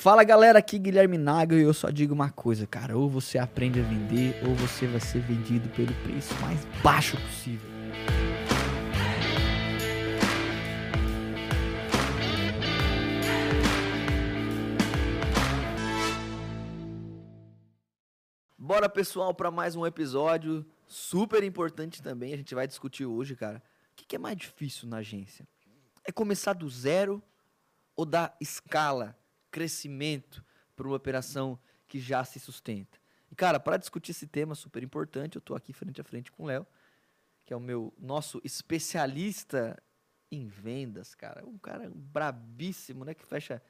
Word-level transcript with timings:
Fala 0.00 0.24
galera, 0.24 0.58
aqui 0.60 0.78
Guilherme 0.78 1.18
Nago 1.18 1.52
e 1.52 1.60
eu 1.60 1.74
só 1.74 1.90
digo 1.90 2.14
uma 2.14 2.30
coisa, 2.30 2.66
cara, 2.66 2.96
ou 2.96 3.06
você 3.06 3.36
aprende 3.36 3.80
a 3.80 3.82
vender 3.82 4.34
ou 4.48 4.54
você 4.54 4.86
vai 4.86 4.98
ser 4.98 5.20
vendido 5.20 5.68
pelo 5.76 5.92
preço 6.02 6.34
mais 6.40 6.64
baixo 6.82 7.18
possível. 7.18 7.68
Bora 18.56 18.88
pessoal 18.88 19.34
para 19.34 19.50
mais 19.50 19.76
um 19.76 19.84
episódio 19.84 20.64
super 20.86 21.44
importante 21.44 22.02
também, 22.02 22.32
a 22.32 22.38
gente 22.38 22.54
vai 22.54 22.66
discutir 22.66 23.04
hoje, 23.04 23.36
cara. 23.36 23.62
O 23.92 23.96
que, 23.96 24.16
é 24.16 24.18
mais 24.18 24.38
difícil 24.38 24.88
na 24.88 24.96
agência? 24.96 25.46
É 26.02 26.10
começar 26.10 26.54
do 26.54 26.70
zero 26.70 27.22
ou 27.94 28.06
dar 28.06 28.34
escala? 28.40 29.19
Crescimento 29.50 30.44
para 30.76 30.86
uma 30.86 30.96
operação 30.96 31.58
que 31.86 31.98
já 32.00 32.24
se 32.24 32.38
sustenta. 32.40 32.98
E, 33.30 33.34
cara, 33.34 33.60
para 33.60 33.76
discutir 33.76 34.10
esse 34.12 34.26
tema 34.26 34.54
super 34.54 34.82
importante, 34.82 35.36
eu 35.36 35.40
estou 35.40 35.56
aqui 35.56 35.72
frente 35.72 36.00
a 36.00 36.04
frente 36.04 36.32
com 36.32 36.44
o 36.44 36.46
Léo, 36.46 36.66
que 37.44 37.52
é 37.52 37.56
o 37.56 37.60
meu 37.60 37.92
nosso 37.98 38.40
especialista 38.44 39.80
em 40.30 40.46
vendas, 40.46 41.14
cara. 41.14 41.44
Um 41.46 41.58
cara 41.58 41.90
brabíssimo, 41.94 43.04
né? 43.04 43.14
Que 43.14 43.26
fecha 43.26 43.62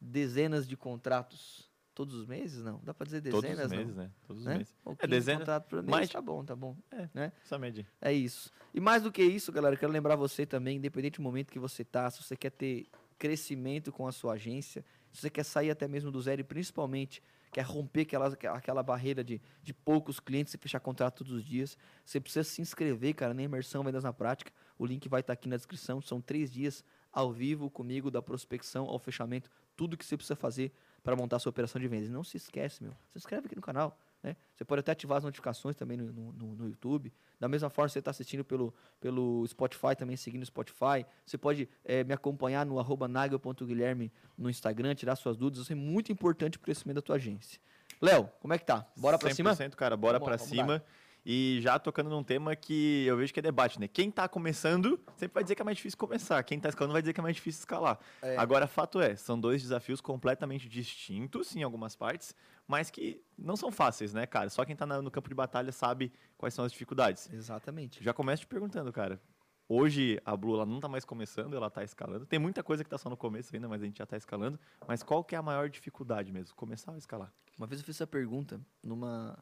dezenas 0.00 0.66
de 0.66 0.76
contratos 0.76 1.70
todos 1.94 2.14
os 2.14 2.26
meses, 2.26 2.64
não? 2.64 2.80
Dá 2.82 2.94
para 2.94 3.04
dizer 3.04 3.20
dezenas, 3.20 3.42
Todos 3.44 3.64
os 3.64 3.70
meses, 3.70 3.94
não? 3.96 4.02
né? 4.04 4.10
Todos 4.26 4.40
os 4.42 4.46
né? 4.46 4.58
meses. 4.58 4.74
É 4.98 5.06
dezena. 5.06 5.38
contrato 5.40 5.68
por 5.68 5.76
mês, 5.82 5.90
mais- 5.90 6.10
tá 6.10 6.20
bom, 6.22 6.44
tá 6.44 6.56
bom. 6.56 6.76
É. 6.90 7.08
Né? 7.12 7.32
Essa 7.44 7.58
média. 7.58 7.86
É 8.00 8.12
isso. 8.12 8.50
E 8.72 8.80
mais 8.80 9.02
do 9.02 9.12
que 9.12 9.22
isso, 9.22 9.52
galera, 9.52 9.74
eu 9.74 9.78
quero 9.78 9.92
lembrar 9.92 10.16
você 10.16 10.46
também, 10.46 10.78
independente 10.78 11.16
do 11.18 11.22
momento 11.22 11.52
que 11.52 11.58
você 11.58 11.84
tá, 11.84 12.10
se 12.10 12.22
você 12.22 12.34
quer 12.36 12.50
ter 12.50 12.86
crescimento 13.18 13.92
com 13.92 14.06
a 14.06 14.12
sua 14.12 14.32
agência, 14.34 14.84
se 15.12 15.20
você 15.20 15.30
quer 15.30 15.44
sair 15.44 15.70
até 15.70 15.86
mesmo 15.86 16.10
do 16.10 16.20
zero 16.20 16.40
e 16.40 16.44
principalmente 16.44 17.22
quer 17.52 17.62
romper 17.62 18.00
aquela, 18.02 18.26
aquela 18.54 18.82
barreira 18.82 19.22
de, 19.22 19.40
de 19.62 19.74
poucos 19.74 20.18
clientes 20.18 20.54
e 20.54 20.58
fechar 20.58 20.80
contrato 20.80 21.18
todos 21.18 21.32
os 21.34 21.44
dias, 21.44 21.76
você 22.04 22.18
precisa 22.18 22.42
se 22.44 22.62
inscrever, 22.62 23.14
cara, 23.14 23.34
na 23.34 23.42
imersão 23.42 23.84
Vendas 23.84 24.04
na 24.04 24.12
Prática. 24.12 24.50
O 24.78 24.86
link 24.86 25.06
vai 25.08 25.20
estar 25.20 25.34
aqui 25.34 25.48
na 25.48 25.56
descrição. 25.56 26.00
São 26.00 26.20
três 26.20 26.50
dias 26.50 26.82
ao 27.12 27.30
vivo 27.30 27.68
comigo, 27.68 28.10
da 28.10 28.22
prospecção 28.22 28.86
ao 28.86 28.98
fechamento, 28.98 29.50
tudo 29.76 29.98
que 29.98 30.04
você 30.04 30.16
precisa 30.16 30.34
fazer 30.34 30.72
para 31.02 31.14
montar 31.14 31.36
a 31.36 31.38
sua 31.38 31.50
operação 31.50 31.80
de 31.80 31.86
vendas. 31.86 32.08
Não 32.08 32.24
se 32.24 32.38
esquece, 32.38 32.82
meu. 32.82 32.92
Se 33.10 33.18
inscreve 33.18 33.46
aqui 33.46 33.54
no 33.54 33.62
canal. 33.62 33.98
Né? 34.22 34.36
Você 34.54 34.64
pode 34.64 34.80
até 34.80 34.92
ativar 34.92 35.18
as 35.18 35.24
notificações 35.24 35.74
também 35.74 35.96
no, 35.96 36.12
no, 36.12 36.54
no- 36.54 36.68
YouTube. 36.68 37.12
Da 37.40 37.48
mesma 37.48 37.68
forma, 37.68 37.88
você 37.88 37.98
está 37.98 38.10
assistindo 38.12 38.44
pelo, 38.44 38.72
pelo 39.00 39.44
Spotify, 39.48 39.96
também 39.98 40.16
seguindo 40.16 40.42
o 40.42 40.46
Spotify. 40.46 41.04
Você 41.26 41.36
pode 41.36 41.68
eh, 41.84 42.04
me 42.04 42.14
acompanhar 42.14 42.64
no 42.64 42.78
arroba 42.78 43.08
nagel.guilherme 43.08 44.12
no 44.38 44.48
Instagram, 44.48 44.94
tirar 44.94 45.16
suas 45.16 45.36
dúvidas. 45.36 45.62
Isso 45.64 45.72
é 45.72 45.76
muito 45.76 46.12
importante 46.12 46.58
para 46.58 46.62
o 46.62 46.66
crescimento 46.66 46.96
da 46.96 47.02
tua 47.02 47.16
agência. 47.16 47.60
Léo, 48.00 48.28
como 48.40 48.54
é 48.54 48.58
que 48.58 48.64
tá? 48.64 48.86
Bora 48.96 49.18
para 49.18 49.34
cima? 49.34 49.54
100%, 49.54 49.74
cara, 49.74 49.96
bora 49.96 50.18
vamos 50.18 50.38
cima. 50.38 50.84
E 51.24 51.58
já 51.62 51.78
tocando 51.78 52.10
num 52.10 52.24
tema 52.24 52.56
que 52.56 53.04
eu 53.06 53.16
vejo 53.16 53.32
que 53.32 53.38
é 53.38 53.42
debate, 53.42 53.78
né? 53.78 53.86
Quem 53.86 54.10
tá 54.10 54.28
começando 54.28 54.98
sempre 55.16 55.34
vai 55.34 55.42
dizer 55.44 55.54
que 55.54 55.62
é 55.62 55.64
mais 55.64 55.76
difícil 55.76 55.96
começar. 55.98 56.42
Quem 56.42 56.58
tá 56.58 56.68
escalando 56.68 56.92
vai 56.92 57.00
dizer 57.02 57.12
que 57.12 57.20
é 57.20 57.22
mais 57.22 57.36
difícil 57.36 57.60
escalar. 57.60 57.98
É. 58.20 58.36
Agora, 58.36 58.66
fato 58.66 59.00
é, 59.00 59.14
são 59.14 59.38
dois 59.38 59.62
desafios 59.62 60.00
completamente 60.00 60.68
distintos 60.68 61.54
em 61.54 61.62
algumas 61.62 61.94
partes, 61.94 62.34
mas 62.66 62.90
que 62.90 63.22
não 63.38 63.54
são 63.56 63.70
fáceis, 63.70 64.12
né, 64.12 64.26
cara? 64.26 64.50
Só 64.50 64.64
quem 64.64 64.74
tá 64.74 64.84
na- 64.84 65.00
no 65.00 65.10
campo 65.12 65.28
de 65.28 65.34
batalha 65.34 65.70
sabe 65.70 66.12
quais 66.36 66.54
são 66.54 66.64
as 66.64 66.72
dificuldades. 66.72 67.30
Exatamente. 67.32 68.02
Já 68.02 68.12
começo 68.12 68.42
te 68.42 68.46
perguntando, 68.48 68.92
cara. 68.92 69.20
Hoje 69.68 70.20
a 70.24 70.36
Blue 70.36 70.54
ela 70.56 70.66
não 70.66 70.80
tá 70.80 70.88
mais 70.88 71.04
começando, 71.04 71.54
ela 71.56 71.70
tá 71.70 71.82
escalando. 71.84 72.26
Tem 72.26 72.38
muita 72.38 72.62
coisa 72.64 72.82
que 72.82 72.90
tá 72.90 72.98
só 72.98 73.08
no 73.08 73.16
começo 73.16 73.54
ainda, 73.54 73.68
mas 73.68 73.80
a 73.80 73.86
gente 73.86 73.98
já 73.98 74.04
tá 74.06 74.16
escalando. 74.16 74.58
Mas 74.88 75.02
qual 75.04 75.22
que 75.24 75.34
é 75.34 75.38
a 75.38 75.42
maior 75.42 75.68
dificuldade 75.70 76.30
mesmo? 76.32 76.54
Começar 76.56 76.90
ou 76.90 76.98
escalar? 76.98 77.32
Uma 77.56 77.66
vez 77.66 77.80
eu 77.80 77.86
fiz 77.86 77.96
essa 77.96 78.06
pergunta 78.06 78.60
numa. 78.82 79.38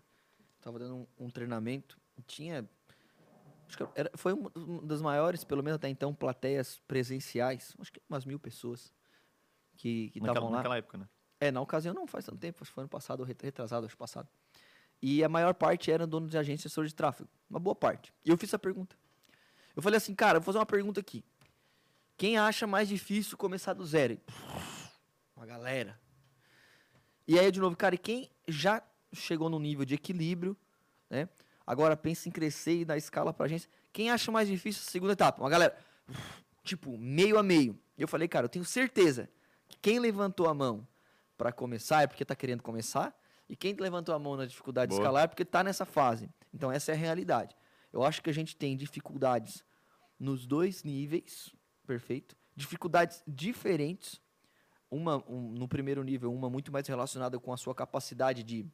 Tava 0.60 0.78
dando 0.78 0.94
um, 0.96 1.06
um 1.26 1.30
treinamento. 1.30 1.98
e 2.18 2.22
Tinha. 2.22 2.68
Acho 3.66 3.76
que 3.76 3.86
era, 3.94 4.10
foi 4.14 4.32
uma 4.32 4.50
das 4.82 5.00
maiores, 5.00 5.44
pelo 5.44 5.62
menos 5.62 5.76
até 5.76 5.88
então, 5.88 6.14
plateias 6.14 6.80
presenciais. 6.88 7.76
Acho 7.78 7.92
que 7.92 8.00
umas 8.08 8.24
mil 8.24 8.38
pessoas 8.38 8.92
que 9.76 10.12
estavam 10.14 10.50
lá. 10.50 10.56
naquela 10.58 10.76
época, 10.76 10.98
né? 10.98 11.08
É, 11.38 11.50
na 11.50 11.60
ocasião 11.60 11.94
não 11.94 12.06
faz 12.06 12.26
tanto 12.26 12.38
tempo, 12.38 12.58
acho 12.60 12.70
que 12.70 12.74
foi 12.74 12.82
ano 12.82 12.90
passado, 12.90 13.22
retrasado, 13.24 13.86
acho 13.86 13.96
passado. 13.96 14.28
E 15.00 15.24
a 15.24 15.28
maior 15.28 15.54
parte 15.54 15.90
eram 15.90 16.06
donos 16.06 16.30
de 16.30 16.36
agências 16.36 16.66
assessores 16.66 16.90
de 16.90 16.94
tráfego. 16.94 17.30
Uma 17.48 17.58
boa 17.58 17.74
parte. 17.74 18.12
E 18.24 18.28
eu 18.28 18.36
fiz 18.36 18.50
essa 18.50 18.58
pergunta. 18.58 18.94
Eu 19.74 19.82
falei 19.82 19.96
assim, 19.96 20.14
cara, 20.14 20.38
vou 20.38 20.44
fazer 20.44 20.58
uma 20.58 20.66
pergunta 20.66 21.00
aqui. 21.00 21.24
Quem 22.18 22.36
acha 22.36 22.66
mais 22.66 22.88
difícil 22.88 23.38
começar 23.38 23.72
do 23.72 23.86
zero? 23.86 24.12
E, 24.12 24.20
Uma 25.34 25.46
galera. 25.46 25.98
E 27.26 27.38
aí, 27.38 27.50
de 27.50 27.60
novo, 27.60 27.74
cara, 27.76 27.94
e 27.94 27.98
quem 27.98 28.30
já 28.46 28.82
chegou 29.12 29.48
no 29.50 29.58
nível 29.58 29.84
de 29.84 29.94
equilíbrio, 29.94 30.56
né? 31.08 31.28
Agora 31.66 31.96
pensa 31.96 32.28
em 32.28 32.32
crescer 32.32 32.80
e 32.80 32.84
dar 32.84 32.96
escala 32.96 33.32
pra 33.32 33.46
agência. 33.46 33.68
Quem 33.92 34.10
acha 34.10 34.30
mais 34.32 34.48
difícil 34.48 34.82
a 34.86 34.90
segunda 34.90 35.12
etapa? 35.12 35.40
Uma 35.42 35.50
galera, 35.50 35.76
tipo, 36.64 36.96
meio 36.98 37.38
a 37.38 37.42
meio. 37.42 37.78
Eu 37.96 38.08
falei, 38.08 38.26
cara, 38.28 38.46
eu 38.46 38.48
tenho 38.48 38.64
certeza 38.64 39.28
que 39.68 39.76
quem 39.78 39.98
levantou 39.98 40.48
a 40.48 40.54
mão 40.54 40.86
para 41.36 41.52
começar 41.52 42.02
é 42.02 42.06
porque 42.06 42.24
tá 42.24 42.34
querendo 42.34 42.62
começar. 42.62 43.14
E 43.48 43.56
quem 43.56 43.74
levantou 43.74 44.14
a 44.14 44.18
mão 44.18 44.36
na 44.36 44.46
dificuldade 44.46 44.90
de 44.90 44.96
Boa. 44.96 45.02
escalar 45.02 45.24
é 45.24 45.26
porque 45.26 45.44
tá 45.44 45.62
nessa 45.64 45.84
fase. 45.84 46.28
Então, 46.54 46.70
essa 46.70 46.92
é 46.92 46.94
a 46.94 46.98
realidade. 46.98 47.56
Eu 47.92 48.04
acho 48.04 48.22
que 48.22 48.30
a 48.30 48.32
gente 48.32 48.56
tem 48.56 48.76
dificuldades 48.76 49.64
nos 50.18 50.46
dois 50.46 50.84
níveis, 50.84 51.52
perfeito? 51.86 52.36
Dificuldades 52.54 53.22
diferentes. 53.26 54.20
Uma, 54.90 55.16
um- 55.28 55.52
no 55.52 55.66
primeiro 55.68 56.02
nível, 56.04 56.32
uma 56.32 56.48
muito 56.50 56.70
mais 56.72 56.86
relacionada 56.86 57.38
com 57.40 57.52
a 57.52 57.56
sua 57.56 57.74
capacidade 57.74 58.42
de 58.44 58.66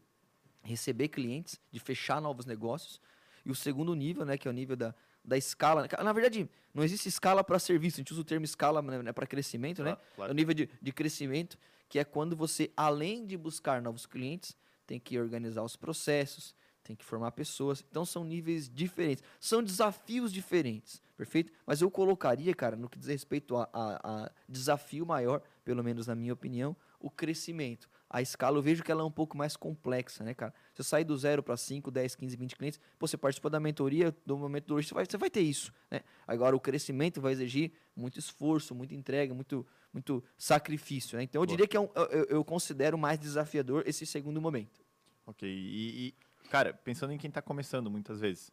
receber 0.67 1.09
clientes, 1.09 1.61
de 1.71 1.79
fechar 1.81 2.21
novos 2.21 2.45
negócios. 2.47 3.01
E 3.45 3.51
o 3.51 3.55
segundo 3.55 3.95
nível, 3.95 4.25
né, 4.25 4.37
que 4.37 4.49
é 4.49 4.51
o 4.51 4.55
nível 4.55 4.77
da, 4.77 4.95
da 5.25 5.37
escala. 5.37 5.83
né? 5.83 5.89
Na 6.03 6.13
verdade, 6.13 6.49
não 6.75 6.83
existe 6.83 7.09
escala 7.09 7.43
para 7.45 7.59
serviço, 7.59 7.97
a 7.97 8.01
gente 8.01 8.13
usa 8.13 8.21
o 8.21 8.25
termo 8.25 8.45
escala 8.45 8.83
né, 8.83 9.13
para 9.13 9.27
crescimento, 9.27 9.83
né? 9.83 9.97
Claro. 10.17 10.31
É 10.31 10.33
o 10.33 10.37
nível 10.37 10.53
de, 10.55 10.69
de 10.83 10.93
crescimento, 10.93 11.57
que 11.89 11.99
é 11.99 12.05
quando 12.05 12.35
você, 12.37 12.71
além 12.77 13.25
de 13.25 13.37
buscar 13.37 13.81
novos 13.81 14.05
clientes, 14.07 14.57
tem 14.87 14.99
que 14.99 15.19
organizar 15.19 15.63
os 15.63 15.77
processos, 15.77 16.55
tem 16.83 16.95
que 16.97 17.05
formar 17.05 17.31
pessoas. 17.33 17.85
Então 17.91 18.05
são 18.05 18.25
níveis 18.25 18.69
diferentes, 18.69 19.23
são 19.41 19.63
desafios 19.63 20.33
diferentes, 20.33 21.01
perfeito? 21.17 21.53
Mas 21.65 21.81
eu 21.81 21.91
colocaria, 21.91 22.55
cara, 22.55 22.77
no 22.77 22.89
que 22.89 22.99
diz 22.99 23.09
respeito 23.09 23.57
a, 23.57 23.69
a- 23.73 24.01
a 24.27 24.31
desafio 24.49 25.07
maior, 25.07 25.41
pelo 25.65 25.83
menos 25.83 26.07
na 26.09 26.15
minha 26.15 26.33
opinião, 26.33 26.77
o 27.01 27.11
crescimento. 27.11 27.89
A 28.17 28.23
escala, 28.23 28.57
eu 28.57 28.63
vejo 28.63 28.83
que 28.83 28.91
ela 28.91 29.03
é 29.03 29.05
um 29.05 29.11
pouco 29.11 29.37
mais 29.37 29.59
complexa, 29.59 30.25
né, 30.25 30.33
cara? 30.33 30.55
Você 30.73 30.83
sair 30.83 31.05
do 31.05 31.15
zero 31.19 31.43
para 31.43 31.55
5, 31.55 31.91
10, 31.91 32.15
15, 32.15 32.35
20 32.35 32.57
clientes, 32.57 32.81
pô, 32.99 33.07
você 33.07 33.15
participou 33.15 33.51
da 33.51 33.61
mentoria, 33.61 34.17
do 34.25 34.39
momento 34.39 34.65
do 34.69 34.75
hoje, 34.77 34.89
você 34.89 34.95
vai, 34.95 35.05
você 35.05 35.19
vai 35.19 35.29
ter 35.29 35.43
isso, 35.43 35.71
né? 35.91 36.01
Agora, 36.27 36.57
o 36.57 36.61
crescimento 36.61 37.21
vai 37.21 37.33
exigir 37.35 37.73
muito 37.95 38.19
esforço, 38.19 38.75
muita 38.75 38.95
entrega, 38.95 39.35
muito, 39.35 39.67
muito 39.93 40.25
sacrifício, 40.39 41.19
né? 41.19 41.25
Então, 41.25 41.43
eu 41.43 41.47
Boa. 41.47 41.55
diria 41.59 41.69
que 41.69 41.77
é 41.77 41.81
um- 41.81 41.91
eu, 41.95 42.25
eu- 42.25 42.43
considero 42.45 42.97
mais 42.97 43.19
desafiador 43.19 43.83
esse 43.87 44.07
segundo 44.07 44.41
momento. 44.41 44.81
Ok. 45.27 45.47
E, 45.47 46.07
e, 46.09 46.15
cara, 46.49 46.73
pensando 46.73 47.13
em 47.13 47.19
quem 47.19 47.31
tá 47.31 47.43
começando 47.43 47.91
muitas 47.91 48.19
vezes. 48.19 48.51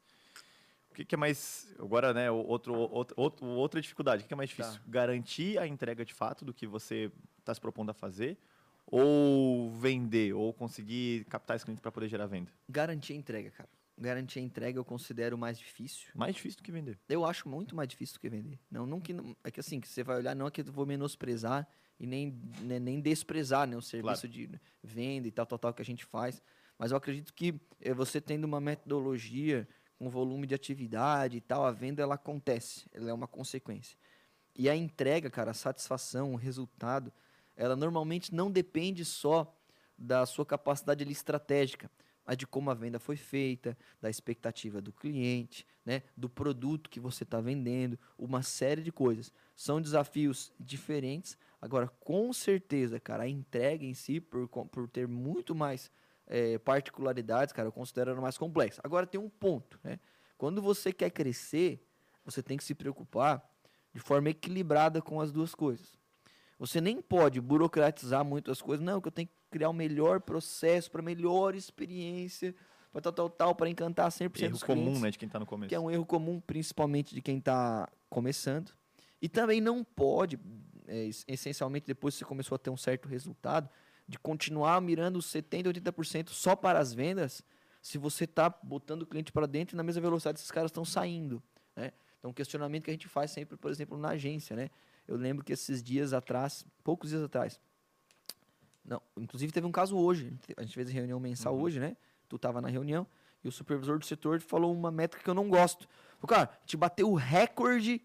O 0.91 0.93
que, 0.93 1.05
que 1.05 1.15
é 1.15 1.17
mais. 1.17 1.73
Agora, 1.79 2.13
né? 2.13 2.29
Outro, 2.29 2.73
outro, 2.75 3.15
outro- 3.17 3.45
outra 3.47 3.79
dificuldade. 3.79 4.19
O 4.19 4.23
que, 4.23 4.27
que 4.27 4.33
é 4.33 4.37
mais 4.37 4.49
difícil? 4.49 4.73
Tá. 4.73 4.81
Garantir 4.87 5.57
a 5.57 5.65
entrega 5.65 6.03
de 6.03 6.13
fato 6.13 6.43
do 6.43 6.53
que 6.53 6.67
você 6.67 7.09
está 7.39 7.53
se 7.53 7.61
propondo 7.61 7.91
a 7.91 7.93
fazer? 7.93 8.37
Ou 8.95 9.71
vender? 9.71 10.33
Ou 10.33 10.53
conseguir 10.53 11.25
captar 11.25 11.55
esse 11.55 11.65
cliente 11.65 11.81
para 11.81 11.91
poder 11.91 12.07
gerar 12.07 12.27
venda? 12.27 12.51
Garantir 12.69 13.13
a 13.13 13.15
entrega, 13.15 13.49
cara. 13.49 13.69
Garantir 13.97 14.37
a 14.37 14.41
entrega 14.43 14.77
eu 14.77 14.85
considero 14.85 15.35
mais 15.35 15.57
difícil. 15.57 16.11
Mais 16.13 16.35
difícil 16.35 16.57
do 16.57 16.63
que 16.63 16.71
vender. 16.71 16.99
Eu 17.09 17.25
acho 17.25 17.49
muito 17.49 17.75
mais 17.75 17.89
difícil 17.89 18.13
do 18.17 18.19
que 18.19 18.29
vender. 18.29 18.59
Não, 18.69 18.85
não 18.85 19.01
que 19.01 19.11
não- 19.11 19.35
é 19.43 19.49
que 19.49 19.59
assim, 19.59 19.79
que 19.79 19.87
você 19.87 20.03
vai 20.03 20.17
olhar, 20.17 20.35
não 20.35 20.45
é 20.45 20.51
que 20.51 20.61
eu 20.61 20.65
vou 20.71 20.85
menosprezar 20.85 21.67
e 21.99 22.05
nem, 22.05 22.39
né, 22.61 22.79
nem 22.79 23.01
desprezar 23.01 23.67
né, 23.67 23.75
o 23.75 23.81
serviço 23.81 24.27
de 24.27 24.47
venda 24.83 25.27
e 25.27 25.31
tal, 25.31 25.47
tal, 25.47 25.57
tal 25.57 25.73
que 25.73 25.81
a 25.81 25.85
gente 25.85 26.05
faz. 26.05 26.39
Mas 26.77 26.91
eu 26.91 26.97
acredito 26.97 27.33
que 27.33 27.59
eh, 27.81 27.95
você 27.95 28.21
tendo 28.21 28.45
uma 28.45 28.61
metodologia 28.61 29.67
com 29.97 30.07
volume 30.07 30.45
de 30.45 30.53
atividade 30.53 31.37
e 31.37 31.41
tal, 31.41 31.65
a 31.65 31.71
venda 31.71 32.03
ela 32.03 32.13
acontece, 32.13 32.87
ela 32.91 33.09
é 33.09 33.13
uma 33.13 33.27
consequência. 33.27 33.97
E 34.55 34.69
a 34.69 34.75
entrega, 34.75 35.31
cara, 35.31 35.49
a 35.49 35.55
satisfação, 35.55 36.33
o 36.33 36.35
resultado, 36.35 37.11
ela 37.55 37.75
normalmente 37.75 38.33
não 38.33 38.51
depende 38.51 39.05
só 39.05 39.55
da 39.97 40.25
sua 40.25 40.45
capacidade 40.45 41.03
ali 41.03 41.11
estratégica, 41.11 41.89
mas 42.25 42.37
de 42.37 42.47
como 42.47 42.71
a 42.71 42.73
venda 42.73 42.99
foi 42.99 43.15
feita, 43.15 43.77
da 44.01 44.09
expectativa 44.09 44.81
do 44.81 44.93
cliente, 44.93 45.67
né, 45.85 46.03
do 46.15 46.29
produto 46.29 46.89
que 46.89 46.99
você 46.99 47.23
está 47.23 47.41
vendendo, 47.41 47.99
uma 48.17 48.41
série 48.41 48.81
de 48.81 48.91
coisas. 48.91 49.31
São 49.55 49.81
desafios 49.81 50.51
diferentes. 50.59 51.37
Agora, 51.61 51.87
com 51.99 52.31
certeza, 52.31 52.99
cara, 52.99 53.23
a 53.23 53.29
entrega 53.29 53.85
em 53.85 53.93
si, 53.93 54.19
por, 54.19 54.47
por 54.47 54.87
ter 54.87 55.07
muito 55.07 55.53
mais 55.53 55.91
eh, 56.27 56.57
particularidades, 56.59 57.53
cara, 57.53 57.67
eu 57.67 57.71
considero 57.71 58.11
ela 58.11 58.21
mais 58.21 58.37
complexa. 58.37 58.81
Agora, 58.83 59.05
tem 59.05 59.19
um 59.19 59.29
ponto, 59.29 59.79
né? 59.83 59.99
Quando 60.37 60.61
você 60.61 60.91
quer 60.91 61.09
crescer, 61.09 61.85
você 62.25 62.41
tem 62.41 62.57
que 62.57 62.63
se 62.63 62.73
preocupar 62.73 63.49
de 63.93 63.99
forma 63.99 64.29
equilibrada 64.29 65.01
com 65.01 65.21
as 65.21 65.31
duas 65.31 65.53
coisas. 65.53 65.97
Você 66.65 66.79
nem 66.79 67.01
pode 67.01 67.41
burocratizar 67.41 68.23
muito 68.23 68.49
as 68.49 68.61
coisas. 68.61 68.85
Não, 68.85 69.01
que 69.01 69.07
eu 69.09 69.11
tenho 69.11 69.27
que 69.27 69.33
criar 69.51 69.67
o 69.69 69.73
melhor 69.73 70.21
processo 70.21 70.89
para 70.89 71.01
melhor 71.01 71.55
experiência, 71.55 72.55
para 72.89 73.01
tal, 73.01 73.11
tal, 73.11 73.29
tal, 73.29 73.55
para 73.55 73.69
encantar 73.69 74.09
100% 74.09 74.41
Erro 74.43 74.51
dos 74.51 74.63
comum, 74.63 74.81
clientes. 74.83 75.01
né, 75.01 75.11
de 75.11 75.17
quem 75.17 75.27
está 75.27 75.39
no 75.39 75.45
começo. 75.45 75.67
Que 75.67 75.75
é 75.75 75.79
um 75.79 75.91
erro 75.91 76.05
comum, 76.05 76.39
principalmente 76.39 77.13
de 77.13 77.21
quem 77.21 77.37
está 77.39 77.89
começando. 78.09 78.71
E 79.21 79.27
também 79.27 79.59
não 79.59 79.83
pode, 79.83 80.39
é, 80.87 81.03
es- 81.03 81.25
essencialmente 81.27 81.85
depois 81.85 82.13
que 82.15 82.19
você 82.19 82.25
começou 82.25 82.55
a 82.55 82.59
ter 82.59 82.69
um 82.69 82.77
certo 82.77 83.09
resultado, 83.09 83.69
de 84.07 84.17
continuar 84.17 84.79
mirando 84.79 85.17
os 85.19 85.25
70%, 85.25 85.67
80% 85.67 86.29
só 86.29 86.55
para 86.55 86.79
as 86.79 86.93
vendas, 86.93 87.43
se 87.81 87.97
você 87.97 88.23
está 88.23 88.49
botando 88.49 89.01
o 89.01 89.05
cliente 89.05 89.33
para 89.33 89.45
dentro 89.45 89.75
e 89.75 89.77
na 89.77 89.83
mesma 89.83 90.01
velocidade 90.01 90.39
esses 90.39 90.49
caras 90.51 90.69
estão 90.69 90.85
saindo. 90.85 91.43
Né? 91.75 91.91
Então, 92.19 92.31
um 92.31 92.33
questionamento 92.33 92.85
que 92.85 92.89
a 92.89 92.93
gente 92.93 93.09
faz 93.09 93.31
sempre, 93.31 93.57
por 93.57 93.69
exemplo, 93.69 93.97
na 93.97 94.11
agência. 94.11 94.55
Né? 94.55 94.69
Eu 95.07 95.15
lembro 95.15 95.43
que 95.43 95.53
esses 95.53 95.83
dias 95.83 96.13
atrás, 96.13 96.65
poucos 96.83 97.09
dias 97.09 97.21
atrás, 97.21 97.59
não, 98.83 99.01
inclusive 99.17 99.51
teve 99.51 99.65
um 99.65 99.71
caso 99.71 99.97
hoje, 99.97 100.33
a 100.57 100.63
gente 100.63 100.73
fez 100.73 100.89
reunião 100.89 101.19
mensal 101.19 101.57
hoje, 101.57 101.79
né? 101.79 101.95
Tu 102.27 102.35
estava 102.35 102.61
na 102.61 102.67
reunião 102.67 103.07
e 103.43 103.47
o 103.47 103.51
supervisor 103.51 103.99
do 103.99 104.05
setor 104.05 104.39
falou 104.41 104.73
uma 104.73 104.91
métrica 104.91 105.23
que 105.23 105.29
eu 105.29 105.33
não 105.33 105.49
gosto. 105.49 105.87
Falou, 106.19 106.27
cara, 106.27 106.57
gente 106.61 106.77
bateu 106.77 107.11
o 107.11 107.15
recorde 107.15 108.01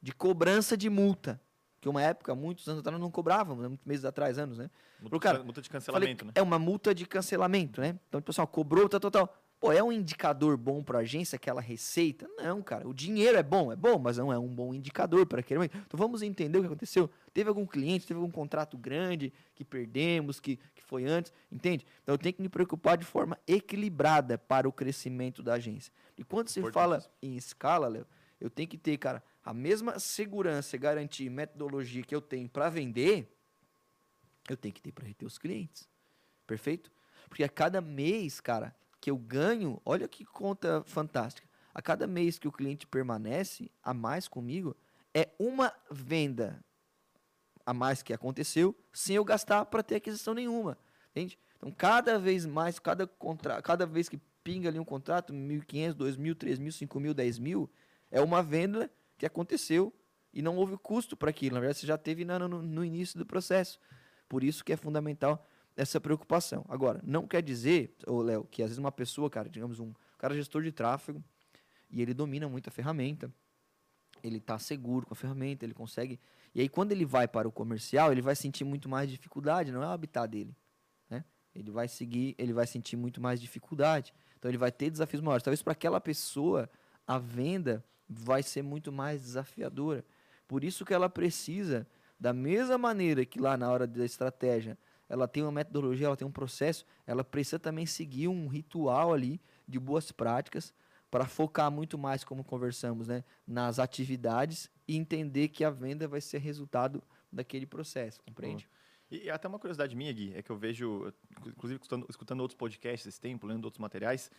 de 0.00 0.12
cobrança 0.12 0.76
de 0.76 0.88
multa. 0.88 1.40
Que 1.80 1.88
uma 1.88 2.02
época, 2.02 2.34
muitos 2.34 2.66
anos 2.66 2.80
atrás, 2.80 3.00
não 3.00 3.10
cobrávamos, 3.10 3.62
né? 3.62 3.68
muitos 3.68 3.86
meses 3.86 4.04
atrás, 4.04 4.36
anos, 4.36 4.58
né? 4.58 4.68
Multa, 5.00 5.18
cara, 5.20 5.38
de, 5.38 5.44
multa 5.44 5.62
de 5.62 5.68
Falei, 5.68 5.80
cancelamento, 5.80 6.24
né? 6.24 6.32
É 6.34 6.42
uma 6.42 6.58
multa 6.58 6.94
de 6.94 7.06
cancelamento, 7.06 7.80
né? 7.80 7.98
Então, 8.08 8.18
o 8.18 8.22
pessoal 8.22 8.48
cobrou, 8.48 8.88
tal, 8.88 8.98
tal, 8.98 9.10
tal. 9.10 9.36
Pô, 9.60 9.72
é 9.72 9.82
um 9.82 9.90
indicador 9.90 10.56
bom 10.56 10.84
para 10.84 10.98
a 10.98 11.00
agência 11.00 11.34
aquela 11.34 11.60
receita? 11.60 12.28
Não, 12.36 12.62
cara. 12.62 12.86
O 12.88 12.94
dinheiro 12.94 13.36
é 13.36 13.42
bom, 13.42 13.72
é 13.72 13.76
bom, 13.76 13.98
mas 13.98 14.16
não 14.16 14.32
é 14.32 14.38
um 14.38 14.46
bom 14.46 14.72
indicador 14.72 15.26
para 15.26 15.40
aquele 15.40 15.58
momento. 15.58 15.76
Então 15.84 15.98
vamos 15.98 16.22
entender 16.22 16.58
o 16.58 16.60
que 16.60 16.68
aconteceu. 16.68 17.10
Teve 17.34 17.48
algum 17.48 17.66
cliente, 17.66 18.06
teve 18.06 18.20
algum 18.20 18.30
contrato 18.30 18.78
grande 18.78 19.32
que 19.56 19.64
perdemos, 19.64 20.38
que, 20.38 20.58
que 20.76 20.82
foi 20.82 21.06
antes, 21.06 21.32
entende? 21.50 21.84
Então 22.02 22.14
eu 22.14 22.18
tenho 22.18 22.34
que 22.34 22.42
me 22.42 22.48
preocupar 22.48 22.96
de 22.96 23.04
forma 23.04 23.36
equilibrada 23.48 24.38
para 24.38 24.68
o 24.68 24.72
crescimento 24.72 25.42
da 25.42 25.54
agência. 25.54 25.92
E 26.16 26.22
quando 26.22 26.48
se 26.48 26.62
fala 26.70 27.04
em 27.20 27.36
escala, 27.36 27.88
Léo, 27.88 28.06
eu 28.40 28.48
tenho 28.48 28.68
que 28.68 28.78
ter, 28.78 28.96
cara, 28.96 29.20
a 29.44 29.52
mesma 29.52 29.98
segurança 29.98 30.76
e 30.76 30.78
garantia 30.78 31.26
e 31.26 31.30
metodologia 31.30 32.02
que 32.04 32.14
eu 32.14 32.20
tenho 32.20 32.48
para 32.48 32.68
vender, 32.68 33.34
eu 34.48 34.56
tenho 34.56 34.72
que 34.72 34.80
ter 34.80 34.92
para 34.92 35.04
reter 35.04 35.26
os 35.26 35.36
clientes. 35.36 35.88
Perfeito? 36.46 36.92
Porque 37.28 37.42
a 37.42 37.48
cada 37.48 37.80
mês, 37.80 38.40
cara, 38.40 38.74
que 39.00 39.10
eu 39.10 39.16
ganho, 39.16 39.80
olha 39.84 40.08
que 40.08 40.24
conta 40.24 40.82
fantástica. 40.86 41.48
A 41.74 41.80
cada 41.80 42.06
mês 42.06 42.38
que 42.38 42.48
o 42.48 42.52
cliente 42.52 42.86
permanece 42.86 43.70
a 43.82 43.94
mais 43.94 44.26
comigo, 44.26 44.76
é 45.14 45.28
uma 45.38 45.72
venda 45.90 46.64
a 47.64 47.72
mais 47.72 48.02
que 48.02 48.12
aconteceu 48.12 48.74
sem 48.92 49.16
eu 49.16 49.24
gastar 49.24 49.64
para 49.66 49.82
ter 49.82 49.96
aquisição 49.96 50.34
nenhuma. 50.34 50.78
Entende? 51.10 51.38
Então, 51.56 51.70
cada 51.70 52.18
vez 52.18 52.46
mais, 52.46 52.78
cada, 52.78 53.06
contra... 53.06 53.60
cada 53.62 53.86
vez 53.86 54.08
que 54.08 54.18
pinga 54.42 54.68
ali 54.68 54.78
um 54.78 54.84
contrato, 54.84 55.32
1.500, 55.32 55.94
2.000, 55.94 56.34
3.000, 56.34 56.88
5.000, 56.88 57.14
10.000, 57.14 57.68
é 58.10 58.20
uma 58.20 58.42
venda 58.42 58.90
que 59.18 59.26
aconteceu 59.26 59.92
e 60.32 60.40
não 60.40 60.56
houve 60.56 60.76
custo 60.78 61.16
para 61.16 61.30
aquilo. 61.30 61.54
Na 61.54 61.60
verdade, 61.60 61.80
você 61.80 61.86
já 61.86 61.98
teve 61.98 62.24
no, 62.24 62.38
no, 62.38 62.62
no 62.62 62.84
início 62.84 63.18
do 63.18 63.26
processo. 63.26 63.78
Por 64.28 64.44
isso 64.44 64.64
que 64.64 64.72
é 64.72 64.76
fundamental 64.76 65.46
essa 65.78 66.00
preocupação. 66.00 66.64
Agora, 66.68 67.00
não 67.04 67.26
quer 67.26 67.40
dizer, 67.40 67.94
Léo, 68.04 68.44
que 68.50 68.62
às 68.62 68.70
vezes 68.70 68.78
uma 68.78 68.90
pessoa, 68.90 69.30
cara, 69.30 69.48
digamos 69.48 69.78
um 69.78 69.94
cara 70.18 70.34
gestor 70.34 70.60
de 70.64 70.72
tráfego, 70.72 71.22
e 71.88 72.02
ele 72.02 72.12
domina 72.12 72.48
muito 72.48 72.66
a 72.68 72.72
ferramenta, 72.72 73.32
ele 74.20 74.38
está 74.38 74.58
seguro 74.58 75.06
com 75.06 75.14
a 75.14 75.16
ferramenta, 75.16 75.64
ele 75.64 75.72
consegue. 75.72 76.18
E 76.52 76.60
aí, 76.60 76.68
quando 76.68 76.90
ele 76.90 77.06
vai 77.06 77.28
para 77.28 77.46
o 77.46 77.52
comercial, 77.52 78.10
ele 78.10 78.20
vai 78.20 78.34
sentir 78.34 78.64
muito 78.64 78.88
mais 78.88 79.08
dificuldade, 79.08 79.70
não 79.70 79.80
é 79.80 79.86
o 79.86 79.90
habitat 79.90 80.28
dele. 80.28 80.56
Né? 81.08 81.24
Ele 81.54 81.70
vai 81.70 81.86
seguir, 81.86 82.34
ele 82.36 82.52
vai 82.52 82.66
sentir 82.66 82.96
muito 82.96 83.20
mais 83.20 83.40
dificuldade. 83.40 84.12
Então, 84.36 84.50
ele 84.50 84.58
vai 84.58 84.72
ter 84.72 84.90
desafios 84.90 85.22
maiores. 85.22 85.44
Talvez 85.44 85.62
para 85.62 85.72
aquela 85.72 86.00
pessoa, 86.00 86.68
a 87.06 87.18
venda 87.18 87.84
vai 88.08 88.42
ser 88.42 88.62
muito 88.62 88.90
mais 88.90 89.22
desafiadora. 89.22 90.04
Por 90.48 90.64
isso 90.64 90.84
que 90.84 90.92
ela 90.92 91.08
precisa, 91.08 91.86
da 92.18 92.32
mesma 92.32 92.76
maneira 92.76 93.24
que 93.24 93.38
lá 93.38 93.56
na 93.56 93.70
hora 93.70 93.86
da 93.86 94.04
estratégia, 94.04 94.76
ela 95.08 95.26
tem 95.26 95.42
uma 95.42 95.52
metodologia, 95.52 96.06
ela 96.06 96.16
tem 96.16 96.26
um 96.26 96.32
processo, 96.32 96.84
ela 97.06 97.24
precisa 97.24 97.58
também 97.58 97.86
seguir 97.86 98.28
um 98.28 98.48
ritual 98.48 99.12
ali 99.12 99.40
de 99.66 99.78
boas 99.78 100.12
práticas 100.12 100.74
para 101.10 101.26
focar 101.26 101.70
muito 101.70 101.96
mais, 101.96 102.22
como 102.22 102.44
conversamos, 102.44 103.08
né, 103.08 103.24
nas 103.46 103.78
atividades 103.78 104.70
e 104.86 104.96
entender 104.96 105.48
que 105.48 105.64
a 105.64 105.70
venda 105.70 106.06
vai 106.06 106.20
ser 106.20 106.38
resultado 106.38 107.02
daquele 107.32 107.66
processo, 107.66 108.22
compreende? 108.22 108.68
E, 109.10 109.30
até 109.30 109.48
uma 109.48 109.58
curiosidade 109.58 109.96
minha, 109.96 110.12
Gui, 110.12 110.34
é 110.34 110.42
que 110.42 110.50
eu 110.50 110.56
vejo, 110.56 111.12
inclusive 111.46 111.80
escutando, 111.80 112.06
escutando 112.10 112.40
outros 112.40 112.58
podcasts 112.58 113.06
esse 113.06 113.20
tempo, 113.20 113.46
lendo 113.46 113.64
outros 113.64 113.80
materiais, 113.80 114.30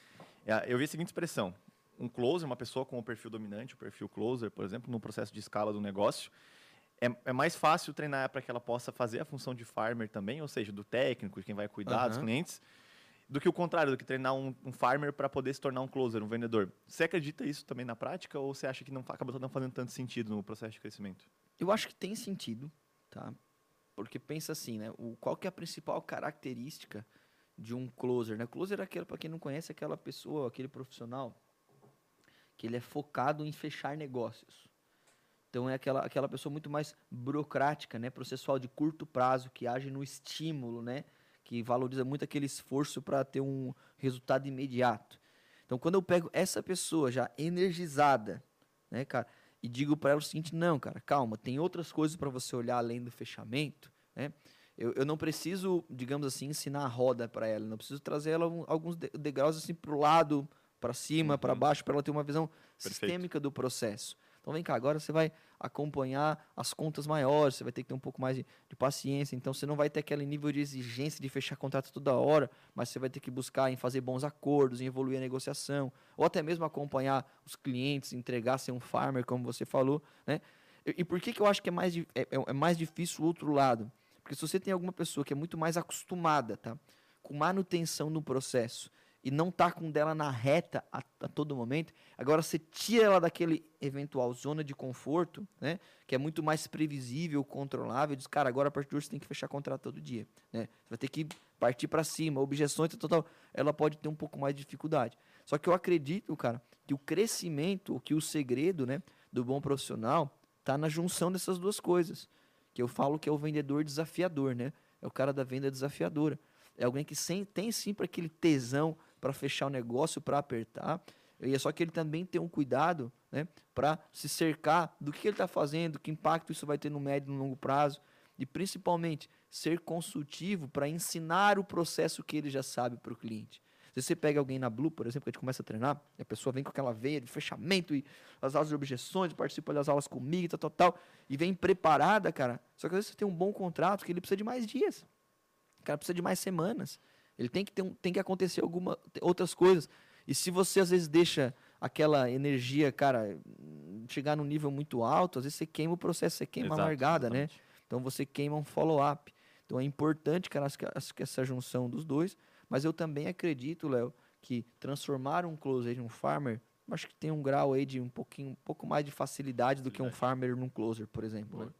é, 0.45 0.72
eu 0.72 0.77
vi 0.77 0.83
a 0.83 0.88
seguinte 0.88 1.07
expressão. 1.07 1.56
Um 2.00 2.07
closer, 2.07 2.45
uma 2.45 2.56
pessoa 2.56 2.86
com 2.86 2.98
o 2.98 3.04
perfil 3.04 3.31
dominante, 3.31 3.74
o 3.74 3.77
perfil 3.77 4.07
closer, 4.07 4.51
por 4.51 4.63
exemplo, 4.63 4.92
no 4.92 5.00
processo 5.00 5.33
de 5.33 5.39
escala 5.39 5.74
do 5.74 5.81
negócio, 5.81 6.31
é, 7.01 7.16
é 7.25 7.34
mais 7.34 7.56
fácil 7.56 7.94
treinar 7.94 8.30
para 8.30 8.42
que 8.42 8.50
ela 8.50 8.60
possa 8.60 8.92
fazer 8.92 9.19
a 9.19 9.25
função 9.25 9.56
de 9.56 9.66
farmer 9.66 10.10
também, 10.10 10.42
ou 10.42 10.48
seja, 10.48 10.72
do 10.72 10.84
técnico, 10.84 11.40
de 11.40 11.46
quem 11.46 11.56
vai 11.56 11.68
cuidar 11.68 12.07
dos 12.07 12.18
Aham. 12.18 12.25
clientes, 12.25 12.62
do 13.28 13.40
que 13.40 13.48
o 13.48 13.54
contrário, 13.54 13.92
do 13.92 13.98
que 13.98 14.04
treinar 14.04 14.34
um, 14.34 14.56
um 14.66 14.72
farmer 14.72 15.13
para 15.13 15.30
poder 15.30 15.54
se 15.54 15.62
tornar 15.62 15.81
um 15.81 15.88
closer, 15.88 16.24
um 16.24 16.28
vendedor. 16.28 16.72
Você 16.88 17.04
acredita 17.04 17.46
isso 17.46 17.66
também 17.66 17.86
na 17.86 17.96
prática 17.96 18.40
ou 18.40 18.54
você 18.54 18.66
acha 18.66 18.84
que 18.84 18.92
não 18.92 19.01
acaba 19.07 19.38
não 19.38 19.50
fazendo 19.50 19.72
tanto 19.72 19.92
sentido 19.92 20.36
no 20.36 20.44
processo 20.44 20.74
de 20.74 20.80
crescimento? 20.80 21.30
Eu 21.60 21.72
acho 21.72 21.88
que 21.88 21.96
tem 21.96 22.16
sentido, 22.16 22.72
tá? 23.10 23.34
Porque 23.96 24.18
pensa 24.18 24.54
assim, 24.54 24.78
né? 24.80 24.92
O, 24.98 25.16
qual 25.19 25.38
que 25.38 25.46
é 25.46 25.50
a 25.50 25.51
principal 25.51 26.01
característica 26.01 27.06
de 27.57 27.75
um 27.75 27.88
closer, 27.88 28.38
né? 28.38 28.48
Closer 28.48 28.80
é 28.80 28.84
aquele, 28.84 29.06
para 29.06 29.18
quem 29.18 29.30
não 29.30 29.38
conhece, 29.38 29.72
é 29.72 29.74
aquela 29.74 29.98
pessoa, 29.98 30.48
aquele 30.48 30.68
profissional 30.68 31.36
que 32.57 32.68
ele 32.68 32.78
é 32.78 32.81
focado 32.81 33.46
em 33.46 33.51
fechar 33.51 33.96
negócios. 33.96 34.69
Então 35.50 35.69
é 35.69 35.74
aquela, 35.74 36.01
aquela 36.06 36.30
pessoa 36.30 36.51
muito 36.51 36.69
mais 36.69 36.96
burocrática, 37.10 37.98
né? 37.98 38.10
Processual 38.10 38.60
de 38.60 38.68
curto 38.68 39.06
prazo, 39.06 39.50
que 39.50 39.66
age 39.66 39.90
no 39.90 40.04
estímulo, 40.04 40.81
né? 40.81 41.04
Que 41.44 41.63
valoriza 41.63 42.06
muito 42.06 42.24
aquele 42.24 42.46
esforço 42.46 43.01
para 43.01 43.24
ter 43.25 43.42
um 43.42 43.74
resultado 43.98 44.48
imediato. 44.48 45.19
Então 45.66 45.78
quando 45.80 45.96
eu 45.96 46.01
pego 46.04 46.30
essa 46.31 46.62
pessoa 46.62 47.12
já 47.12 47.30
energizada, 47.38 48.44
né, 48.90 49.06
cara, 49.06 49.28
e 49.62 49.68
digo 49.68 49.98
para 49.98 50.12
ela 50.12 50.19
o 50.19 50.24
seguinte: 50.24 50.56
não, 50.56 50.80
cara, 50.80 51.01
calma, 51.01 51.38
tem 51.38 51.60
outras 51.60 51.92
coisas 51.92 52.16
para 52.16 52.30
você 52.30 52.56
olhar 52.56 52.78
além 52.78 53.04
do 53.04 53.12
fechamento, 53.12 53.92
né? 54.16 54.31
Eu, 54.78 54.94
eu 54.94 55.06
não 55.06 55.18
preciso, 55.18 55.84
digamos 55.90 56.25
assim, 56.25 56.48
ensinar 56.48 56.86
a 56.86 56.88
roda 56.88 57.28
para 57.28 57.46
ela, 57.46 57.65
não 57.65 57.75
preciso 57.75 58.00
trazer 58.00 58.29
ela 58.32 58.46
alguns 58.68 58.96
de- 58.96 59.10
degraus 59.10 59.58
assim 59.58 59.74
para 59.74 59.94
o 59.94 60.00
lado, 60.00 60.48
para 60.79 60.94
cima, 60.94 61.38
para 61.38 61.53
Uhum. 61.53 61.60
baixo, 61.60 61.84
para 61.84 61.94
ela 61.96 62.03
ter 62.03 62.12
uma 62.12 62.24
visão 62.24 62.48
Perfeito. 62.48 62.77
sistêmica 62.77 63.39
do 63.41 63.51
processo. 63.51 64.15
Então 64.41 64.53
vem 64.53 64.63
cá, 64.63 64.74
agora 64.75 65.00
você 65.00 65.12
vai 65.12 65.31
acompanhar 65.60 66.43
as 66.55 66.74
contas 66.74 67.05
maiores, 67.05 67.55
você 67.55 67.63
vai 67.63 67.74
ter 67.74 67.84
que 67.84 67.89
ter 67.89 67.93
um 67.93 68.00
pouco 68.00 68.22
mais 68.22 68.38
de, 68.38 68.46
de 68.69 68.75
paciência, 68.75 69.36
então 69.36 69.53
você 69.53 69.65
não 69.65 69.75
vai 69.75 69.89
ter 69.89 70.00
aquele 70.00 70.25
nível 70.25 70.51
de 70.51 70.60
exigência 70.62 71.22
de 71.22 71.27
fechar 71.27 71.58
contrato 71.58 71.91
toda 71.91 72.13
hora, 72.13 72.50
mas 72.74 72.89
você 72.89 72.98
vai 73.00 73.10
ter 73.10 73.19
que 73.19 73.29
buscar 73.29 73.69
em 73.72 73.75
fazer 73.75 74.00
bons 74.01 74.24
acordos, 74.24 74.79
em 74.79 74.86
evoluir 74.86 75.17
a 75.17 75.22
negociação, 75.22 75.91
ou 76.15 76.25
até 76.25 76.41
mesmo 76.41 76.63
acompanhar 76.63 77.29
os 77.46 77.55
clientes, 77.55 78.13
entregar 78.13 78.58
ser 78.58 78.72
um 78.72 78.79
farmer, 78.79 79.25
como 79.25 79.43
você 79.43 79.65
falou, 79.65 80.01
né? 80.25 80.39
E, 80.86 80.96
e 81.00 81.03
por 81.03 81.19
que, 81.19 81.34
que 81.34 81.41
eu 81.41 81.46
acho 81.46 81.62
que 81.62 81.69
é 81.69 81.72
mais, 81.72 81.96
é, 81.98 82.01
é- 82.15 82.27
é 82.48 82.53
mais 82.53 82.77
difícil 82.77 83.24
o 83.24 83.27
outro 83.27 83.51
lado? 83.51 83.91
Porque 84.24 84.36
se 84.36 84.41
você 84.41 84.60
tem 84.60 84.72
alguma 84.72 84.93
pessoa 84.93 85.25
que 85.25 85.34
é 85.34 85.36
muito 85.36 85.58
mais 85.58 85.75
acostumada, 85.75 86.55
tá? 86.55 86.77
Com 87.22 87.34
manutenção 87.36 88.10
no 88.10 88.22
processo 88.22 88.89
e 89.24 89.30
não 89.30 89.52
tá 89.52 89.72
com 89.72 89.92
dela 89.92 90.16
na 90.16 90.32
reta 90.32 90.84
a, 90.92 91.04
a 91.20 91.28
todo 91.28 91.56
momento, 91.56 91.94
agora 92.18 92.42
você 92.42 92.58
tira 92.58 93.06
ela 93.06 93.20
daquele 93.20 93.66
eventual 93.82 94.34
zona 94.34 94.64
de 94.64 94.74
conforto, 94.74 95.46
né? 95.60 95.80
Que 96.08 96.16
é 96.16 96.18
muito 96.18 96.42
mais 96.42 96.68
previsível, 96.68 97.44
controlável, 97.44 98.16
diz, 98.16 98.28
cara, 98.28 98.48
agora 98.48 98.70
a 98.70 98.72
partir 98.72 98.90
de 98.92 98.96
hoje 98.96 99.06
você 99.08 99.12
tem 99.12 99.20
que 99.20 99.28
fechar 99.28 99.48
contrato 99.48 99.82
todo 99.82 100.02
dia, 100.02 100.28
né? 100.54 100.68
Você 100.84 100.90
vai 100.90 100.98
ter 100.98 101.10
que 101.10 101.28
partir 101.60 101.88
para 101.88 102.04
cima, 102.04 102.40
objeções, 102.40 102.92
ela 103.54 103.74
pode 103.74 103.98
ter 103.98 104.08
um 104.08 104.16
pouco 104.16 104.40
mais 104.40 104.56
de 104.56 104.64
dificuldade. 104.64 105.18
Só 105.46 105.58
que 105.58 105.68
eu 105.68 105.74
acredito, 105.74 106.36
cara, 106.38 106.62
que 106.88 106.94
o 106.94 106.98
crescimento, 106.98 108.00
que 108.00 108.14
o 108.14 108.22
segredo, 108.22 108.86
né, 108.86 109.02
do 109.32 109.44
bom 109.44 109.60
profissional 109.60 110.36
tá 110.64 110.78
na 110.78 110.88
junção 110.88 111.32
dessas 111.32 111.58
duas 111.60 111.80
coisas. 111.80 112.30
Que 112.74 112.82
eu 112.82 112.88
falo 112.88 113.20
que 113.20 113.28
é 113.28 113.32
o 113.32 113.38
vendedor 113.38 113.84
desafiador, 113.84 114.56
né? 114.56 114.72
É 115.02 115.08
o 115.08 115.12
cara 115.12 115.34
da 115.34 115.44
venda 115.44 115.70
desafiadora. 115.70 116.40
É 116.78 116.86
alguém 116.86 117.04
que 117.04 117.16
sem, 117.16 117.44
tem 117.44 117.72
sempre 117.72 118.06
aquele 118.06 118.30
tesão 118.30 118.98
para 119.20 119.34
fechar 119.34 119.68
o 119.68 119.70
negócio, 119.70 120.22
para 120.22 120.38
apertar. 120.38 121.02
E 121.42 121.54
é 121.54 121.60
só 121.60 121.72
que 121.72 121.84
ele 121.84 121.92
também 121.92 122.26
tem 122.26 122.40
um 122.40 122.48
cuidado, 122.48 123.12
né, 123.32 123.48
para 123.74 123.98
se 124.12 124.28
cercar 124.28 124.96
do 125.00 125.12
que 125.12 125.28
ele 125.28 125.34
está 125.34 125.48
fazendo, 125.48 126.00
que 126.00 126.12
impacto 126.12 126.52
isso 126.52 126.66
vai 126.66 126.78
ter 126.78 126.90
no 126.90 127.00
médio 127.00 127.30
e 127.30 127.34
no 127.34 127.40
longo 127.40 127.56
prazo. 127.56 128.02
E 128.38 128.46
principalmente 128.46 129.30
ser 129.50 129.80
consultivo 129.80 130.68
para 130.68 130.88
ensinar 130.88 131.58
o 131.58 131.64
processo 131.64 132.24
que 132.24 132.38
ele 132.38 132.50
já 132.50 132.64
sabe 132.64 132.98
para 132.98 133.14
o 133.14 133.16
cliente. 133.16 133.62
Se 133.94 134.02
você 134.02 134.16
pega 134.16 134.40
alguém 134.40 134.60
na 134.60 134.70
Blue, 134.70 134.92
por 134.92 135.08
exemplo, 135.08 135.26
que 135.26 135.30
a 135.30 135.32
gente 135.32 135.40
começa 135.40 135.62
a 135.62 135.66
treinar, 135.66 136.02
a 136.18 136.26
pessoa 136.26 136.54
vem 136.54 136.64
com 136.64 136.70
aquela 136.70 136.94
veia 136.94 137.20
de 137.20 137.30
fechamento 137.30 137.96
e 137.96 138.06
as 138.42 138.56
aulas 138.56 138.70
de 138.70 138.76
objeções, 138.76 139.34
participa 139.34 139.74
das 139.74 139.90
aulas 139.90 140.08
comigo 140.08 140.48
tal, 140.50 140.60
tal, 140.60 140.70
tal, 140.70 141.00
e 141.30 141.36
vem 141.36 141.54
preparada, 141.54 142.32
cara. 142.32 142.62
Só 142.76 142.88
que 142.88 142.96
às 142.96 143.00
vezes 143.00 143.12
você 143.12 143.16
tem 143.16 143.28
um 143.28 143.34
bom 143.34 143.52
contrato 143.52 144.06
que 144.06 144.12
ele 144.12 144.22
precisa 144.22 144.38
de 144.38 144.44
mais 144.44 144.66
dias. 144.66 145.06
O 145.80 145.84
cara 145.84 145.98
precisa 145.98 146.14
de 146.14 146.22
mais 146.22 146.40
semanas. 146.40 147.00
Ele 147.39 147.48
tem 147.48 147.63
que, 147.63 147.72
ter 147.72 147.81
um, 147.81 147.93
tem 147.93 148.12
que 148.12 148.19
acontecer 148.19 148.62
alguma, 148.62 149.00
outras 149.22 149.53
coisas. 149.53 149.88
E 150.27 150.36
se 150.36 150.51
você 150.51 150.81
às 150.81 150.89
vezes 150.89 151.08
deixa 151.08 151.55
aquela 151.79 152.29
energia, 152.29 152.91
cara, 152.91 153.39
chegar 154.10 154.36
num 154.36 154.43
nível 154.43 154.69
muito 154.69 155.01
alto, 155.01 155.39
às 155.39 155.46
vezes 155.46 155.58
você 155.58 155.65
queima 155.65 155.93
o 155.93 155.98
processo, 155.98 156.36
você 156.36 156.46
queima 156.46 156.67
Exato, 156.67 156.81
a 156.81 156.84
largada, 156.84 157.29
né? 157.29 157.43
exatamente. 157.43 157.58
né? 157.58 157.84
Então 157.88 158.00
você 158.01 158.25
queima 158.25 158.58
um 158.58 158.63
follow-up. 158.63 159.34
Então 159.65 159.79
é 159.79 159.84
importante, 159.84 160.50
cara, 160.50 160.67
essa 161.17 161.46
junção 161.46 161.89
dos 161.89 162.03
dois. 162.03 162.38
Mas 162.67 162.84
eu 162.84 162.91
também 162.91 163.27
acredito, 163.27 163.88
Léo, 163.88 164.13
que 164.41 164.63
transformar 164.79 165.46
um 165.46 165.55
closer 165.55 165.98
em 165.98 166.01
um 166.01 166.10
farmer, 166.10 166.62
acho 166.91 167.08
que 167.08 167.15
tem 167.15 167.31
um 167.31 167.41
grau 167.41 167.74
aí 167.74 167.86
de 167.86 168.00
um 168.01 168.10
pouquinho, 168.10 168.51
um 168.51 168.58
pouco 168.65 168.86
mais 168.86 169.05
de 169.05 169.12
facilidade 169.12 169.81
do 169.81 169.89
que 169.89 170.01
um 170.01 170.12
farmer 170.12 170.55
num 170.55 170.69
closer, 170.69 171.08
por 171.08 171.24
exemplo. 171.24 171.65
Né? 171.65 171.72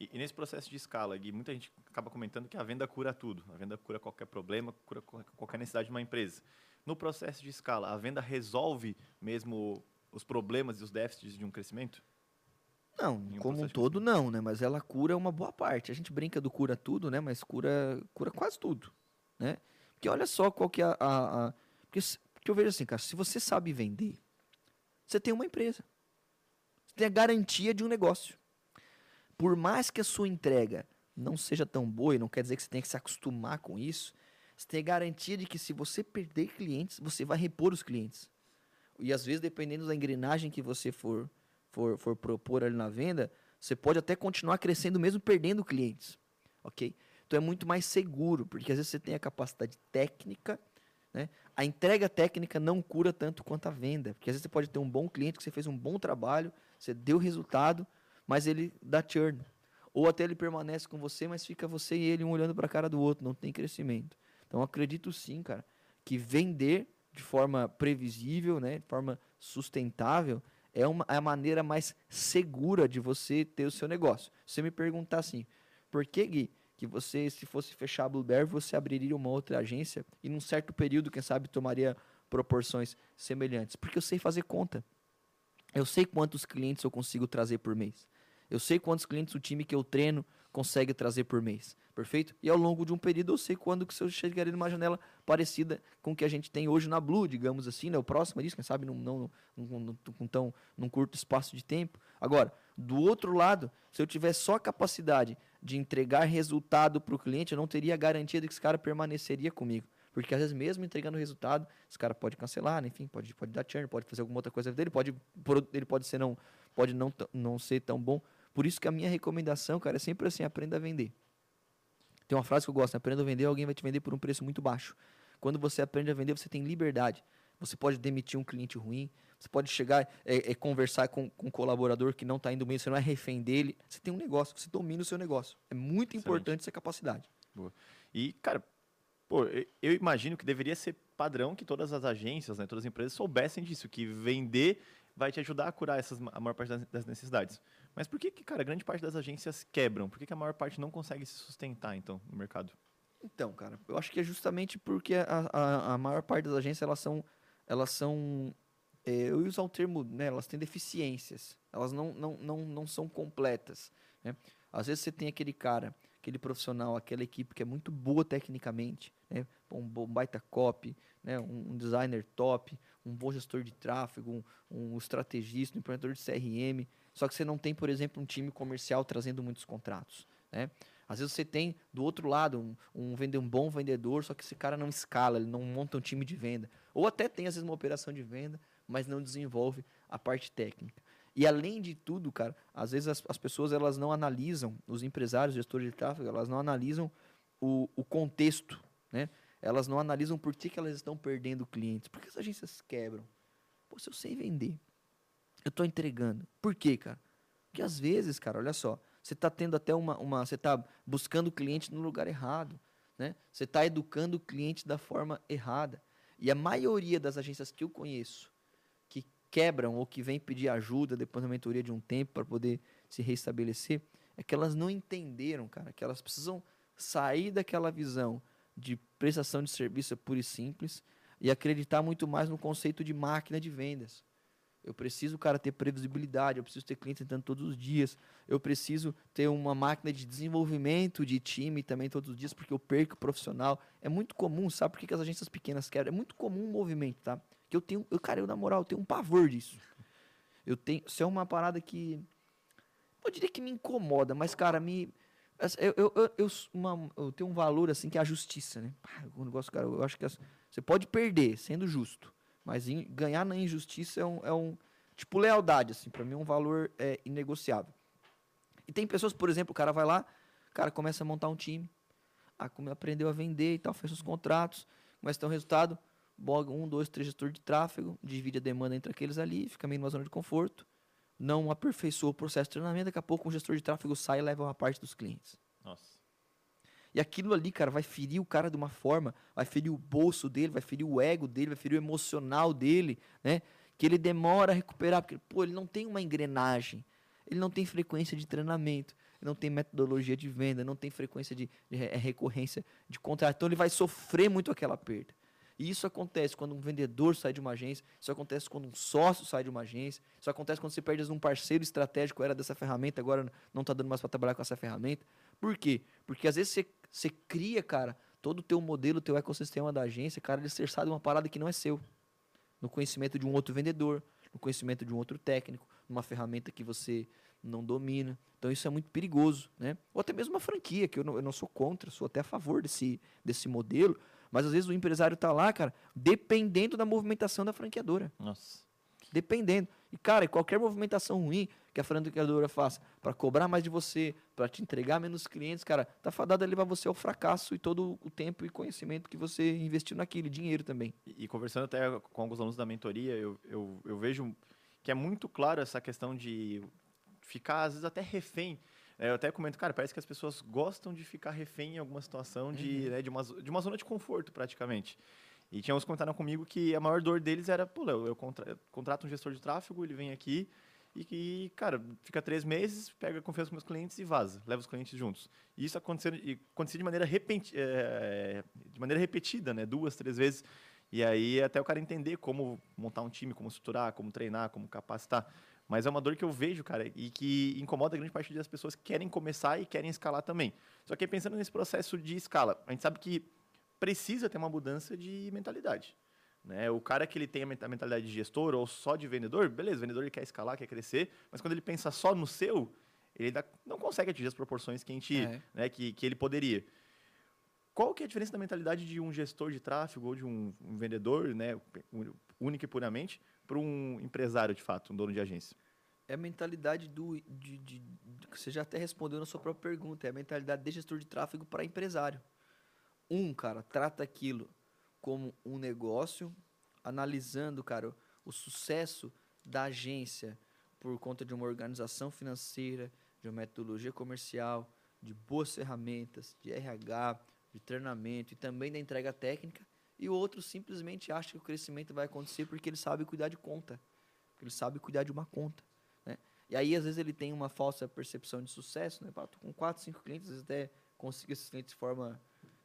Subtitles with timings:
[0.00, 3.12] E, e, nesse processo de escala, Gui, muita gente acaba comentando que a venda cura
[3.12, 3.44] tudo.
[3.52, 6.42] A venda cura qualquer problema, cura qualquer necessidade de uma empresa.
[6.86, 11.50] No processo de escala, a venda resolve mesmo os problemas e os déficits de um
[11.50, 12.02] crescimento?
[12.98, 14.40] Não, um como um todo não, né?
[14.40, 15.92] Mas ela cura uma boa parte.
[15.92, 17.20] A gente brinca do cura tudo, né?
[17.20, 18.92] Mas cura, cura quase tudo,
[19.38, 19.58] né?
[19.94, 20.96] Porque olha só qual que é a...
[20.98, 21.54] a, a...
[21.82, 22.00] Porque,
[22.34, 24.18] porque eu vejo assim, cara, se você sabe vender,
[25.06, 25.84] você tem uma empresa.
[26.86, 28.36] Você tem a garantia de um negócio.
[29.38, 30.84] Por mais que a sua entrega
[31.16, 33.78] não seja tão boa, e não quer dizer que você tenha que se acostumar com
[33.78, 34.12] isso,
[34.56, 38.28] você tem a garantia de que se você perder clientes, você vai repor os clientes.
[38.98, 41.30] E às vezes, dependendo da engrenagem que você for
[41.70, 43.30] for, for propor ali na venda,
[43.60, 46.18] você pode até continuar crescendo mesmo perdendo clientes,
[46.62, 46.94] ok?
[47.26, 50.58] Então é muito mais seguro, porque às vezes você tem a capacidade técnica,
[51.12, 51.28] né?
[51.56, 54.78] A entrega técnica não cura tanto quanto a venda, porque às vezes você pode ter
[54.78, 57.86] um bom cliente que você fez um bom trabalho, você deu resultado,
[58.28, 59.40] mas ele dá churn.
[59.92, 62.68] Ou até ele permanece com você, mas fica você e ele um olhando para a
[62.68, 64.16] cara do outro, não tem crescimento.
[64.46, 65.64] Então acredito sim, cara,
[66.04, 70.40] que vender de forma previsível, né, de forma sustentável,
[70.72, 74.30] é, uma, é a maneira mais segura de você ter o seu negócio.
[74.46, 75.44] Se você me perguntar assim,
[75.90, 80.04] por que, Gui, que você, se fosse fechar a Blueberry, você abriria uma outra agência
[80.22, 81.96] e num certo período, quem sabe, tomaria
[82.30, 83.74] proporções semelhantes?
[83.74, 84.84] Porque eu sei fazer conta.
[85.74, 88.06] Eu sei quantos clientes eu consigo trazer por mês.
[88.50, 91.76] Eu sei quantos clientes o time que eu treino consegue trazer por mês.
[91.94, 92.34] Perfeito?
[92.42, 95.82] E ao longo de um período eu sei quando que eu chegaria numa janela parecida
[96.00, 97.98] com o que a gente tem hoje na Blue, digamos assim, né?
[97.98, 101.98] o próximo disso, quem sabe, não, não, não, tão, num curto espaço de tempo.
[102.20, 107.18] Agora, do outro lado, se eu tiver só a capacidade de entregar resultado para o
[107.18, 109.86] cliente, eu não teria garantia de que esse cara permaneceria comigo.
[110.12, 112.88] Porque às vezes, mesmo entregando resultado, esse cara pode cancelar, né?
[112.88, 115.14] enfim, pode, pode dar churn, pode fazer alguma outra coisa dele, pode,
[115.72, 116.36] ele pode ser não,
[116.74, 118.20] pode não, não ser tão bom.
[118.52, 121.12] Por isso que a minha recomendação, cara, é sempre assim: aprenda a vender.
[122.26, 122.98] Tem uma frase que eu gosto, né?
[122.98, 124.94] aprenda a vender, alguém vai te vender por um preço muito baixo.
[125.40, 127.24] Quando você aprende a vender, você tem liberdade.
[127.60, 131.48] Você pode demitir um cliente ruim, você pode chegar e é, é, conversar com, com
[131.48, 133.76] um colaborador que não está indo bem, você não é refém dele.
[133.88, 135.56] Você tem um negócio, você domina o seu negócio.
[135.70, 136.24] É muito Excelente.
[136.24, 137.28] importante essa capacidade.
[137.54, 137.72] Boa.
[138.14, 138.62] E, cara,
[139.28, 139.44] pô,
[139.82, 143.64] eu imagino que deveria ser padrão que todas as agências, né, todas as empresas soubessem
[143.64, 144.80] disso, que vender
[145.16, 147.60] vai te ajudar a curar essas, a maior parte das necessidades.
[147.98, 150.08] Mas por que, que, cara, grande parte das agências quebram?
[150.08, 152.72] Por que, que a maior parte não consegue se sustentar, então, no mercado?
[153.20, 156.82] Então, cara, eu acho que é justamente porque a, a, a maior parte das agências,
[156.82, 157.24] elas são,
[157.66, 158.54] elas são
[159.04, 163.08] é, eu uso o termo, né, elas têm deficiências, elas não, não, não, não são
[163.08, 163.90] completas.
[164.22, 164.36] Né?
[164.72, 169.12] Às vezes você tem aquele cara, aquele profissional, aquela equipe que é muito boa tecnicamente,
[169.28, 169.44] né?
[169.72, 171.36] um, um baita copy, né?
[171.40, 176.22] um, um designer top, um bom gestor de tráfego, um, um estrategista, um empreendedor de
[176.22, 176.86] CRM,
[177.18, 180.24] só que você não tem, por exemplo, um time comercial trazendo muitos contratos.
[180.52, 180.70] Né?
[181.08, 184.54] Às vezes você tem do outro lado um, um, um bom vendedor, só que esse
[184.54, 186.70] cara não escala, ele não monta um time de venda.
[186.94, 191.02] Ou até tem, às vezes, uma operação de venda, mas não desenvolve a parte técnica.
[191.34, 195.56] E além de tudo, cara, às vezes as, as pessoas elas não analisam, os empresários,
[195.56, 197.10] gestores de tráfego, elas não analisam
[197.60, 199.28] o, o contexto, né?
[199.60, 203.24] Elas não analisam por que, que elas estão perdendo clientes, por que as agências quebram.
[203.88, 204.78] Pô, se eu sei vender,
[205.68, 206.46] eu estou entregando.
[206.60, 207.18] Por quê, cara?
[207.70, 211.48] Porque às vezes, cara, olha só, você está tendo até uma, uma você está buscando
[211.48, 212.78] o cliente no lugar errado,
[213.16, 213.34] né?
[213.52, 216.02] Você está educando o cliente da forma errada.
[216.38, 218.50] E a maioria das agências que eu conheço
[219.08, 222.80] que quebram ou que vêm pedir ajuda depois da mentoria de um tempo para poder
[223.08, 224.00] se restabelecer,
[224.36, 226.62] é que elas não entenderam, cara, que elas precisam
[226.96, 228.40] sair daquela visão
[228.76, 231.02] de prestação de serviço pura e simples
[231.40, 234.24] e acreditar muito mais no conceito de máquina de vendas.
[234.84, 238.16] Eu preciso, cara, ter previsibilidade, eu preciso ter clientes entrando todos os dias,
[238.46, 242.78] eu preciso ter uma máquina de desenvolvimento de time também todos os dias, porque eu
[242.78, 243.78] perco profissional.
[244.00, 246.08] É muito comum, sabe por que as agências pequenas querem?
[246.08, 247.40] É muito comum um movimento, tá?
[247.68, 249.78] Que eu tenho, eu, cara, eu na moral, eu tenho um pavor disso.
[250.64, 252.22] Eu tenho, isso é uma parada que
[253.24, 255.12] eu diria que me incomoda, mas cara, me
[255.78, 258.94] Eu, eu, eu, eu, uma, eu tenho um valor assim que é a justiça, né?
[259.34, 260.24] O negócio, cara, eu acho que
[260.70, 262.32] você pode perder sendo justo,
[262.68, 264.76] mas in, ganhar na injustiça é um, é um
[265.16, 267.90] tipo lealdade, assim, para mim é um valor é, inegociável.
[268.86, 270.26] E tem pessoas, por exemplo, o cara vai lá,
[270.70, 271.88] o cara começa a montar um time,
[272.58, 274.86] a, aprendeu a vender e tal, fez os contratos,
[275.18, 275.98] começa a ter um resultado,
[276.36, 280.00] boga um, dois, três gestor de tráfego, divide a demanda entre aqueles ali, fica meio
[280.00, 280.86] numa zona de conforto
[281.38, 284.42] não aperfeiçoou o processo de treinamento, daqui a pouco um gestor de tráfego sai e
[284.42, 285.56] leva uma parte dos clientes.
[285.84, 286.17] Nossa.
[287.18, 290.48] E aquilo ali, cara, vai ferir o cara de uma forma, vai ferir o bolso
[290.48, 293.60] dele, vai ferir o ego dele, vai ferir o emocional dele, né?
[293.96, 297.04] Que ele demora a recuperar, porque, pô, ele não tem uma engrenagem,
[297.44, 301.68] ele não tem frequência de treinamento, não tem metodologia de venda, não tem frequência de,
[301.90, 305.34] de recorrência de contrato, então ele vai sofrer muito aquela perda.
[305.78, 309.46] E isso acontece quando um vendedor sai de uma agência, isso acontece quando um sócio
[309.46, 313.20] sai de uma agência, isso acontece quando você perde um parceiro estratégico, era dessa ferramenta,
[313.20, 315.24] agora não está dando mais para trabalhar com essa ferramenta.
[315.60, 316.02] Por quê?
[316.26, 320.40] Porque às vezes você, você cria, cara, todo o teu modelo, teu ecossistema da agência,
[320.40, 322.00] cara, ele ser de uma parada que não é seu.
[322.80, 326.82] No conhecimento de um outro vendedor, no conhecimento de um outro técnico, numa ferramenta que
[326.82, 327.28] você
[327.62, 328.38] não domina.
[328.58, 329.96] Então isso é muito perigoso, né?
[330.12, 332.44] Ou até mesmo uma franquia, que eu não, eu não sou contra, sou até a
[332.44, 334.18] favor desse, desse modelo,
[334.50, 338.32] mas às vezes o empresário está lá, cara, dependendo da movimentação da franqueadora.
[338.38, 338.86] Nossa.
[339.32, 339.88] Dependendo.
[340.10, 344.68] E, cara, qualquer movimentação ruim que a franqueadora faça para cobrar mais de você, para
[344.68, 348.30] te entregar menos clientes, cara, tá fadado a levar você ao fracasso e todo o
[348.30, 351.12] tempo e conhecimento que você investiu naquele, dinheiro também.
[351.26, 354.54] E, e conversando até com alguns alunos da mentoria, eu, eu, eu vejo
[355.02, 356.82] que é muito claro essa questão de
[357.40, 358.78] ficar, às vezes, até refém
[359.18, 362.72] eu até comento, cara, parece que as pessoas gostam de ficar refém em alguma situação
[362.72, 363.10] de, uhum.
[363.10, 365.18] né, de, uma, de uma zona de conforto, praticamente.
[365.70, 368.36] E tinha uns que comentaram comigo que a maior dor deles era, pô, eu, eu
[368.36, 370.68] contra, contrato um gestor de tráfego, ele vem aqui
[371.14, 374.86] e que, cara, fica três meses, pega confiança com meus clientes e vaza, leva os
[374.86, 375.50] clientes juntos.
[375.76, 379.84] E isso acontecia, de, maneira repenti, é, de maneira repetida, né?
[379.84, 380.62] Duas, três vezes.
[381.10, 384.86] E aí até o cara entender como montar um time, como estruturar, como treinar, como
[384.86, 385.52] capacitar.
[385.88, 388.94] Mas é uma dor que eu vejo, cara, e que incomoda grande parte das pessoas
[388.94, 390.72] que querem começar e querem escalar também.
[391.06, 393.42] Só que pensando nesse processo de escala, a gente sabe que
[393.98, 396.14] precisa ter uma mudança de mentalidade.
[396.62, 396.90] Né?
[396.90, 400.00] O cara que ele tem a mentalidade de gestor ou só de vendedor, beleza, o
[400.00, 402.92] vendedor ele quer escalar, quer crescer, mas quando ele pensa só no seu,
[403.34, 403.52] ele
[403.86, 405.62] não consegue atingir as proporções que, a gente, é.
[405.72, 406.84] né, que, que ele poderia.
[407.94, 410.72] Qual que é a diferença da mentalidade de um gestor de tráfego ou de um,
[410.80, 411.80] um vendedor, né,
[412.60, 415.76] único e puramente, para um empresário, de fato, um dono de agência?
[416.28, 417.40] É a mentalidade do.
[417.40, 418.18] De, de, de,
[418.54, 420.26] você já até respondeu na sua própria pergunta.
[420.26, 422.40] É a mentalidade de gestor de tráfego para empresário.
[423.30, 424.70] Um, cara, trata aquilo
[425.20, 426.54] como um negócio,
[427.02, 428.14] analisando, cara,
[428.44, 429.32] o sucesso
[429.64, 430.58] da agência
[431.00, 437.40] por conta de uma organização financeira, de uma metodologia comercial, de boas ferramentas, de RH,
[437.72, 439.86] de treinamento e também da entrega técnica
[440.18, 443.56] e o outro simplesmente acha que o crescimento vai acontecer porque ele sabe cuidar de
[443.56, 444.00] conta,
[444.60, 445.84] ele sabe cuidar de uma conta.
[446.68, 449.30] E aí, às vezes, ele tem uma falsa percepção de sucesso, né?
[449.30, 452.40] Pá, com quatro, cinco clientes, às vezes até conseguiu esses clientes de forma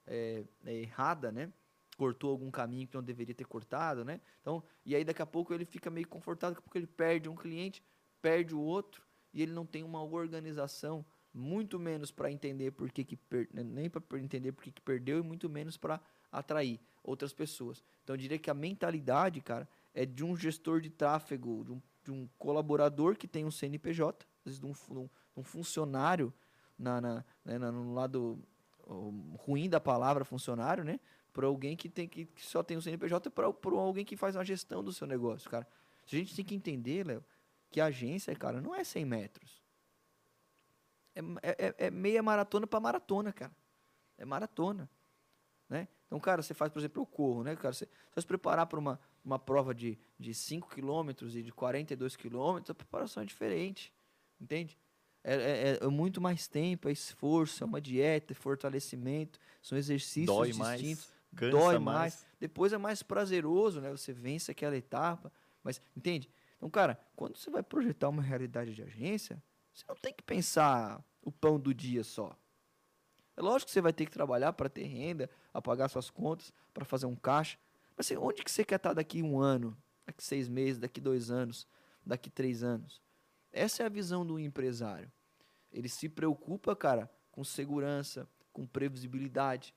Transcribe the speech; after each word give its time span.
é, 0.07 0.43
é, 0.65 0.73
errada, 0.75 1.31
né? 1.31 1.51
Cortou 1.97 2.31
algum 2.31 2.49
caminho 2.49 2.87
que 2.87 2.95
não 2.95 3.03
deveria 3.03 3.35
ter 3.35 3.45
cortado, 3.45 4.03
né? 4.03 4.21
Então, 4.41 4.63
e 4.85 4.95
aí 4.95 5.03
daqui 5.03 5.21
a 5.21 5.25
pouco 5.25 5.53
ele 5.53 5.65
fica 5.65 5.89
meio 5.89 6.07
confortável, 6.07 6.61
pouco 6.61 6.77
ele 6.77 6.87
perde 6.87 7.29
um 7.29 7.35
cliente, 7.35 7.83
perde 8.21 8.55
o 8.55 8.59
outro, 8.59 9.03
e 9.33 9.41
ele 9.41 9.51
não 9.51 9.65
tem 9.65 9.83
uma 9.83 10.01
organização, 10.01 11.05
muito 11.33 11.79
menos 11.79 12.11
para 12.11 12.31
entender 12.31 12.71
por 12.71 12.91
que, 12.91 13.03
que 13.03 13.15
per... 13.15 13.49
Né? 13.51 13.63
nem 13.63 13.89
para 13.89 14.19
entender 14.19 14.51
por 14.51 14.63
que, 14.63 14.71
que 14.71 14.81
perdeu, 14.81 15.19
e 15.19 15.21
muito 15.21 15.49
menos 15.49 15.77
para 15.77 15.99
atrair 16.31 16.79
outras 17.03 17.33
pessoas. 17.33 17.83
Então 18.03 18.15
eu 18.15 18.17
diria 18.17 18.39
que 18.39 18.49
a 18.49 18.53
mentalidade, 18.53 19.41
cara, 19.41 19.67
é 19.93 20.05
de 20.05 20.23
um 20.23 20.35
gestor 20.35 20.79
de 20.79 20.89
tráfego, 20.89 21.63
de 21.63 21.71
um, 21.71 21.81
de 22.03 22.11
um 22.11 22.27
colaborador 22.37 23.15
que 23.15 23.27
tem 23.27 23.45
um 23.45 23.51
CNPJ, 23.51 24.25
às 24.39 24.43
vezes 24.45 24.59
de 24.59 24.65
um, 24.65 25.09
um 25.35 25.43
funcionário 25.43 26.33
na, 26.77 26.99
na, 26.99 27.25
né, 27.45 27.57
no 27.57 27.93
lado 27.93 28.43
ruim 29.45 29.69
da 29.69 29.79
palavra 29.79 30.25
funcionário, 30.25 30.83
né? 30.83 30.99
Para 31.31 31.47
alguém 31.47 31.75
que 31.75 31.89
tem 31.89 32.07
que, 32.07 32.25
que, 32.25 32.45
só 32.45 32.61
tem 32.61 32.77
um 32.77 32.81
CNPJ 32.81 33.29
para 33.31 33.45
alguém 33.45 34.05
que 34.05 34.17
faz 34.17 34.35
uma 34.35 34.43
gestão 34.45 34.83
do 34.83 34.91
seu 34.91 35.07
negócio, 35.07 35.49
cara. 35.49 35.67
A 36.05 36.15
gente 36.15 36.35
tem 36.35 36.43
que 36.43 36.53
entender, 36.53 37.05
Léo, 37.05 37.23
que 37.71 37.79
a 37.79 37.85
agência, 37.85 38.35
cara, 38.35 38.61
não 38.61 38.75
é 38.75 38.83
100 38.83 39.05
metros. 39.05 39.63
É, 41.15 41.21
é, 41.41 41.75
é 41.87 41.91
meia 41.91 42.21
maratona 42.21 42.67
para 42.67 42.79
maratona, 42.79 43.31
cara. 43.31 43.55
É 44.17 44.25
maratona. 44.25 44.89
Né? 45.69 45.87
Então, 46.05 46.19
cara, 46.19 46.41
você 46.41 46.53
faz, 46.53 46.71
por 46.71 46.79
exemplo, 46.79 47.01
o 47.01 47.05
corro, 47.05 47.43
né? 47.43 47.55
Cara, 47.55 47.73
você, 47.73 47.87
você 48.11 48.21
se 48.21 48.27
preparar 48.27 48.67
para 48.67 48.77
uma, 48.77 48.99
uma 49.23 49.39
prova 49.39 49.73
de, 49.73 49.97
de 50.19 50.33
5 50.33 50.67
km 50.69 51.09
e 51.33 51.41
de 51.41 51.51
42 51.51 52.15
km, 52.15 52.59
a 52.67 52.73
preparação 52.73 53.23
é 53.23 53.25
diferente, 53.25 53.93
entende? 54.39 54.77
É, 55.23 55.35
é, 55.35 55.79
é, 55.81 55.87
muito 55.87 56.19
mais 56.19 56.47
tempo, 56.47 56.89
é 56.89 56.91
esforço, 56.91 57.63
é 57.63 57.65
uma 57.65 57.79
dieta, 57.79 58.33
é 58.33 58.35
fortalecimento, 58.35 59.39
são 59.61 59.77
exercícios 59.77 60.25
dói 60.25 60.51
distintos. 60.51 61.13
Mais, 61.31 61.51
dói 61.51 61.79
mais. 61.79 61.97
mais. 61.97 62.25
Depois 62.39 62.73
é 62.73 62.77
mais 62.77 63.01
prazeroso, 63.01 63.79
né? 63.79 63.89
Você 63.91 64.11
vence 64.11 64.51
aquela 64.51 64.75
etapa, 64.75 65.31
mas 65.63 65.81
entende? 65.95 66.29
Então, 66.57 66.69
cara, 66.69 66.99
quando 67.15 67.37
você 67.37 67.49
vai 67.49 67.63
projetar 67.63 68.09
uma 68.09 68.21
realidade 68.21 68.75
de 68.75 68.81
agência, 68.83 69.41
você 69.73 69.85
não 69.87 69.95
tem 69.95 70.13
que 70.13 70.21
pensar 70.21 71.03
o 71.21 71.31
pão 71.31 71.57
do 71.57 71.73
dia 71.73 72.03
só. 72.03 72.37
É 73.35 73.41
lógico 73.41 73.67
que 73.67 73.73
você 73.73 73.81
vai 73.81 73.93
ter 73.93 74.05
que 74.05 74.11
trabalhar 74.11 74.53
para 74.53 74.69
ter 74.69 74.83
renda, 74.83 75.29
a 75.53 75.61
pagar 75.61 75.89
suas 75.89 76.09
contas, 76.09 76.53
para 76.73 76.85
fazer 76.85 77.05
um 77.05 77.15
caixa. 77.15 77.57
Mas 77.95 78.07
assim, 78.07 78.17
onde 78.17 78.43
que 78.43 78.51
você 78.51 78.63
quer 78.63 78.75
estar 78.75 78.93
daqui 78.93 79.21
um 79.21 79.39
ano, 79.39 79.77
daqui 80.05 80.23
seis 80.23 80.49
meses, 80.49 80.79
daqui 80.79 80.99
dois 80.99 81.29
anos, 81.29 81.67
daqui 82.05 82.29
três 82.29 82.63
anos? 82.63 83.01
Essa 83.51 83.83
é 83.83 83.85
a 83.85 83.89
visão 83.89 84.25
do 84.25 84.39
empresário. 84.39 85.11
Ele 85.71 85.87
se 85.89 86.09
preocupa, 86.09 86.75
cara, 86.75 87.09
com 87.31 87.43
segurança, 87.43 88.27
com 88.51 88.65
previsibilidade. 88.65 89.73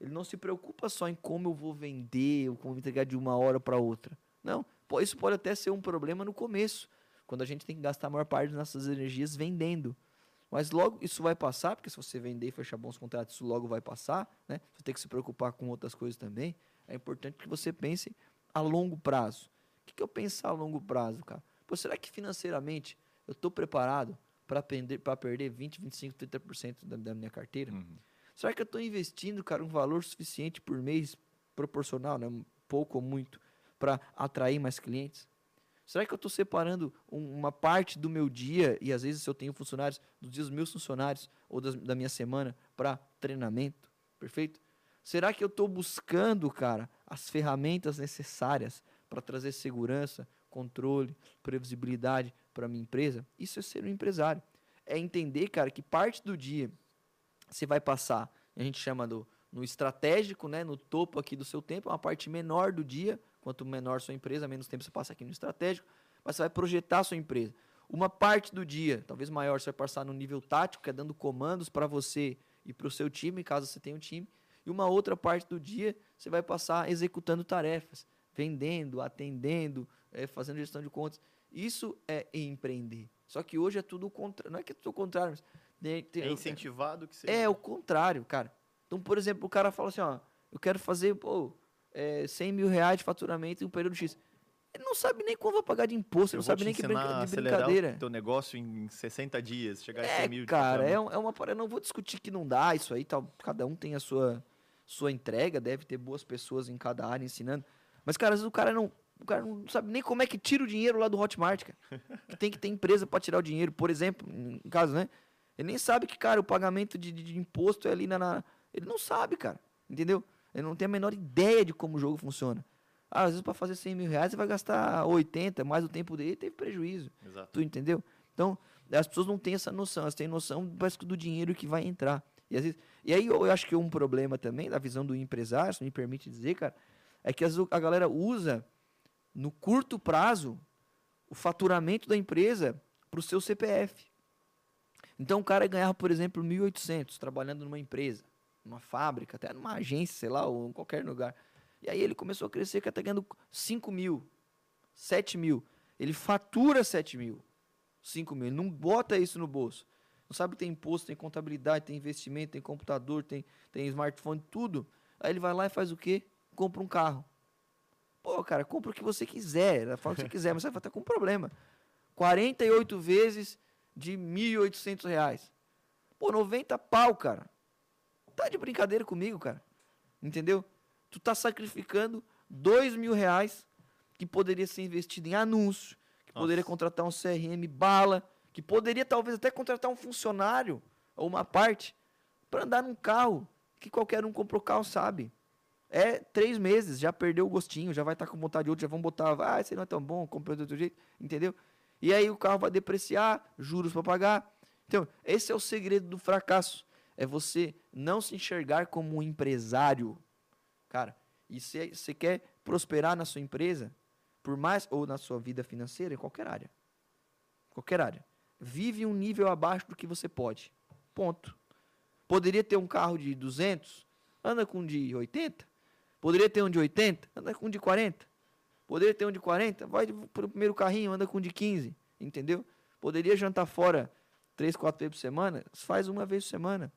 Ele 0.00 0.12
não 0.12 0.24
se 0.24 0.36
preocupa 0.36 0.88
só 0.88 1.08
em 1.08 1.14
como 1.14 1.48
eu 1.48 1.54
vou 1.54 1.74
vender 1.74 2.48
ou 2.50 2.56
como 2.56 2.76
entregar 2.76 3.04
de 3.04 3.16
uma 3.16 3.36
hora 3.36 3.58
para 3.58 3.76
outra. 3.76 4.16
Não, 4.42 4.64
isso 5.00 5.16
pode 5.16 5.34
até 5.34 5.54
ser 5.54 5.70
um 5.70 5.80
problema 5.80 6.24
no 6.24 6.32
começo, 6.32 6.88
quando 7.26 7.42
a 7.42 7.44
gente 7.44 7.66
tem 7.66 7.76
que 7.76 7.82
gastar 7.82 8.06
a 8.06 8.10
maior 8.10 8.24
parte 8.24 8.48
das 8.48 8.58
nossas 8.58 8.88
energias 8.88 9.36
vendendo. 9.36 9.94
Mas 10.50 10.70
logo 10.70 10.98
isso 11.02 11.22
vai 11.22 11.34
passar, 11.34 11.76
porque 11.76 11.90
se 11.90 11.96
você 11.96 12.18
vender 12.18 12.48
e 12.48 12.50
fechar 12.50 12.78
bons 12.78 12.96
contratos, 12.96 13.34
isso 13.34 13.44
logo 13.44 13.68
vai 13.68 13.80
passar, 13.80 14.26
né? 14.48 14.60
Você 14.74 14.82
tem 14.82 14.94
que 14.94 15.00
se 15.00 15.08
preocupar 15.08 15.52
com 15.52 15.68
outras 15.68 15.94
coisas 15.94 16.16
também. 16.16 16.54
É 16.88 16.94
importante 16.94 17.36
que 17.36 17.48
você 17.48 17.72
pense 17.72 18.14
a 18.52 18.60
longo 18.60 18.96
prazo. 18.96 19.50
O 19.82 19.86
que, 19.86 19.94
que 19.94 20.02
eu 20.02 20.08
penso 20.08 20.46
a 20.46 20.50
longo 20.50 20.80
prazo, 20.80 21.24
cara? 21.24 21.42
Pô, 21.66 21.76
será 21.76 21.96
que 21.96 22.10
financeiramente 22.10 22.96
eu 23.26 23.32
estou 23.32 23.50
preparado 23.50 24.16
para 24.46 24.62
perder 25.16 25.50
20, 25.50 25.80
25, 25.80 26.14
30% 26.16 26.76
da, 26.82 26.96
da 26.96 27.14
minha 27.14 27.30
carteira? 27.30 27.72
Uhum. 27.72 27.98
Será 28.34 28.52
que 28.52 28.62
eu 28.62 28.64
estou 28.64 28.80
investindo, 28.80 29.44
cara, 29.44 29.62
um 29.62 29.68
valor 29.68 30.02
suficiente 30.02 30.60
por 30.60 30.80
mês, 30.80 31.16
proporcional, 31.54 32.16
né? 32.18 32.30
pouco 32.66 32.98
ou 32.98 33.02
muito, 33.02 33.40
para 33.78 34.00
atrair 34.16 34.58
mais 34.58 34.78
clientes? 34.78 35.28
Será 35.84 36.04
que 36.04 36.12
eu 36.12 36.16
estou 36.16 36.30
separando 36.30 36.92
um, 37.10 37.38
uma 37.38 37.50
parte 37.50 37.98
do 37.98 38.08
meu 38.10 38.28
dia, 38.28 38.78
e 38.80 38.92
às 38.92 39.02
vezes 39.02 39.22
se 39.22 39.28
eu 39.28 39.34
tenho 39.34 39.52
funcionários, 39.52 40.00
dos 40.20 40.30
dias 40.30 40.46
dos 40.46 40.54
meus 40.54 40.72
funcionários 40.72 41.30
ou 41.48 41.60
das, 41.60 41.74
da 41.74 41.94
minha 41.94 42.08
semana, 42.08 42.54
para 42.76 42.98
treinamento? 43.18 43.90
Perfeito? 44.18 44.60
Será 45.02 45.32
que 45.32 45.42
eu 45.42 45.48
estou 45.48 45.66
buscando, 45.66 46.50
cara, 46.50 46.88
as 47.06 47.30
ferramentas 47.30 47.98
necessárias 47.98 48.82
para 49.08 49.22
trazer 49.22 49.52
segurança, 49.52 50.28
controle, 50.50 51.16
previsibilidade 51.42 52.34
para 52.52 52.68
minha 52.68 52.82
empresa? 52.82 53.26
Isso 53.38 53.58
é 53.58 53.62
ser 53.62 53.84
um 53.84 53.88
empresário. 53.88 54.42
É 54.84 54.98
entender, 54.98 55.48
cara, 55.48 55.70
que 55.70 55.82
parte 55.82 56.22
do 56.22 56.36
dia 56.36 56.70
você 57.48 57.64
vai 57.64 57.80
passar, 57.80 58.30
a 58.54 58.62
gente 58.62 58.78
chama 58.78 59.06
do 59.06 59.26
no 59.50 59.64
estratégico, 59.64 60.46
né, 60.46 60.62
no 60.62 60.76
topo 60.76 61.18
aqui 61.18 61.34
do 61.34 61.42
seu 61.42 61.62
tempo, 61.62 61.88
é 61.88 61.92
uma 61.92 61.98
parte 61.98 62.28
menor 62.28 62.70
do 62.70 62.84
dia, 62.84 63.18
Quanto 63.40 63.64
menor 63.64 64.00
sua 64.00 64.14
empresa, 64.14 64.46
menos 64.46 64.66
tempo 64.66 64.84
você 64.84 64.90
passa 64.90 65.14
aqui 65.14 65.24
no 65.24 65.30
estratégico, 65.30 65.86
mas 66.24 66.36
você 66.36 66.42
vai 66.42 66.50
projetar 66.50 66.98
a 66.98 67.04
sua 67.04 67.16
empresa. 67.16 67.54
Uma 67.88 68.10
parte 68.10 68.54
do 68.54 68.62
dia, 68.62 69.02
talvez 69.06 69.30
maior, 69.30 69.58
você 69.58 69.66
vai 69.66 69.78
passar 69.78 70.04
no 70.04 70.12
nível 70.12 70.40
tático, 70.40 70.84
que 70.84 70.90
é 70.90 70.92
dando 70.92 71.14
comandos 71.14 71.70
para 71.70 71.86
você 71.86 72.36
e 72.66 72.74
para 72.74 72.86
o 72.86 72.90
seu 72.90 73.08
time, 73.08 73.42
caso 73.42 73.66
você 73.66 73.80
tenha 73.80 73.96
um 73.96 73.98
time. 73.98 74.28
E 74.68 74.70
uma 74.70 74.86
outra 74.86 75.16
parte 75.16 75.48
do 75.48 75.58
dia, 75.58 75.96
você 76.14 76.28
vai 76.28 76.42
passar 76.42 76.90
executando 76.90 77.42
tarefas, 77.42 78.06
vendendo, 78.34 79.00
atendendo, 79.00 79.88
é, 80.12 80.26
fazendo 80.26 80.58
gestão 80.58 80.82
de 80.82 80.90
contas. 80.90 81.18
Isso 81.50 81.96
é 82.06 82.26
empreender. 82.34 83.08
Só 83.26 83.42
que 83.42 83.56
hoje 83.56 83.78
é 83.78 83.82
tudo 83.82 84.06
o 84.06 84.10
contrário. 84.10 84.52
Não 84.52 84.60
é 84.60 84.62
que 84.62 84.72
é 84.72 84.74
tudo 84.74 84.90
o 84.90 84.92
contrário, 84.92 85.30
mas. 85.30 85.44
Tem, 85.80 86.02
tem, 86.02 86.22
é 86.24 86.30
incentivado 86.30 87.08
que 87.08 87.16
seja. 87.16 87.32
É 87.32 87.48
o 87.48 87.54
contrário, 87.54 88.22
cara. 88.26 88.52
Então, 88.86 89.00
por 89.00 89.16
exemplo, 89.16 89.46
o 89.46 89.48
cara 89.48 89.72
fala 89.72 89.88
assim: 89.88 90.02
ó, 90.02 90.18
eu 90.52 90.58
quero 90.58 90.78
fazer, 90.78 91.14
pô, 91.14 91.56
é, 91.94 92.26
100 92.26 92.52
mil 92.52 92.68
reais 92.68 92.98
de 92.98 93.04
faturamento 93.04 93.64
em 93.64 93.66
um 93.66 93.70
período 93.70 93.96
X. 93.96 94.18
Ele 94.74 94.84
não 94.84 94.94
sabe 94.94 95.24
nem 95.24 95.34
quando 95.34 95.54
vai 95.54 95.62
pagar 95.62 95.86
de 95.86 95.94
imposto, 95.94 96.36
ele 96.36 96.40
não 96.40 96.44
sabe 96.44 96.62
nem 96.62 96.74
que 96.74 96.82
brinca, 96.82 97.24
de 97.24 97.36
brincadeira. 97.36 97.94
O 97.96 97.98
teu 98.00 98.10
negócio 98.10 98.58
em 98.58 98.86
60 98.86 99.40
dias, 99.40 99.82
chegar 99.82 100.04
é, 100.04 100.18
a 100.18 100.20
100 100.20 100.28
mil. 100.28 100.46
Cara, 100.46 100.86
é, 100.86 100.92
é 100.92 100.98
uma 100.98 101.32
Eu 101.46 101.56
não 101.56 101.68
vou 101.68 101.80
discutir 101.80 102.20
que 102.20 102.30
não 102.30 102.46
dá 102.46 102.74
isso 102.74 102.92
aí, 102.92 103.02
tal. 103.04 103.32
cada 103.38 103.66
um 103.66 103.74
tem 103.74 103.94
a 103.94 104.00
sua, 104.00 104.44
sua 104.88 105.12
entrega, 105.12 105.60
deve 105.60 105.84
ter 105.84 105.98
boas 105.98 106.24
pessoas 106.24 106.70
em 106.70 106.78
cada 106.78 107.06
área 107.06 107.22
ensinando. 107.22 107.62
Mas, 108.06 108.16
cara, 108.16 108.32
às 108.32 108.40
vezes 108.40 108.48
o 108.48 108.50
cara 108.50 108.72
não, 108.72 108.90
o 109.20 109.24
cara 109.26 109.44
não 109.44 109.68
sabe 109.68 109.90
nem 109.92 110.00
como 110.00 110.22
é 110.22 110.26
que 110.26 110.38
tira 110.38 110.64
o 110.64 110.66
dinheiro 110.66 110.98
lá 110.98 111.08
do 111.08 111.18
Hotmart, 111.18 111.62
cara. 111.62 112.02
que 112.26 112.36
tem 112.38 112.50
que 112.50 112.58
ter 112.58 112.68
empresa 112.68 113.06
para 113.06 113.20
tirar 113.20 113.38
o 113.38 113.42
dinheiro, 113.42 113.70
por 113.70 113.90
exemplo, 113.90 114.26
em 114.32 114.70
caso, 114.70 114.94
né? 114.94 115.10
Ele 115.58 115.68
nem 115.68 115.76
sabe 115.76 116.06
que, 116.06 116.16
cara, 116.16 116.40
o 116.40 116.44
pagamento 116.44 116.96
de, 116.96 117.12
de, 117.12 117.22
de 117.22 117.38
imposto 117.38 117.86
é 117.86 117.92
ali 117.92 118.06
na, 118.06 118.18
na. 118.18 118.44
Ele 118.72 118.86
não 118.86 118.96
sabe, 118.96 119.36
cara. 119.36 119.60
Entendeu? 119.90 120.24
Ele 120.54 120.62
não 120.62 120.74
tem 120.74 120.86
a 120.86 120.88
menor 120.88 121.12
ideia 121.12 121.66
de 121.66 121.74
como 121.74 121.98
o 121.98 122.00
jogo 122.00 122.16
funciona. 122.16 122.64
Ah, 123.10 123.24
às 123.24 123.30
vezes 123.30 123.42
para 123.42 123.52
fazer 123.52 123.74
100 123.74 123.94
mil 123.94 124.10
reais 124.10 124.30
você 124.30 124.36
vai 124.38 124.46
gastar 124.46 125.04
80, 125.04 125.64
mais 125.64 125.84
o 125.84 125.88
tempo 125.88 126.16
dele 126.16 126.34
teve 126.34 126.52
prejuízo. 126.52 127.10
Exato. 127.26 127.50
Tu 127.52 127.60
entendeu? 127.60 128.02
Então, 128.32 128.56
as 128.90 129.06
pessoas 129.06 129.26
não 129.26 129.36
têm 129.36 129.54
essa 129.54 129.70
noção, 129.70 130.04
elas 130.04 130.14
têm 130.14 130.26
noção 130.26 130.64
do 131.04 131.16
dinheiro 131.16 131.54
que 131.54 131.66
vai 131.66 131.84
entrar. 131.86 132.22
E, 132.50 132.56
às 132.56 132.62
vezes, 132.62 132.78
e 133.04 133.12
aí 133.14 133.26
eu, 133.26 133.44
acho 133.50 133.66
que 133.66 133.76
um 133.76 133.90
problema 133.90 134.38
também 134.38 134.70
da 134.70 134.78
visão 134.78 135.04
do 135.04 135.14
empresário, 135.14 135.74
se 135.74 135.84
me 135.84 135.90
permite 135.90 136.30
dizer, 136.30 136.54
cara, 136.54 136.74
é 137.22 137.32
que 137.32 137.44
a 137.44 137.78
galera 137.80 138.08
usa 138.08 138.64
no 139.34 139.50
curto 139.50 139.98
prazo 139.98 140.58
o 141.28 141.34
faturamento 141.34 142.08
da 142.08 142.16
empresa 142.16 142.80
para 143.10 143.20
o 143.20 143.22
seu 143.22 143.40
CPF. 143.40 144.06
Então 145.18 145.40
o 145.40 145.44
cara 145.44 145.66
ganhava, 145.66 145.94
por 145.94 146.10
exemplo, 146.10 146.42
1.800 146.42 147.18
trabalhando 147.18 147.64
numa 147.64 147.78
empresa 147.78 148.24
numa 148.68 148.80
fábrica, 148.80 149.36
até 149.36 149.52
numa 149.52 149.74
agência, 149.74 150.14
sei 150.14 150.28
lá, 150.28 150.46
ou 150.46 150.68
em 150.68 150.72
qualquer 150.72 151.04
lugar. 151.04 151.34
E 151.82 151.88
aí 151.88 152.00
ele 152.00 152.14
começou 152.14 152.46
a 152.46 152.50
crescer, 152.50 152.80
que 152.80 152.88
até 152.88 153.02
ganhando 153.02 153.26
5 153.50 153.90
mil, 153.90 154.28
7 154.94 155.38
mil. 155.38 155.64
Ele 155.98 156.12
fatura 156.12 156.84
7 156.84 157.16
mil, 157.16 157.42
5 158.02 158.34
mil. 158.34 158.46
Ele 158.46 158.56
não 158.56 158.70
bota 158.70 159.16
isso 159.16 159.38
no 159.38 159.46
bolso. 159.46 159.86
Não 160.28 160.34
sabe 160.34 160.54
que 160.54 160.58
tem 160.58 160.70
imposto, 160.70 161.06
tem 161.06 161.16
contabilidade, 161.16 161.86
tem 161.86 161.96
investimento, 161.96 162.52
tem 162.52 162.60
computador, 162.60 163.24
tem, 163.24 163.44
tem 163.72 163.86
smartphone, 163.86 164.42
tudo. 164.50 164.86
Aí 165.18 165.32
ele 165.32 165.40
vai 165.40 165.54
lá 165.54 165.66
e 165.66 165.70
faz 165.70 165.90
o 165.90 165.96
quê? 165.96 166.22
Compra 166.54 166.82
um 166.82 166.86
carro. 166.86 167.24
Pô, 168.22 168.44
cara, 168.44 168.64
compra 168.64 168.90
o 168.90 168.94
que 168.94 169.02
você 169.02 169.24
quiser. 169.24 169.96
Fala 169.96 170.12
o 170.12 170.16
que 170.16 170.22
você 170.22 170.28
quiser, 170.28 170.52
mas 170.52 170.62
você 170.62 170.70
vai 170.70 170.80
estar 170.80 170.90
com 170.90 171.00
um 171.00 171.04
problema. 171.04 171.50
48 172.14 172.98
vezes 172.98 173.58
de 173.96 174.12
R$ 174.12 174.18
1.800. 174.18 175.50
Pô, 176.18 176.30
90 176.30 176.76
pau, 176.78 177.16
cara. 177.16 177.48
Tá 178.36 178.48
de 178.48 178.58
brincadeira 178.58 179.04
comigo, 179.04 179.38
cara. 179.38 179.62
Entendeu? 180.22 180.64
Tu 181.10 181.18
tá 181.18 181.34
sacrificando 181.34 182.22
dois 182.50 182.94
mil 182.94 183.14
reais 183.14 183.66
que 184.14 184.26
poderia 184.26 184.66
ser 184.66 184.82
investido 184.82 185.28
em 185.28 185.34
anúncio, 185.34 185.96
que 186.26 186.34
Nossa. 186.34 186.44
poderia 186.44 186.64
contratar 186.64 187.06
um 187.06 187.10
CRM 187.10 187.66
bala, 187.68 188.28
que 188.58 188.62
poderia 188.62 189.04
talvez 189.04 189.36
até 189.36 189.52
contratar 189.52 189.88
um 189.88 189.94
funcionário 189.94 190.82
ou 191.14 191.28
uma 191.28 191.44
parte 191.44 191.94
para 192.50 192.64
andar 192.64 192.82
num 192.82 192.92
carro 192.92 193.46
que 193.78 193.88
qualquer 193.88 194.24
um 194.24 194.32
comprou 194.32 194.60
carro 194.60 194.82
sabe. 194.82 195.30
É 195.88 196.18
três 196.18 196.58
meses, 196.58 196.98
já 196.98 197.12
perdeu 197.12 197.46
o 197.46 197.48
gostinho, 197.48 197.92
já 197.92 198.02
vai 198.02 198.14
estar 198.14 198.26
tá 198.26 198.32
com 198.32 198.36
vontade 198.36 198.64
de 198.64 198.70
outro, 198.70 198.80
já 198.82 198.88
vão 198.88 199.00
botar, 199.00 199.36
ah, 199.40 199.60
esse 199.60 199.76
não 199.76 199.84
é 199.84 199.86
tão 199.86 200.02
bom, 200.02 200.26
comprei 200.26 200.56
de 200.56 200.62
outro 200.62 200.76
jeito, 200.76 200.96
entendeu? 201.20 201.54
E 202.02 202.12
aí 202.12 202.28
o 202.28 202.36
carro 202.36 202.58
vai 202.58 202.68
depreciar, 202.68 203.48
juros 203.56 203.92
para 203.92 204.02
pagar. 204.02 204.52
Então, 204.88 205.06
esse 205.24 205.52
é 205.52 205.54
o 205.54 205.60
segredo 205.60 206.08
do 206.08 206.18
fracasso 206.18 206.84
é 207.16 207.24
você 207.24 207.76
não 207.92 208.20
se 208.20 208.34
enxergar 208.34 208.86
como 208.86 209.18
um 209.18 209.22
empresário. 209.22 210.18
Cara, 210.88 211.16
e 211.48 211.60
se 211.60 211.94
você 211.94 212.12
quer 212.12 212.42
prosperar 212.64 213.14
na 213.14 213.24
sua 213.24 213.40
empresa, 213.40 213.94
por 214.42 214.56
mais 214.56 214.88
ou 214.90 215.06
na 215.06 215.16
sua 215.16 215.38
vida 215.38 215.62
financeira, 215.62 216.14
em 216.14 216.18
qualquer 216.18 216.48
área. 216.48 216.68
Qualquer 217.70 218.00
área. 218.00 218.26
Vive 218.60 219.06
um 219.06 219.14
nível 219.14 219.48
abaixo 219.48 219.88
do 219.88 219.96
que 219.96 220.06
você 220.06 220.28
pode. 220.28 220.72
Ponto. 221.14 221.56
Poderia 222.26 222.62
ter 222.62 222.76
um 222.76 222.86
carro 222.86 223.16
de 223.16 223.34
200, 223.34 224.06
anda 224.44 224.66
com 224.66 224.80
um 224.80 224.86
de 224.86 225.14
80. 225.14 225.66
Poderia 226.20 226.50
ter 226.50 226.62
um 226.62 226.70
de 226.70 226.78
80, 226.78 227.28
anda 227.34 227.54
com 227.54 227.66
um 227.66 227.70
de 227.70 227.78
40. 227.78 228.26
Poderia 228.86 229.14
ter 229.14 229.26
um 229.26 229.30
de 229.30 229.38
40, 229.38 229.86
vai 229.86 230.06
para 230.06 230.46
o 230.46 230.48
primeiro 230.48 230.74
carrinho, 230.74 231.12
anda 231.12 231.26
com 231.26 231.38
um 231.38 231.40
de 231.40 231.50
15. 231.50 231.94
Entendeu? 232.20 232.64
Poderia 233.00 233.36
jantar 233.36 233.66
fora 233.66 234.10
três, 234.56 234.74
quatro 234.74 234.98
vezes 234.98 235.14
por 235.14 235.20
semana, 235.20 235.64
faz 235.72 236.08
uma 236.08 236.26
vez 236.26 236.44
por 236.44 236.50
semana. 236.50 236.92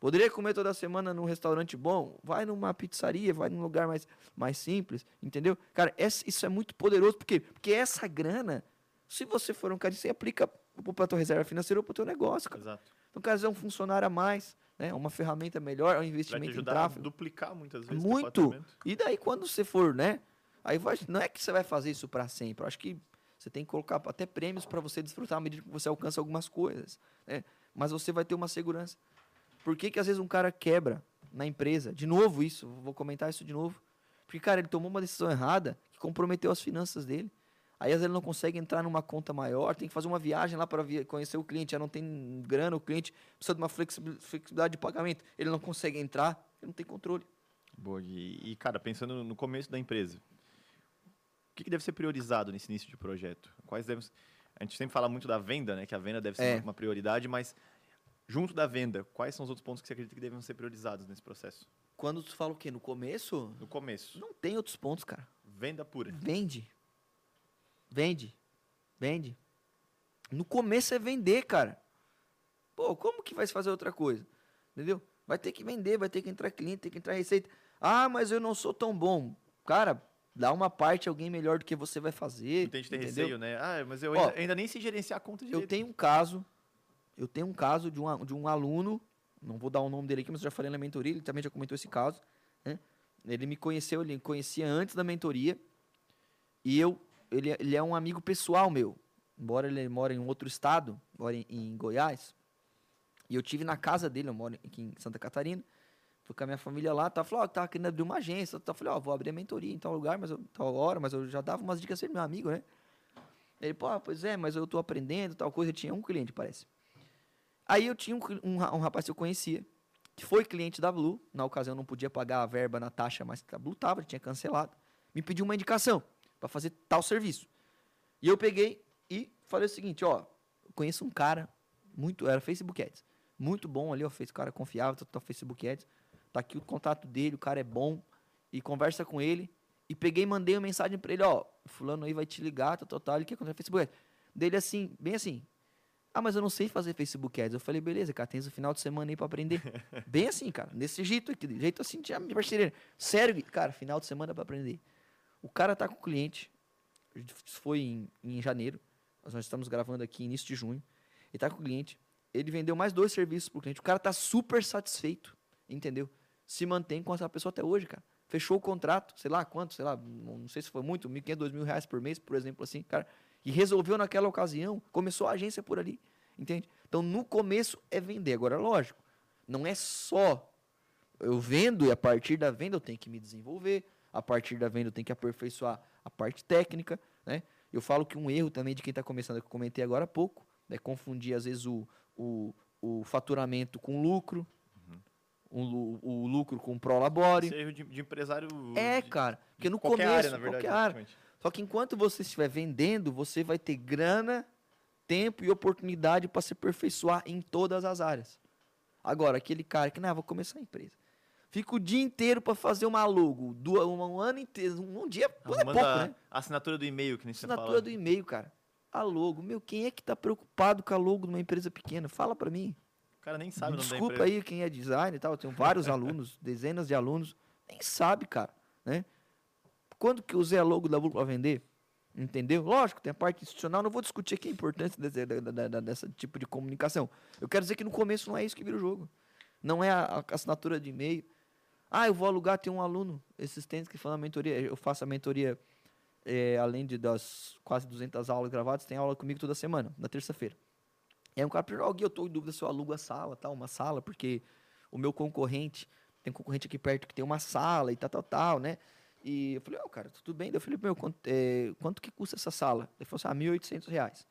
Poderia 0.00 0.30
comer 0.30 0.52
toda 0.52 0.74
semana 0.74 1.14
num 1.14 1.24
restaurante 1.24 1.76
bom? 1.76 2.18
Vai 2.22 2.44
numa 2.44 2.74
pizzaria, 2.74 3.32
vai 3.32 3.48
num 3.48 3.62
lugar 3.62 3.86
mais, 3.86 4.06
mais 4.36 4.58
simples, 4.58 5.06
entendeu? 5.22 5.56
Cara, 5.72 5.94
essa, 5.96 6.22
isso 6.26 6.44
é 6.44 6.48
muito 6.48 6.74
poderoso, 6.74 7.16
por 7.16 7.24
quê? 7.24 7.40
Porque 7.40 7.72
essa 7.72 8.06
grana, 8.06 8.62
se 9.08 9.24
você 9.24 9.54
for 9.54 9.72
um 9.72 9.78
cara, 9.78 9.94
você 9.94 10.10
aplica 10.10 10.46
para 10.82 11.04
a 11.04 11.08
tua 11.08 11.18
reserva 11.18 11.44
financeira 11.44 11.78
ou 11.78 11.84
para 11.84 11.92
o 11.92 11.94
teu 11.94 12.04
negócio, 12.04 12.50
cara. 12.50 12.62
Exato. 12.62 12.92
Então, 13.10 13.22
cara, 13.22 13.40
é 13.40 13.48
um 13.48 13.54
funcionário 13.54 14.06
a 14.06 14.10
mais, 14.10 14.56
né? 14.78 14.92
uma 14.92 15.10
ferramenta 15.10 15.60
melhor, 15.60 15.98
um 15.98 16.02
investimento 16.02 16.44
vai 16.44 16.52
te 16.52 16.56
ajudar 16.56 16.72
em 16.72 16.74
tráfego. 16.74 17.00
A 17.00 17.02
duplicar 17.02 17.54
muitas 17.54 17.84
vezes. 17.84 18.02
Muito. 18.02 18.64
E 18.84 18.96
daí, 18.96 19.16
quando 19.16 19.46
você 19.46 19.62
for, 19.62 19.94
né? 19.94 20.20
Aí 20.64 20.78
vai, 20.78 20.98
não 21.06 21.20
é 21.20 21.28
que 21.28 21.42
você 21.42 21.52
vai 21.52 21.62
fazer 21.62 21.90
isso 21.90 22.08
para 22.08 22.26
sempre. 22.26 22.62
Eu 22.62 22.66
acho 22.66 22.78
que 22.78 22.98
você 23.38 23.50
tem 23.50 23.64
que 23.64 23.70
colocar 23.70 23.96
até 24.06 24.24
prêmios 24.24 24.64
para 24.64 24.80
você 24.80 25.02
desfrutar 25.02 25.36
à 25.36 25.40
medida 25.40 25.62
que 25.62 25.68
você 25.68 25.88
alcança 25.88 26.20
algumas 26.20 26.48
coisas. 26.48 26.98
Né? 27.26 27.44
Mas 27.74 27.90
você 27.90 28.10
vai 28.10 28.24
ter 28.24 28.34
uma 28.34 28.48
segurança. 28.48 28.96
Por 29.62 29.76
que, 29.76 29.90
que 29.90 30.00
às 30.00 30.06
vezes 30.06 30.18
um 30.18 30.26
cara 30.26 30.50
quebra 30.50 31.04
na 31.30 31.44
empresa? 31.44 31.92
De 31.92 32.06
novo 32.06 32.42
isso, 32.42 32.66
vou 32.82 32.94
comentar 32.94 33.28
isso 33.28 33.44
de 33.44 33.52
novo. 33.52 33.80
Porque, 34.26 34.40
cara, 34.40 34.60
ele 34.60 34.68
tomou 34.68 34.90
uma 34.90 35.00
decisão 35.00 35.30
errada 35.30 35.78
que 35.92 35.98
comprometeu 35.98 36.50
as 36.50 36.60
finanças 36.60 37.04
dele. 37.04 37.30
Aí 37.84 37.92
às 37.92 37.96
vezes 37.96 38.04
ele 38.04 38.14
não 38.14 38.22
consegue 38.22 38.58
entrar 38.58 38.82
numa 38.82 39.02
conta 39.02 39.34
maior, 39.34 39.74
tem 39.74 39.86
que 39.86 39.92
fazer 39.92 40.08
uma 40.08 40.18
viagem 40.18 40.56
lá 40.56 40.66
para 40.66 40.82
conhecer 41.04 41.36
o 41.36 41.44
cliente, 41.44 41.72
já 41.72 41.78
não 41.78 41.86
tem 41.86 42.42
grana, 42.46 42.74
o 42.74 42.80
cliente 42.80 43.12
precisa 43.36 43.54
de 43.54 43.60
uma 43.60 43.68
flexibilidade 43.68 44.72
de 44.72 44.78
pagamento. 44.78 45.22
Ele 45.36 45.50
não 45.50 45.58
consegue 45.58 45.98
entrar, 45.98 46.30
ele 46.62 46.68
não 46.68 46.72
tem 46.72 46.86
controle. 46.86 47.26
Boa, 47.76 48.00
e, 48.02 48.52
e 48.52 48.56
cara, 48.56 48.80
pensando 48.80 49.22
no 49.22 49.36
começo 49.36 49.70
da 49.70 49.78
empresa, 49.78 50.16
o 50.16 51.54
que, 51.54 51.64
que, 51.64 51.70
deve 51.70 51.84
ser 51.84 51.92
priorizado 51.92 52.50
nesse 52.50 52.70
início 52.70 52.88
de 52.88 52.96
projeto? 52.96 53.54
Quais 53.66 53.84
devem 53.84 54.02
A 54.58 54.64
gente 54.64 54.78
sempre 54.78 54.94
fala 54.94 55.06
muito 55.06 55.28
da 55.28 55.38
venda, 55.38 55.76
né? 55.76 55.84
Que 55.84 55.94
a 55.94 55.98
venda 55.98 56.22
deve 56.22 56.38
ser 56.38 56.60
é. 56.60 56.62
uma 56.62 56.72
prioridade, 56.72 57.28
mas 57.28 57.54
Junto 58.26 58.54
da 58.54 58.66
venda, 58.66 59.04
quais 59.12 59.34
são 59.34 59.44
os 59.44 59.50
outros 59.50 59.62
pontos 59.62 59.82
que 59.82 59.86
você 59.86 59.92
acredita 59.92 60.14
que 60.14 60.20
devem 60.20 60.40
ser 60.40 60.54
priorizados 60.54 61.06
nesse 61.06 61.22
processo? 61.22 61.68
Quando 61.96 62.22
tu 62.22 62.34
fala 62.34 62.52
o 62.52 62.56
quê? 62.56 62.70
No 62.70 62.80
começo? 62.80 63.54
No 63.60 63.66
começo. 63.66 64.18
Não 64.18 64.32
tem 64.32 64.56
outros 64.56 64.76
pontos, 64.76 65.04
cara. 65.04 65.28
Venda 65.44 65.84
pura. 65.84 66.10
Vende. 66.10 66.68
Vende. 67.94 68.34
Vende. 68.98 69.38
No 70.28 70.44
começo 70.44 70.92
é 70.92 70.98
vender, 70.98 71.44
cara. 71.44 71.80
Pô, 72.74 72.96
como 72.96 73.22
que 73.22 73.36
vai 73.36 73.46
se 73.46 73.52
fazer 73.52 73.70
outra 73.70 73.92
coisa? 73.92 74.26
Entendeu? 74.72 75.00
Vai 75.24 75.38
ter 75.38 75.52
que 75.52 75.62
vender, 75.62 75.96
vai 75.96 76.08
ter 76.08 76.20
que 76.20 76.28
entrar 76.28 76.50
cliente, 76.50 76.78
tem 76.78 76.90
que 76.90 76.98
entrar 76.98 77.14
receita. 77.14 77.48
Ah, 77.80 78.08
mas 78.08 78.32
eu 78.32 78.40
não 78.40 78.52
sou 78.52 78.74
tão 78.74 78.96
bom. 78.98 79.36
Cara, 79.64 80.02
dá 80.34 80.52
uma 80.52 80.68
parte 80.68 81.08
alguém 81.08 81.30
melhor 81.30 81.60
do 81.60 81.64
que 81.64 81.76
você 81.76 82.00
vai 82.00 82.10
fazer. 82.10 82.68
Tem 82.68 82.82
gente 82.82 82.90
ter 82.90 83.00
receio, 83.00 83.38
né? 83.38 83.56
Ah, 83.58 83.84
mas 83.86 84.02
eu 84.02 84.12
Ó, 84.12 84.16
ainda, 84.16 84.40
ainda, 84.40 84.54
nem 84.56 84.66
sei 84.66 84.80
gerenciar 84.80 85.18
a 85.18 85.20
conta 85.20 85.44
direito. 85.44 85.62
Eu 85.62 85.68
tenho 85.68 85.86
um 85.86 85.92
caso, 85.92 86.44
eu 87.16 87.28
tenho 87.28 87.46
um 87.46 87.54
caso 87.54 87.92
de 87.92 88.00
um, 88.00 88.24
de 88.24 88.34
um 88.34 88.48
aluno, 88.48 89.00
não 89.40 89.56
vou 89.56 89.70
dar 89.70 89.80
o 89.80 89.88
nome 89.88 90.08
dele 90.08 90.22
aqui, 90.22 90.32
mas 90.32 90.40
eu 90.40 90.44
já 90.46 90.50
falei 90.50 90.68
na 90.68 90.78
mentoria, 90.78 91.12
ele 91.12 91.22
também 91.22 91.44
já 91.44 91.50
comentou 91.50 91.76
esse 91.76 91.86
caso. 91.86 92.20
Né? 92.64 92.76
Ele 93.24 93.46
me 93.46 93.56
conheceu, 93.56 94.02
ele 94.02 94.14
me 94.14 94.20
conhecia 94.20 94.66
antes 94.66 94.96
da 94.96 95.04
mentoria. 95.04 95.56
E 96.64 96.80
eu, 96.80 96.98
ele, 97.30 97.56
ele 97.58 97.76
é 97.76 97.82
um 97.82 97.94
amigo 97.94 98.20
pessoal 98.20 98.70
meu. 98.70 98.96
Embora 99.38 99.66
ele 99.66 99.88
mora 99.88 100.14
em 100.14 100.18
outro 100.18 100.46
estado, 100.46 101.00
mora 101.18 101.34
em, 101.34 101.44
em 101.48 101.76
Goiás. 101.76 102.34
E 103.28 103.34
eu 103.34 103.42
tive 103.42 103.64
na 103.64 103.76
casa 103.76 104.08
dele, 104.08 104.28
eu 104.28 104.34
moro 104.34 104.54
aqui 104.54 104.82
em 104.82 104.94
Santa 104.98 105.18
Catarina. 105.18 105.62
Fui 106.22 106.34
com 106.34 106.44
a 106.44 106.46
minha 106.46 106.58
família 106.58 106.92
lá, 106.94 107.10
tá, 107.10 107.22
falou, 107.22 107.44
ó, 107.44 107.48
tava 107.48 107.68
querendo 107.68 107.86
abrir 107.86 108.02
uma 108.02 108.16
agência. 108.16 108.58
Tá, 108.58 108.72
falei, 108.72 108.92
ó, 108.92 108.98
vou 108.98 109.12
abrir 109.12 109.30
a 109.30 109.32
mentoria 109.32 109.72
em 109.72 109.78
tal 109.78 109.92
lugar, 109.92 110.16
mas 110.16 110.30
eu, 110.30 110.38
tal 110.52 110.74
hora, 110.74 110.98
mas 111.00 111.12
eu 111.12 111.26
já 111.28 111.40
dava 111.40 111.62
umas 111.62 111.80
dicas 111.80 112.02
assim, 112.02 112.12
meu 112.12 112.22
amigo, 112.22 112.50
né? 112.50 112.62
Ele, 113.60 113.74
pô, 113.74 113.98
pois 114.00 114.24
é, 114.24 114.36
mas 114.36 114.56
eu 114.56 114.66
tô 114.66 114.78
aprendendo, 114.78 115.34
tal 115.34 115.50
coisa. 115.50 115.70
Eu 115.70 115.74
tinha 115.74 115.92
um 115.92 116.00
cliente, 116.00 116.32
parece. 116.32 116.66
Aí 117.66 117.86
eu 117.86 117.94
tinha 117.94 118.16
um, 118.16 118.20
um, 118.42 118.54
um 118.56 118.78
rapaz 118.78 119.04
que 119.04 119.10
eu 119.10 119.14
conhecia, 119.14 119.64
que 120.14 120.24
foi 120.24 120.44
cliente 120.44 120.80
da 120.80 120.92
Blue. 120.92 121.20
Na 121.32 121.44
ocasião 121.44 121.74
não 121.74 121.84
podia 121.84 122.08
pagar 122.08 122.42
a 122.42 122.46
verba 122.46 122.78
na 122.78 122.90
taxa, 122.90 123.24
mas 123.24 123.44
a 123.52 123.58
Blue 123.58 123.74
tava, 123.74 124.02
tinha 124.02 124.20
cancelado. 124.20 124.72
Me 125.14 125.22
pediu 125.22 125.44
uma 125.44 125.54
indicação 125.54 126.02
para 126.44 126.48
fazer 126.50 126.74
tal 126.86 127.02
serviço. 127.02 127.48
E 128.20 128.28
eu 128.28 128.36
peguei 128.36 128.84
e 129.08 129.32
falei 129.46 129.64
o 129.64 129.68
seguinte, 129.68 130.04
ó, 130.04 130.26
conheço 130.74 131.02
um 131.02 131.08
cara, 131.08 131.48
muito, 131.96 132.28
era 132.28 132.38
Facebook 132.38 132.82
Ads, 132.82 133.02
muito 133.38 133.66
bom 133.66 133.94
ali, 133.94 134.04
ó, 134.04 134.10
fez 134.10 134.30
cara 134.30 134.52
confiável, 134.52 134.94
tá, 134.94 135.06
tá 135.10 135.20
Facebook 135.20 135.66
Ads. 135.66 135.86
Tá 136.34 136.40
aqui 136.40 136.58
o 136.58 136.60
contato 136.60 137.08
dele, 137.08 137.36
o 137.36 137.38
cara 137.38 137.60
é 137.60 137.64
bom. 137.64 138.02
E 138.52 138.60
conversa 138.60 139.06
com 139.06 139.22
ele. 139.22 139.50
E 139.88 139.94
peguei 139.94 140.24
e 140.24 140.26
mandei 140.26 140.54
uma 140.54 140.60
mensagem 140.60 140.98
para 140.98 141.14
ele, 141.14 141.22
ó, 141.22 141.46
fulano 141.64 142.04
aí 142.04 142.12
vai 142.12 142.26
te 142.26 142.42
ligar, 142.42 142.76
tal, 142.76 142.86
tal, 142.86 143.00
tal. 143.00 143.16
Ele 143.16 143.24
quer 143.24 143.38
contar 143.38 143.54
Facebook 143.54 143.82
Ads. 143.82 143.94
Dele 144.34 144.56
assim, 144.56 144.94
bem 145.00 145.14
assim. 145.14 145.42
Ah, 146.12 146.20
mas 146.20 146.36
eu 146.36 146.42
não 146.42 146.50
sei 146.50 146.68
fazer 146.68 146.92
Facebook 146.92 147.40
Ads. 147.40 147.54
Eu 147.54 147.60
falei, 147.60 147.80
beleza, 147.80 148.12
cara, 148.12 148.26
tens 148.26 148.46
o 148.46 148.50
final 148.50 148.74
de 148.74 148.80
semana 148.80 149.10
aí 149.10 149.16
pra 149.16 149.24
aprender. 149.24 149.62
bem 150.06 150.28
assim, 150.28 150.50
cara, 150.50 150.68
desse 150.74 151.02
jeito 151.04 151.32
aqui, 151.32 151.58
jeito 151.58 151.80
assim, 151.80 152.02
minha 152.20 152.34
parceria. 152.34 152.70
Sério, 152.98 153.42
cara, 153.44 153.72
final 153.72 153.98
de 153.98 154.04
semana 154.04 154.34
para 154.34 154.42
aprender. 154.42 154.78
O 155.44 155.48
cara 155.48 155.76
tá 155.76 155.86
com 155.86 155.94
o 155.94 156.02
cliente, 156.02 156.50
foi 157.44 157.80
em, 157.80 158.10
em 158.22 158.42
janeiro, 158.42 158.80
nós 159.22 159.34
estamos 159.34 159.68
gravando 159.68 160.02
aqui 160.02 160.24
início 160.24 160.46
de 160.46 160.54
junho, 160.54 160.82
ele 161.32 161.38
tá 161.38 161.50
com 161.50 161.60
o 161.60 161.62
cliente, 161.62 161.98
ele 162.32 162.50
vendeu 162.50 162.74
mais 162.74 162.92
dois 162.92 163.12
serviços 163.12 163.48
pro 163.48 163.60
cliente, 163.60 163.80
o 163.80 163.82
cara 163.82 163.98
tá 163.98 164.12
super 164.12 164.64
satisfeito, 164.64 165.36
entendeu? 165.68 166.10
se 166.46 166.66
mantém 166.66 167.02
com 167.02 167.14
essa 167.14 167.28
pessoa 167.28 167.50
até 167.50 167.62
hoje, 167.62 167.86
cara. 167.86 168.02
Fechou 168.26 168.56
o 168.56 168.60
contrato, 168.60 169.18
sei 169.20 169.30
lá 169.30 169.44
quanto, 169.44 169.74
sei 169.74 169.84
lá, 169.84 169.96
não 169.96 170.48
sei 170.48 170.62
se 170.62 170.70
foi 170.70 170.82
muito, 170.82 171.08
1.500, 171.08 171.36
2.000 171.36 171.62
reais 171.62 171.86
por 171.86 172.00
mês, 172.00 172.18
por 172.18 172.36
exemplo, 172.36 172.64
assim, 172.64 172.82
cara. 172.82 173.06
E 173.44 173.50
resolveu 173.50 173.98
naquela 173.98 174.28
ocasião, 174.28 174.82
começou 174.90 175.26
a 175.26 175.32
agência 175.32 175.62
por 175.62 175.78
ali, 175.78 176.00
entende? 176.38 176.68
Então, 176.88 177.02
no 177.02 177.24
começo 177.24 177.78
é 177.90 178.00
vender. 178.00 178.32
Agora, 178.32 178.56
lógico, 178.58 179.02
não 179.46 179.66
é 179.66 179.74
só 179.74 180.50
eu 181.20 181.38
vendo 181.38 181.86
e 181.86 181.92
a 181.92 181.96
partir 181.96 182.36
da 182.36 182.50
venda 182.50 182.76
eu 182.76 182.80
tenho 182.80 182.98
que 182.98 183.08
me 183.08 183.20
desenvolver, 183.20 183.84
a 184.14 184.22
partir 184.22 184.56
da 184.56 184.68
venda 184.68 184.88
eu 184.88 184.92
tenho 184.92 185.04
que 185.04 185.12
aperfeiçoar 185.12 185.80
a 186.04 186.08
parte 186.08 186.44
técnica, 186.44 186.98
né? 187.26 187.42
Eu 187.72 187.80
falo 187.80 188.06
que 188.06 188.16
um 188.16 188.30
erro 188.30 188.48
também 188.48 188.72
de 188.72 188.80
quem 188.80 188.92
está 188.92 189.02
começando, 189.02 189.40
que 189.40 189.46
eu 189.46 189.50
comentei 189.50 189.82
agora 189.82 190.04
há 190.04 190.06
pouco, 190.06 190.46
é 190.70 190.78
confundir 190.78 191.34
às 191.34 191.44
vezes 191.44 191.66
o, 191.66 191.86
o, 192.16 192.54
o 192.80 193.02
faturamento 193.02 193.80
com 193.80 194.00
lucro, 194.00 194.46
um, 195.50 195.98
o 196.00 196.26
lucro 196.28 196.58
com 196.58 196.76
o 196.76 196.80
Prolabore. 196.80 197.48
Esse 197.48 197.56
erro 197.56 197.72
de, 197.72 197.82
de 197.82 198.00
empresário. 198.00 198.48
É, 198.76 199.02
de, 199.02 199.08
cara. 199.08 199.38
Porque 199.56 199.68
no 199.68 199.78
qualquer 199.78 200.04
começo. 200.04 200.18
Área, 200.18 200.30
na 200.30 200.38
verdade, 200.38 200.64
qualquer 200.64 200.76
área. 200.76 201.06
Só 201.40 201.50
que 201.50 201.60
enquanto 201.60 201.96
você 201.96 202.22
estiver 202.22 202.48
vendendo, 202.48 203.12
você 203.12 203.42
vai 203.42 203.58
ter 203.58 203.76
grana, 203.76 204.46
tempo 205.06 205.44
e 205.44 205.50
oportunidade 205.50 206.28
para 206.28 206.40
se 206.40 206.52
aperfeiçoar 206.52 207.22
em 207.26 207.42
todas 207.42 207.84
as 207.84 208.00
áreas. 208.00 208.38
Agora, 209.02 209.36
aquele 209.38 209.62
cara 209.62 209.90
que, 209.90 210.00
não, 210.00 210.14
vou 210.14 210.22
começar 210.22 210.58
a 210.58 210.62
empresa. 210.62 210.96
Fica 211.54 211.76
o 211.76 211.78
dia 211.78 212.02
inteiro 212.02 212.40
para 212.40 212.54
fazer 212.54 212.84
uma 212.84 213.04
logo, 213.04 213.56
um, 213.66 214.20
ano 214.20 214.38
inteiro, 214.40 214.82
um 214.82 215.08
dia, 215.08 215.26
é 215.26 215.28
pouco, 215.28 215.72
né? 215.72 216.14
Assinatura 216.30 216.76
do 216.76 216.84
e-mail, 216.84 217.16
que 217.16 217.24
nem 217.24 217.32
você 217.32 217.46
Assinatura 217.46 217.80
do 217.80 217.88
e-mail, 217.88 218.24
cara. 218.24 218.52
A 218.90 219.02
logo. 219.02 219.42
Meu, 219.42 219.60
quem 219.60 219.86
é 219.86 219.90
que 219.90 220.02
tá 220.02 220.16
preocupado 220.16 220.82
com 220.82 220.94
a 220.94 220.96
logo 220.96 221.26
de 221.26 221.32
uma 221.32 221.40
empresa 221.40 221.70
pequena? 221.70 222.08
Fala 222.08 222.34
para 222.34 222.50
mim 222.50 222.74
cara 223.24 223.38
nem 223.38 223.50
sabe 223.50 223.78
Desculpa 223.78 224.24
aí 224.24 224.42
quem 224.42 224.62
é 224.62 224.68
design 224.68 225.16
e 225.16 225.20
tal, 225.20 225.32
eu 225.32 225.38
tenho 225.38 225.52
vários 225.52 225.88
alunos, 225.88 226.38
dezenas 226.42 226.86
de 226.86 226.94
alunos, 226.94 227.34
nem 227.68 227.78
sabe, 227.80 228.26
cara, 228.26 228.52
né? 228.84 229.04
Quando 229.98 230.22
que 230.22 230.34
eu 230.34 230.40
usei 230.40 230.58
a 230.58 230.62
logo 230.62 230.88
da 230.88 231.00
Blue 231.00 231.10
para 231.10 231.24
vender? 231.24 231.62
Entendeu? 232.14 232.62
Lógico, 232.62 233.00
tem 233.00 233.10
a 233.10 233.14
parte 233.14 233.42
institucional, 233.42 233.82
não 233.82 233.90
vou 233.90 234.02
discutir 234.02 234.34
aqui 234.34 234.48
a 234.48 234.52
importância 234.52 235.00
desse, 235.00 235.24
desse, 235.24 235.80
desse 235.80 236.08
tipo 236.10 236.38
de 236.38 236.46
comunicação. 236.46 237.08
Eu 237.40 237.48
quero 237.48 237.62
dizer 237.62 237.74
que 237.74 237.82
no 237.82 237.90
começo 237.90 238.28
não 238.28 238.36
é 238.36 238.44
isso 238.44 238.54
que 238.54 238.62
vira 238.62 238.76
o 238.76 238.80
jogo. 238.80 239.08
Não 239.62 239.82
é 239.82 239.90
a, 239.90 240.18
a 240.18 240.34
assinatura 240.34 240.78
de 240.78 240.90
e-mail. 240.90 241.24
Ah, 241.96 242.08
eu 242.08 242.14
vou 242.14 242.26
alugar, 242.26 242.58
tem 242.58 242.72
um 242.72 242.80
aluno 242.80 243.22
existente 243.38 243.88
que 243.88 243.96
faz 243.96 244.16
a 244.16 244.18
mentoria, 244.18 244.60
eu 244.60 244.74
faço 244.74 245.04
a 245.04 245.06
mentoria, 245.06 245.56
é, 246.24 246.58
além 246.58 246.84
de 246.84 246.98
das 246.98 247.56
quase 247.62 247.86
200 247.86 248.28
aulas 248.28 248.50
gravadas, 248.50 248.84
tem 248.84 248.98
aula 248.98 249.14
comigo 249.14 249.38
toda 249.38 249.54
semana, 249.54 249.94
na 249.96 250.08
terça-feira. 250.08 250.56
E 251.36 251.40
aí 251.40 251.46
um 251.46 251.48
cara 251.48 251.62
perguntou, 251.62 251.94
eu 252.00 252.08
estou 252.08 252.26
em 252.26 252.30
dúvida 252.30 252.50
se 252.50 252.62
eu 252.62 252.66
alugo 252.66 252.92
a 252.92 252.98
sala, 252.98 253.36
tal, 253.36 253.52
uma 253.52 253.68
sala, 253.68 254.02
porque 254.02 254.42
o 254.90 254.98
meu 254.98 255.12
concorrente, 255.12 255.88
tem 256.20 256.32
um 256.32 256.34
concorrente 256.34 256.66
aqui 256.66 256.80
perto 256.80 257.06
que 257.06 257.14
tem 257.14 257.24
uma 257.24 257.38
sala 257.38 257.92
e 257.92 257.96
tal, 257.96 258.10
tal, 258.10 258.24
tal, 258.24 258.58
né? 258.58 258.76
E 259.22 259.54
eu 259.54 259.60
falei, 259.60 259.78
ó, 259.78 259.84
oh, 259.86 259.88
cara, 259.88 260.10
tudo 260.10 260.34
bem? 260.34 260.50
Daí 260.50 260.56
eu 260.56 260.60
falei, 260.60 260.76
meu, 260.82 260.96
quanto, 260.96 261.16
é, 261.28 261.72
quanto 261.80 262.02
que 262.02 262.10
custa 262.10 262.34
essa 262.34 262.50
sala? 262.50 262.90
Ele 262.98 263.08
falou 263.08 263.20
assim, 263.24 263.28
ah, 263.28 263.52
1.800 263.52 263.86
reais. 263.86 264.26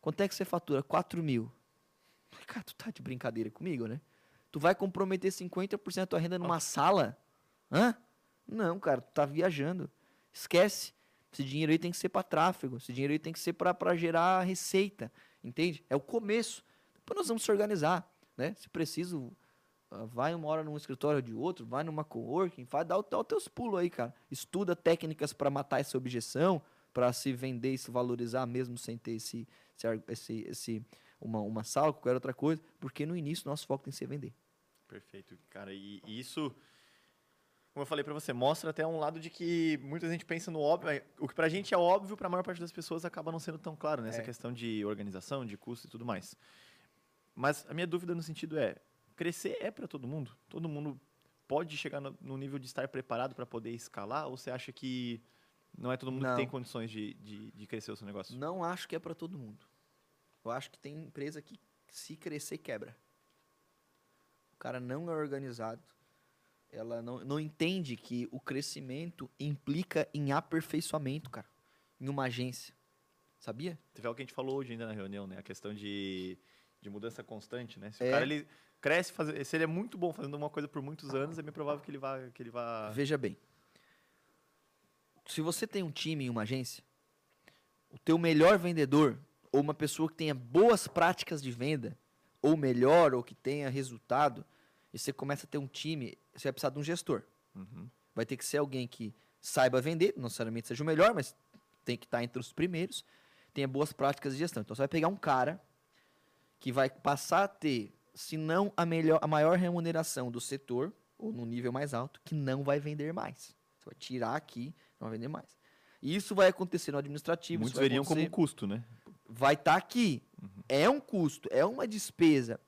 Quanto 0.00 0.18
é 0.22 0.26
que 0.26 0.34
você 0.34 0.46
fatura? 0.46 0.82
4 0.82 1.22
mil. 1.22 1.42
Eu 1.42 2.38
falei, 2.38 2.46
cara, 2.46 2.64
tu 2.64 2.74
tá 2.74 2.90
de 2.90 3.02
brincadeira 3.02 3.50
comigo, 3.50 3.86
né? 3.86 4.00
Tu 4.56 4.60
vai 4.60 4.74
comprometer 4.74 5.30
50% 5.30 5.96
da 5.96 6.06
tua 6.06 6.18
renda 6.18 6.38
numa 6.38 6.58
sala? 6.60 7.14
Hã? 7.70 7.94
Não, 8.48 8.80
cara, 8.80 9.02
tu 9.02 9.12
tá 9.12 9.26
viajando. 9.26 9.90
Esquece. 10.32 10.94
Esse 11.30 11.44
dinheiro 11.44 11.72
aí 11.72 11.78
tem 11.78 11.90
que 11.90 11.96
ser 11.98 12.08
para 12.08 12.22
tráfego. 12.22 12.78
Esse 12.78 12.90
dinheiro 12.90 13.12
aí 13.12 13.18
tem 13.18 13.34
que 13.34 13.38
ser 13.38 13.52
para 13.52 13.94
gerar 13.94 14.44
receita. 14.44 15.12
Entende? 15.44 15.84
É 15.90 15.94
o 15.94 16.00
começo. 16.00 16.64
Depois 16.94 17.18
nós 17.18 17.28
vamos 17.28 17.42
se 17.42 17.50
organizar, 17.50 18.10
né? 18.34 18.54
Se 18.54 18.66
preciso, 18.70 19.30
ah, 19.90 20.06
vai 20.06 20.34
uma 20.34 20.48
hora 20.48 20.64
num 20.64 20.74
escritório 20.74 21.20
de 21.20 21.34
outro, 21.34 21.66
vai 21.66 21.84
numa 21.84 22.02
coworking, 22.02 22.64
faz, 22.64 22.86
dá, 22.86 22.98
dá 22.98 23.20
os 23.20 23.26
teus 23.26 23.48
pulos 23.48 23.78
aí, 23.78 23.90
cara. 23.90 24.14
Estuda 24.30 24.74
técnicas 24.74 25.34
para 25.34 25.50
matar 25.50 25.80
essa 25.80 25.98
objeção, 25.98 26.62
para 26.94 27.12
se 27.12 27.30
vender 27.30 27.74
e 27.74 27.78
se 27.78 27.90
valorizar 27.90 28.46
mesmo 28.46 28.78
sem 28.78 28.96
ter 28.96 29.16
esse, 29.16 29.46
esse, 30.08 30.46
esse, 30.48 30.82
uma, 31.20 31.42
uma 31.42 31.62
sala, 31.62 31.92
qualquer 31.92 32.14
outra 32.14 32.32
coisa, 32.32 32.62
porque 32.80 33.04
no 33.04 33.14
início 33.14 33.46
nosso 33.46 33.66
foco 33.66 33.84
tem 33.84 33.90
que 33.90 33.98
ser 33.98 34.06
vender. 34.06 34.32
Perfeito, 34.88 35.36
cara. 35.50 35.72
E, 35.72 36.00
e 36.06 36.18
isso 36.18 36.54
como 37.76 37.82
eu 37.82 37.86
falei 37.86 38.02
para 38.02 38.14
você, 38.14 38.32
mostra 38.32 38.70
até 38.70 38.86
um 38.86 38.98
lado 38.98 39.20
de 39.20 39.28
que 39.28 39.78
muita 39.82 40.08
gente 40.08 40.24
pensa 40.24 40.50
no 40.50 40.58
óbvio. 40.58 40.88
É, 40.88 41.04
o 41.18 41.28
que 41.28 41.34
para 41.34 41.44
a 41.44 41.48
gente 41.50 41.74
é 41.74 41.76
óbvio, 41.76 42.16
para 42.16 42.26
a 42.26 42.30
maior 42.30 42.42
parte 42.42 42.58
das 42.58 42.72
pessoas 42.72 43.04
acaba 43.04 43.30
não 43.30 43.38
sendo 43.38 43.58
tão 43.58 43.76
claro, 43.76 44.00
nessa 44.00 44.16
né? 44.16 44.22
é. 44.22 44.26
questão 44.26 44.50
de 44.50 44.82
organização, 44.86 45.44
de 45.44 45.58
custo 45.58 45.86
e 45.86 45.90
tudo 45.90 46.02
mais. 46.02 46.34
Mas 47.34 47.66
a 47.68 47.74
minha 47.74 47.86
dúvida 47.86 48.14
no 48.14 48.22
sentido 48.22 48.58
é, 48.58 48.76
crescer 49.14 49.58
é 49.60 49.70
para 49.70 49.86
todo 49.86 50.08
mundo? 50.08 50.34
Todo 50.48 50.66
mundo 50.70 50.98
pode 51.46 51.76
chegar 51.76 52.00
no, 52.00 52.16
no 52.18 52.38
nível 52.38 52.58
de 52.58 52.64
estar 52.64 52.88
preparado 52.88 53.34
para 53.34 53.44
poder 53.44 53.72
escalar? 53.72 54.26
Ou 54.26 54.38
você 54.38 54.50
acha 54.50 54.72
que 54.72 55.22
não 55.76 55.92
é 55.92 55.98
todo 55.98 56.10
mundo 56.10 56.22
não. 56.22 56.30
que 56.30 56.36
tem 56.36 56.48
condições 56.48 56.90
de, 56.90 57.12
de, 57.12 57.52
de, 57.52 57.66
crescer 57.66 57.92
o 57.92 57.96
seu 57.96 58.06
negócio? 58.06 58.34
Não 58.38 58.64
acho 58.64 58.88
que 58.88 58.96
é 58.96 58.98
para 58.98 59.14
todo 59.14 59.36
mundo. 59.36 59.66
Eu 60.42 60.50
acho 60.50 60.70
que 60.70 60.78
tem 60.78 61.04
empresa 61.04 61.42
que 61.42 61.60
se 61.88 62.16
crescer 62.16 62.56
quebra. 62.56 62.96
O 64.56 64.58
cara 64.58 64.80
não 64.80 65.08
é 65.10 65.14
organizado 65.14 65.82
ela 66.70 67.00
não, 67.02 67.24
não 67.24 67.40
entende 67.40 67.96
que 67.96 68.28
o 68.30 68.40
crescimento 68.40 69.30
implica 69.38 70.08
em 70.12 70.32
aperfeiçoamento, 70.32 71.30
cara, 71.30 71.46
em 72.00 72.08
uma 72.08 72.24
agência. 72.24 72.74
Sabia? 73.38 73.78
Teve 73.94 74.06
algo 74.06 74.16
que 74.16 74.22
a 74.22 74.24
gente 74.26 74.34
falou 74.34 74.56
hoje 74.56 74.72
ainda 74.72 74.86
na 74.86 74.92
reunião, 74.92 75.26
né? 75.26 75.38
A 75.38 75.42
questão 75.42 75.74
de, 75.74 76.38
de 76.80 76.90
mudança 76.90 77.22
constante, 77.22 77.78
né? 77.78 77.92
Se 77.92 78.02
é. 78.02 78.08
o 78.08 78.10
cara 78.10 78.24
ele 78.24 78.46
cresce, 78.80 79.12
faz, 79.12 79.46
se 79.46 79.56
ele 79.56 79.64
é 79.64 79.66
muito 79.66 79.96
bom 79.96 80.12
fazendo 80.12 80.34
uma 80.36 80.50
coisa 80.50 80.68
por 80.68 80.82
muitos 80.82 81.14
anos, 81.14 81.38
é 81.38 81.42
bem 81.42 81.52
provável 81.52 81.82
que 81.82 81.90
ele 81.90 81.98
vá, 81.98 82.18
que 82.30 82.42
ele 82.42 82.50
vá. 82.50 82.90
Veja 82.90 83.16
bem, 83.16 83.36
se 85.26 85.40
você 85.40 85.66
tem 85.66 85.82
um 85.82 85.90
time 85.90 86.24
em 86.24 86.30
uma 86.30 86.42
agência, 86.42 86.82
o 87.90 87.98
teu 87.98 88.18
melhor 88.18 88.58
vendedor 88.58 89.18
ou 89.52 89.60
uma 89.60 89.74
pessoa 89.74 90.08
que 90.08 90.14
tenha 90.14 90.34
boas 90.34 90.88
práticas 90.88 91.42
de 91.42 91.50
venda, 91.50 91.96
ou 92.42 92.56
melhor, 92.56 93.14
ou 93.14 93.22
que 93.22 93.34
tenha 93.34 93.68
resultado, 93.68 94.44
e 94.92 94.98
você 94.98 95.12
começa 95.12 95.46
a 95.46 95.48
ter 95.48 95.58
um 95.58 95.66
time, 95.66 96.16
você 96.34 96.44
vai 96.44 96.52
precisar 96.52 96.70
de 96.70 96.78
um 96.78 96.82
gestor. 96.82 97.22
Uhum. 97.54 97.88
Vai 98.14 98.24
ter 98.24 98.36
que 98.36 98.44
ser 98.44 98.58
alguém 98.58 98.86
que 98.86 99.14
saiba 99.40 99.80
vender, 99.80 100.14
não 100.16 100.24
necessariamente 100.24 100.68
seja 100.68 100.82
o 100.82 100.86
melhor, 100.86 101.14
mas 101.14 101.34
tem 101.84 101.96
que 101.96 102.06
estar 102.06 102.22
entre 102.22 102.40
os 102.40 102.52
primeiros, 102.52 103.04
tenha 103.52 103.68
boas 103.68 103.92
práticas 103.92 104.32
de 104.32 104.38
gestão. 104.38 104.62
Então 104.62 104.74
você 104.74 104.82
vai 104.82 104.88
pegar 104.88 105.08
um 105.08 105.16
cara 105.16 105.60
que 106.58 106.72
vai 106.72 106.90
passar 106.90 107.44
a 107.44 107.48
ter, 107.48 107.94
se 108.14 108.36
não 108.36 108.72
a, 108.76 108.84
melhor, 108.84 109.18
a 109.22 109.26
maior 109.26 109.56
remuneração 109.56 110.30
do 110.30 110.40
setor, 110.40 110.92
ou 111.18 111.32
no 111.32 111.46
nível 111.46 111.72
mais 111.72 111.94
alto, 111.94 112.20
que 112.24 112.34
não 112.34 112.62
vai 112.62 112.78
vender 112.78 113.12
mais. 113.12 113.54
Você 113.78 113.84
vai 113.86 113.94
tirar 113.98 114.36
aqui, 114.36 114.74
não 115.00 115.08
vai 115.08 115.18
vender 115.18 115.28
mais. 115.28 115.56
E 116.02 116.14
isso 116.14 116.34
vai 116.34 116.48
acontecer 116.48 116.92
no 116.92 116.98
administrativo. 116.98 117.62
Muitos 117.62 117.80
veriam 117.80 118.04
como 118.04 118.20
um 118.20 118.28
custo, 118.28 118.66
né? 118.66 118.84
Vai 119.28 119.54
estar 119.54 119.72
tá 119.72 119.78
aqui. 119.78 120.22
Uhum. 120.42 120.62
É 120.68 120.88
um 120.88 121.00
custo, 121.00 121.48
é 121.52 121.64
uma 121.64 121.86
despesa. 121.86 122.60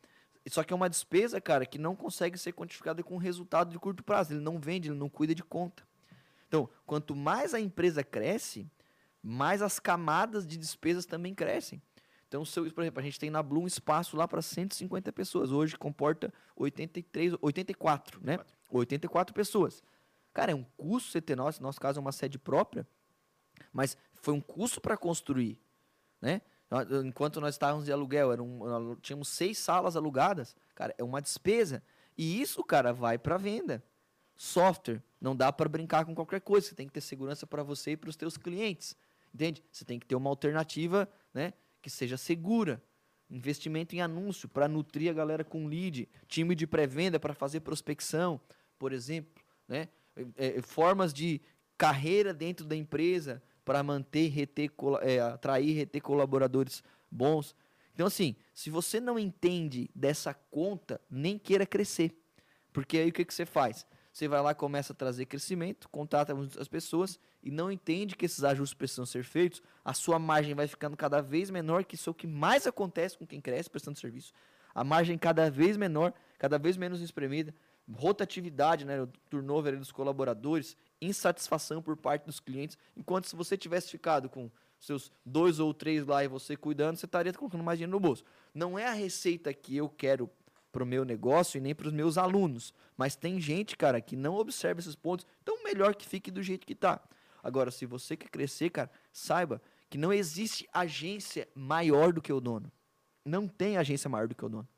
Só 0.48 0.64
que 0.64 0.72
é 0.72 0.76
uma 0.76 0.88
despesa, 0.88 1.40
cara, 1.40 1.66
que 1.66 1.78
não 1.78 1.94
consegue 1.94 2.38
ser 2.38 2.52
quantificada 2.52 3.02
com 3.02 3.16
resultado 3.18 3.70
de 3.70 3.78
curto 3.78 4.02
prazo. 4.02 4.32
Ele 4.32 4.40
não 4.40 4.58
vende, 4.58 4.88
ele 4.88 4.98
não 4.98 5.08
cuida 5.08 5.34
de 5.34 5.42
conta. 5.42 5.86
Então, 6.46 6.68
quanto 6.86 7.14
mais 7.14 7.52
a 7.52 7.60
empresa 7.60 8.02
cresce, 8.02 8.66
mais 9.22 9.60
as 9.60 9.78
camadas 9.78 10.46
de 10.46 10.56
despesas 10.56 11.04
também 11.04 11.34
crescem. 11.34 11.82
Então, 12.26 12.44
se 12.44 12.60
por 12.70 12.82
exemplo, 12.82 13.00
a 13.00 13.02
gente 13.02 13.18
tem 13.18 13.30
na 13.30 13.42
Blue 13.42 13.62
um 13.62 13.66
espaço 13.66 14.16
lá 14.16 14.26
para 14.28 14.42
150 14.42 15.12
pessoas. 15.12 15.50
Hoje 15.50 15.76
comporta 15.76 16.32
83, 16.56 17.34
84, 17.40 18.20
né? 18.22 18.38
84 18.70 19.34
pessoas. 19.34 19.82
Cara, 20.32 20.52
é 20.52 20.54
um 20.54 20.64
custo 20.76 21.10
você 21.10 21.20
ter, 21.20 21.36
nosso, 21.36 21.60
no 21.60 21.68
nosso 21.68 21.80
caso 21.80 21.98
é 21.98 22.00
uma 22.00 22.12
sede 22.12 22.38
própria, 22.38 22.86
mas 23.72 23.96
foi 24.14 24.34
um 24.34 24.40
custo 24.40 24.80
para 24.80 24.96
construir, 24.96 25.58
né? 26.20 26.42
Enquanto 27.04 27.40
nós 27.40 27.54
estávamos 27.54 27.86
de 27.86 27.92
aluguel, 27.92 28.32
era 28.32 28.42
um, 28.42 28.94
tínhamos 28.96 29.28
seis 29.28 29.56
salas 29.58 29.96
alugadas, 29.96 30.54
cara, 30.74 30.94
é 30.98 31.04
uma 31.04 31.22
despesa. 31.22 31.82
E 32.16 32.40
isso, 32.40 32.62
cara, 32.62 32.92
vai 32.92 33.16
para 33.16 33.38
venda. 33.38 33.82
Software, 34.36 35.02
não 35.20 35.34
dá 35.34 35.52
para 35.52 35.68
brincar 35.68 36.04
com 36.04 36.14
qualquer 36.14 36.40
coisa, 36.40 36.68
você 36.68 36.74
tem 36.74 36.86
que 36.86 36.92
ter 36.92 37.00
segurança 37.00 37.46
para 37.46 37.62
você 37.62 37.92
e 37.92 37.96
para 37.96 38.10
os 38.10 38.16
teus 38.16 38.36
clientes. 38.36 38.94
Entende? 39.34 39.62
Você 39.70 39.84
tem 39.84 39.98
que 39.98 40.06
ter 40.06 40.14
uma 40.14 40.30
alternativa, 40.30 41.08
né? 41.32 41.52
que 41.80 41.90
seja 41.90 42.16
segura. 42.16 42.82
Investimento 43.30 43.94
em 43.94 44.00
anúncio 44.00 44.48
para 44.48 44.68
nutrir 44.68 45.10
a 45.10 45.14
galera 45.14 45.44
com 45.44 45.66
lead, 45.66 46.08
time 46.26 46.54
de 46.54 46.66
pré-venda 46.66 47.20
para 47.20 47.34
fazer 47.34 47.60
prospecção, 47.60 48.40
por 48.78 48.92
exemplo, 48.92 49.42
né? 49.66 49.88
É, 50.36 50.58
é, 50.58 50.62
formas 50.62 51.12
de 51.12 51.40
carreira 51.76 52.34
dentro 52.34 52.66
da 52.66 52.74
empresa 52.74 53.42
para 53.68 53.82
manter, 53.82 54.28
reter, 54.28 54.70
é, 55.02 55.20
atrair, 55.20 55.76
reter 55.76 56.00
colaboradores 56.00 56.82
bons. 57.10 57.54
Então, 57.92 58.06
assim, 58.06 58.34
se 58.54 58.70
você 58.70 58.98
não 58.98 59.18
entende 59.18 59.90
dessa 59.94 60.32
conta, 60.32 60.98
nem 61.10 61.38
queira 61.38 61.66
crescer. 61.66 62.18
Porque 62.72 62.96
aí 62.96 63.10
o 63.10 63.12
que, 63.12 63.26
que 63.26 63.34
você 63.34 63.44
faz? 63.44 63.84
Você 64.10 64.26
vai 64.26 64.40
lá, 64.40 64.54
começa 64.54 64.94
a 64.94 64.96
trazer 64.96 65.26
crescimento, 65.26 65.86
contrata 65.90 66.34
as 66.58 66.66
pessoas 66.66 67.20
e 67.42 67.50
não 67.50 67.70
entende 67.70 68.16
que 68.16 68.24
esses 68.24 68.42
ajustes 68.42 68.72
precisam 68.72 69.04
ser 69.04 69.22
feitos, 69.22 69.62
a 69.84 69.92
sua 69.92 70.18
margem 70.18 70.54
vai 70.54 70.66
ficando 70.66 70.96
cada 70.96 71.20
vez 71.20 71.50
menor, 71.50 71.84
que 71.84 71.94
isso 71.94 72.08
é 72.08 72.12
o 72.12 72.14
que 72.14 72.26
mais 72.26 72.66
acontece 72.66 73.18
com 73.18 73.26
quem 73.26 73.38
cresce 73.38 73.68
prestando 73.68 73.98
serviço. 73.98 74.32
A 74.74 74.82
margem 74.82 75.18
cada 75.18 75.50
vez 75.50 75.76
menor, 75.76 76.14
cada 76.38 76.58
vez 76.58 76.78
menos 76.78 77.02
espremida, 77.02 77.54
rotatividade, 77.92 78.86
né, 78.86 79.02
o 79.02 79.08
turnover 79.28 79.76
dos 79.78 79.92
colaboradores, 79.92 80.74
insatisfação 81.00 81.82
por 81.82 81.96
parte 81.96 82.26
dos 82.26 82.40
clientes, 82.40 82.78
enquanto 82.96 83.26
se 83.26 83.36
você 83.36 83.56
tivesse 83.56 83.90
ficado 83.90 84.28
com 84.28 84.50
seus 84.78 85.10
dois 85.24 85.58
ou 85.58 85.74
três 85.74 86.06
lá 86.06 86.22
e 86.24 86.28
você 86.28 86.56
cuidando, 86.56 86.96
você 86.96 87.06
estaria 87.06 87.32
colocando 87.32 87.64
mais 87.64 87.78
dinheiro 87.78 87.92
no 87.92 88.00
bolso. 88.00 88.24
Não 88.54 88.78
é 88.78 88.86
a 88.86 88.92
receita 88.92 89.52
que 89.52 89.76
eu 89.76 89.88
quero 89.88 90.30
para 90.70 90.82
o 90.82 90.86
meu 90.86 91.04
negócio 91.04 91.58
e 91.58 91.60
nem 91.60 91.74
para 91.74 91.88
os 91.88 91.92
meus 91.92 92.18
alunos. 92.18 92.72
Mas 92.96 93.16
tem 93.16 93.40
gente, 93.40 93.76
cara, 93.76 94.00
que 94.00 94.16
não 94.16 94.36
observa 94.36 94.80
esses 94.80 94.94
pontos. 94.94 95.26
Então, 95.42 95.62
melhor 95.64 95.94
que 95.94 96.06
fique 96.06 96.30
do 96.30 96.42
jeito 96.42 96.66
que 96.66 96.72
está. 96.72 97.00
Agora, 97.42 97.70
se 97.70 97.86
você 97.86 98.16
quer 98.16 98.28
crescer, 98.28 98.70
cara, 98.70 98.90
saiba 99.12 99.60
que 99.88 99.98
não 99.98 100.12
existe 100.12 100.68
agência 100.72 101.48
maior 101.54 102.12
do 102.12 102.20
que 102.20 102.32
o 102.32 102.40
dono. 102.40 102.70
Não 103.24 103.48
tem 103.48 103.76
agência 103.76 104.08
maior 104.08 104.28
do 104.28 104.34
que 104.34 104.44
o 104.44 104.48
dono. 104.48 104.68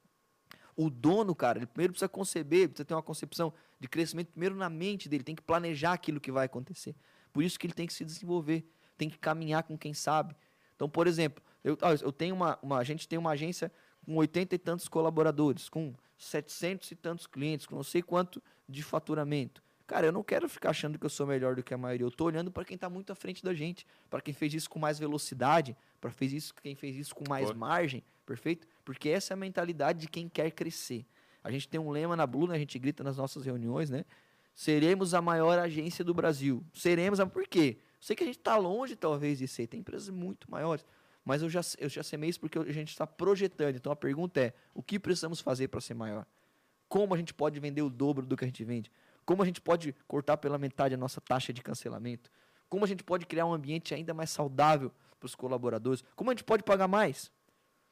O 0.81 0.89
dono, 0.89 1.35
cara, 1.35 1.59
ele 1.59 1.67
primeiro 1.67 1.93
precisa 1.93 2.09
conceber, 2.09 2.69
precisa 2.69 2.87
ter 2.87 2.95
uma 2.95 3.03
concepção 3.03 3.53
de 3.79 3.87
crescimento 3.87 4.29
primeiro 4.29 4.55
na 4.55 4.71
mente 4.71 5.11
dele, 5.11 5.23
tem 5.23 5.35
que 5.35 5.43
planejar 5.43 5.93
aquilo 5.93 6.19
que 6.19 6.33
vai 6.33 6.47
acontecer. 6.47 6.95
Por 7.35 7.43
isso 7.43 7.59
que 7.59 7.67
ele 7.67 7.75
tem 7.75 7.87
que 7.87 7.93
se 7.93 8.03
desenvolver, 8.03 8.67
tem 8.97 9.11
que 9.11 9.19
caminhar 9.19 9.63
com 9.65 9.77
quem 9.77 9.93
sabe. 9.93 10.35
Então, 10.75 10.89
por 10.89 11.07
exemplo, 11.07 11.45
eu, 11.63 11.77
eu 12.01 12.11
tenho 12.11 12.35
uma, 12.35 12.59
uma 12.63 12.79
a 12.79 12.83
gente 12.83 13.07
tem 13.07 13.19
uma 13.19 13.33
agência 13.33 13.71
com 14.07 14.17
80 14.17 14.55
e 14.55 14.59
tantos 14.59 14.89
colaboradores, 14.89 15.69
com 15.69 15.95
700 16.17 16.91
e 16.93 16.97
tantos 16.97 17.27
clientes, 17.27 17.67
com 17.67 17.77
não 17.77 17.83
sei 17.83 18.01
quanto 18.01 18.43
de 18.67 18.83
faturamento. 18.83 19.63
Cara, 19.87 20.07
eu 20.07 20.13
não 20.13 20.23
quero 20.23 20.49
ficar 20.49 20.71
achando 20.71 20.99
que 20.99 21.05
eu 21.05 21.11
sou 21.11 21.27
melhor 21.27 21.57
do 21.57 21.63
que 21.63 21.75
a 21.75 21.77
maioria. 21.77 22.05
Eu 22.05 22.11
estou 22.11 22.29
olhando 22.29 22.51
para 22.51 22.65
quem 22.65 22.77
está 22.77 22.89
muito 22.89 23.13
à 23.13 23.15
frente 23.15 23.45
da 23.45 23.53
gente, 23.53 23.87
para 24.09 24.21
quem 24.21 24.33
fez 24.33 24.55
isso 24.55 24.71
com 24.71 24.79
mais 24.79 24.99
velocidade, 24.99 25.77
para 26.01 26.11
quem 26.63 26.75
fez 26.75 26.97
isso 26.97 27.15
com 27.15 27.25
mais 27.29 27.51
Pô. 27.51 27.59
margem, 27.59 28.03
perfeito? 28.31 28.69
Porque 28.85 29.09
essa 29.09 29.33
é 29.33 29.35
a 29.35 29.37
mentalidade 29.37 29.99
de 29.99 30.09
quem 30.09 30.29
quer 30.29 30.53
crescer. 30.53 31.05
A 31.43 31.51
gente 31.51 31.69
tem 31.69 31.81
um 31.81 31.91
lema 31.91 32.15
na 32.15 32.27
Blue, 32.27 32.47
né? 32.47 32.55
a 32.55 32.59
gente 32.59 32.79
grita 32.79 33.03
nas 33.03 33.17
nossas 33.17 33.45
reuniões, 33.45 33.91
né? 33.91 34.05
Seremos 34.55 35.15
a 35.15 35.21
maior 35.21 35.59
agência 35.59 36.05
do 36.05 36.15
Brasil. 36.15 36.65
Seremos, 36.73 37.19
mas 37.19 37.29
por 37.29 37.49
quê? 37.49 37.79
Sei 38.01 38.15
que 38.15 38.23
a 38.23 38.27
gente 38.27 38.39
está 38.39 38.57
longe, 38.57 38.95
talvez, 38.95 39.39
de 39.39 39.49
ser. 39.49 39.67
Tem 39.67 39.81
empresas 39.81 40.11
muito 40.11 40.49
maiores. 40.49 40.85
Mas 41.25 41.43
eu 41.43 41.49
já, 41.49 41.61
eu 41.79 41.89
já 41.89 42.03
semei 42.03 42.31
isso 42.31 42.39
porque 42.39 42.59
a 42.59 42.73
gente 42.73 42.91
está 42.91 43.07
projetando. 43.07 43.75
Então 43.75 43.91
a 43.91 43.97
pergunta 43.97 44.41
é: 44.41 44.55
o 44.75 44.83
que 44.83 44.99
precisamos 44.99 45.41
fazer 45.41 45.69
para 45.69 45.81
ser 45.81 45.95
maior? 45.95 46.27
Como 46.89 47.15
a 47.15 47.19
gente 47.19 47.35
pode 47.35 47.59
vender 47.59 47.83
o 47.83 47.91
dobro 47.91 48.27
do 48.27 48.37
que 48.37 48.45
a 48.45 48.47
gente 48.47 48.63
vende? 48.65 48.93
Como 49.25 49.43
a 49.43 49.47
gente 49.47 49.61
pode 49.61 49.95
cortar 50.07 50.37
pela 50.37 50.59
metade 50.59 50.95
a 50.95 50.99
nossa 50.99 51.21
taxa 51.21 51.53
de 51.53 51.63
cancelamento? 51.63 52.31
Como 52.69 52.85
a 52.85 52.89
gente 52.89 53.03
pode 53.03 53.27
criar 53.27 53.47
um 53.47 53.53
ambiente 53.53 53.95
ainda 53.95 54.15
mais 54.15 54.31
saudável 54.31 54.93
para 55.19 55.27
os 55.27 55.35
colaboradores? 55.35 56.05
Como 56.15 56.31
a 56.31 56.33
gente 56.33 56.45
pode 56.45 56.63
pagar 56.63 56.89
mais? 56.89 57.31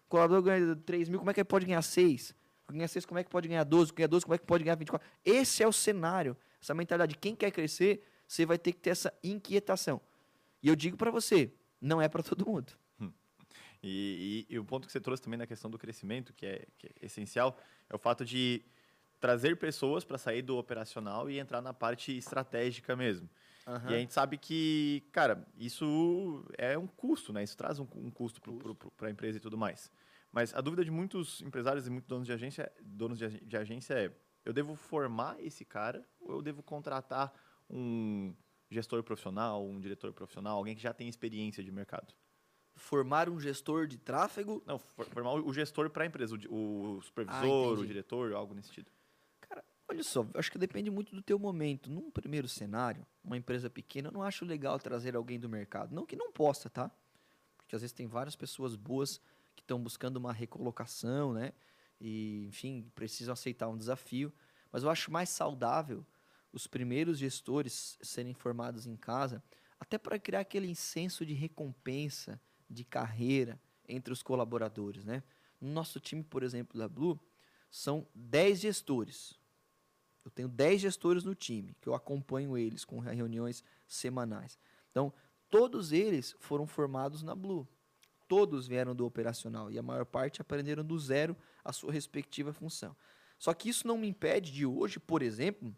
O 0.09 0.11
colaborador 0.11 0.43
ganha 0.43 0.75
3 0.75 1.11
mil, 1.11 1.19
como 1.19 1.31
é 1.31 1.35
que 1.35 1.41
ele 1.41 1.45
pode 1.45 1.67
ganhar 1.67 1.83
6? 1.83 2.35
Ganhar 2.71 2.89
6, 2.89 3.05
como 3.05 3.21
é 3.21 3.25
que 3.25 3.29
pode 3.29 3.47
ganhar 3.47 3.63
12? 3.63 3.93
Ganhar 3.93 4.09
12, 4.09 4.25
como 4.25 4.35
é 4.35 4.39
que 4.39 4.47
pode 4.47 4.65
ganhar 4.65 4.75
24? 4.75 5.07
Esse 5.23 5.63
é 5.63 5.69
o 5.69 5.73
cenário, 5.73 6.35
essa 6.61 6.73
mentalidade. 6.73 7.15
Quem 7.15 7.37
quer 7.37 7.51
crescer, 7.51 8.03
você 8.27 8.47
vai 8.47 8.57
ter 8.59 8.73
que 8.73 8.81
ter 8.81 8.91
essa 8.91 9.13
inquietação. 9.23 10.01
E 10.63 10.69
eu 10.69 10.75
digo 10.75 10.97
para 10.97 11.11
você, 11.11 11.53
não 11.79 12.01
é 12.01 12.09
para 12.09 12.23
todo 12.23 12.47
mundo. 12.47 12.73
E, 13.83 14.47
e, 14.49 14.55
e, 14.55 14.59
o 14.59 14.65
ponto 14.65 14.87
que 14.87 14.93
você 14.93 15.01
trouxe 15.01 15.23
também 15.23 15.39
na 15.39 15.47
questão 15.47 15.71
do 15.71 15.79
crescimento, 15.79 16.33
que 16.33 16.45
é, 16.45 16.67
que 16.77 16.87
é 16.87 17.07
essencial, 17.07 17.57
é 17.89 17.95
o 17.95 17.99
fato 17.99 18.25
de 18.25 18.65
trazer 19.21 19.57
pessoas 19.57 20.05
para 20.05 20.19
sair 20.19 20.43
do 20.43 20.57
operacional 20.57 21.31
e 21.31 21.39
entrar 21.39 21.61
na 21.61 21.73
parte 21.73 22.17
estratégica 22.17 22.97
mesmo. 22.97 23.29
Uhum. 23.69 23.91
E 23.91 23.95
a 23.95 23.99
gente 23.99 24.15
sabe 24.15 24.39
que, 24.39 25.07
cara, 25.13 25.47
isso 25.57 26.43
é 26.57 26.79
um 26.79 26.87
custo, 26.87 27.33
né? 27.33 27.43
Isso 27.43 27.57
traz 27.57 27.79
um, 27.79 27.87
um 27.97 28.11
custo 28.11 28.41
para 28.97 29.09
a 29.09 29.11
empresa 29.11 29.37
e 29.37 29.41
tudo 29.41 29.59
mais. 29.59 29.91
Mas 30.33 30.55
a 30.55 30.61
dúvida 30.63 30.83
de 30.83 30.91
muitos 30.91 31.43
empresários 31.43 31.87
e 31.87 31.91
muitos 31.91 32.09
donos 32.09 32.27
de 32.27 32.33
agência, 32.33 32.73
donos 32.83 33.19
de, 33.19 33.29
de 33.45 33.57
agência 33.57 33.95
é: 33.95 34.13
eu 34.45 34.53
devo 34.53 34.75
formar 34.75 35.39
esse 35.39 35.65
cara 35.65 36.03
ou 36.19 36.37
eu 36.37 36.43
devo 36.43 36.63
contratar 36.63 37.33
um 37.69 38.35
gestor 38.71 39.03
profissional, 39.03 39.65
um 39.67 39.79
diretor 39.79 40.13
profissional, 40.13 40.57
alguém 40.57 40.75
que 40.75 40.83
já 40.83 40.95
tem 40.95 41.09
experiência 41.09 41.63
de 41.63 41.71
mercado? 41.71 42.15
formar 42.79 43.29
um 43.29 43.39
gestor 43.39 43.87
de 43.87 43.99
tráfego? 43.99 44.63
Não, 44.65 44.79
formar 44.79 45.35
o 45.35 45.53
gestor 45.53 45.91
para 45.91 46.05
a 46.05 46.07
empresa, 46.07 46.37
o, 46.49 47.01
supervisor, 47.03 47.77
ah, 47.77 47.81
o 47.81 47.87
diretor, 47.87 48.33
algo 48.33 48.55
nesse 48.55 48.69
sentido. 48.69 48.91
Olha 49.91 50.03
só, 50.05 50.27
acho 50.35 50.53
que 50.53 50.59
depende 50.59 50.91
muito 50.91 51.15
do 51.15 51.23
teu 51.23 51.39
momento. 51.39 51.91
Num 51.91 52.11
primeiro 52.11 52.47
cenário, 52.47 53.07
uma 53.25 53.39
empresa 53.39 53.71
pequena, 53.71 54.09
eu 54.09 54.13
não 54.13 54.23
acho 54.23 54.45
legal 54.45 54.79
trazer 54.79 55.17
alguém 55.17 55.41
do 55.41 55.49
mercado. 55.49 55.95
Não 55.95 56.05
que 56.05 56.15
não 56.15 56.31
possa, 56.31 56.69
tá? 56.69 56.91
Porque 57.57 57.75
às 57.75 57.81
vezes 57.81 57.95
tem 57.95 58.07
várias 58.07 58.37
pessoas 58.37 58.77
boas 58.77 59.19
que 59.57 59.63
estão 59.63 59.83
buscando 59.83 60.19
uma 60.19 60.33
recolocação, 60.33 61.33
né? 61.33 61.53
E, 61.99 62.47
enfim, 62.49 62.91
precisam 62.95 63.33
aceitar 63.33 63.69
um 63.69 63.79
desafio. 63.79 64.33
Mas 64.71 64.83
eu 64.83 64.91
acho 64.91 65.11
mais 65.11 65.31
saudável 65.31 66.05
os 66.53 66.67
primeiros 66.67 67.19
gestores 67.19 67.99
serem 68.03 68.35
formados 68.35 68.87
em 68.87 68.97
casa, 68.97 69.43
até 69.81 69.97
para 69.97 70.19
criar 70.19 70.41
aquele 70.41 70.75
senso 70.75 71.25
de 71.25 71.33
recompensa, 71.33 72.41
de 72.69 72.85
carreira 72.85 73.61
entre 73.89 74.13
os 74.13 74.23
colaboradores. 74.23 75.05
Né? 75.05 75.23
No 75.59 75.71
nosso 75.73 75.99
time, 75.99 76.23
por 76.23 76.43
exemplo, 76.43 76.79
da 76.79 76.89
Blue, 76.89 77.19
são 77.71 78.07
10 78.15 78.61
gestores. 78.61 79.39
Eu 80.29 80.31
tenho 80.31 80.49
10 80.49 80.83
gestores 80.83 81.25
no 81.25 81.35
time, 81.35 81.75
que 81.81 81.89
eu 81.89 81.95
acompanho 81.95 82.57
eles 82.59 82.85
com 82.85 82.99
reuniões 82.99 83.65
semanais. 83.87 84.59
Então, 84.91 85.11
todos 85.49 85.91
eles 85.91 86.37
foram 86.39 86.67
formados 86.67 87.23
na 87.23 87.35
Blue. 87.35 87.67
Todos 88.29 88.69
vieram 88.69 88.95
do 88.95 89.07
operacional 89.07 89.71
e 89.71 89.79
a 89.79 89.83
maior 89.83 90.05
parte 90.05 90.43
aprenderam 90.43 90.85
do 90.85 90.99
zero 90.99 91.35
a 91.65 91.73
sua 91.73 91.91
respectiva 91.91 92.53
função. 92.53 92.95
Só 93.39 93.55
que 93.55 93.71
isso 93.71 93.87
não 93.87 93.97
me 93.97 94.07
impede 94.07 94.53
de 94.53 94.67
hoje, 94.67 95.01
por 95.01 95.23
exemplo, 95.23 95.75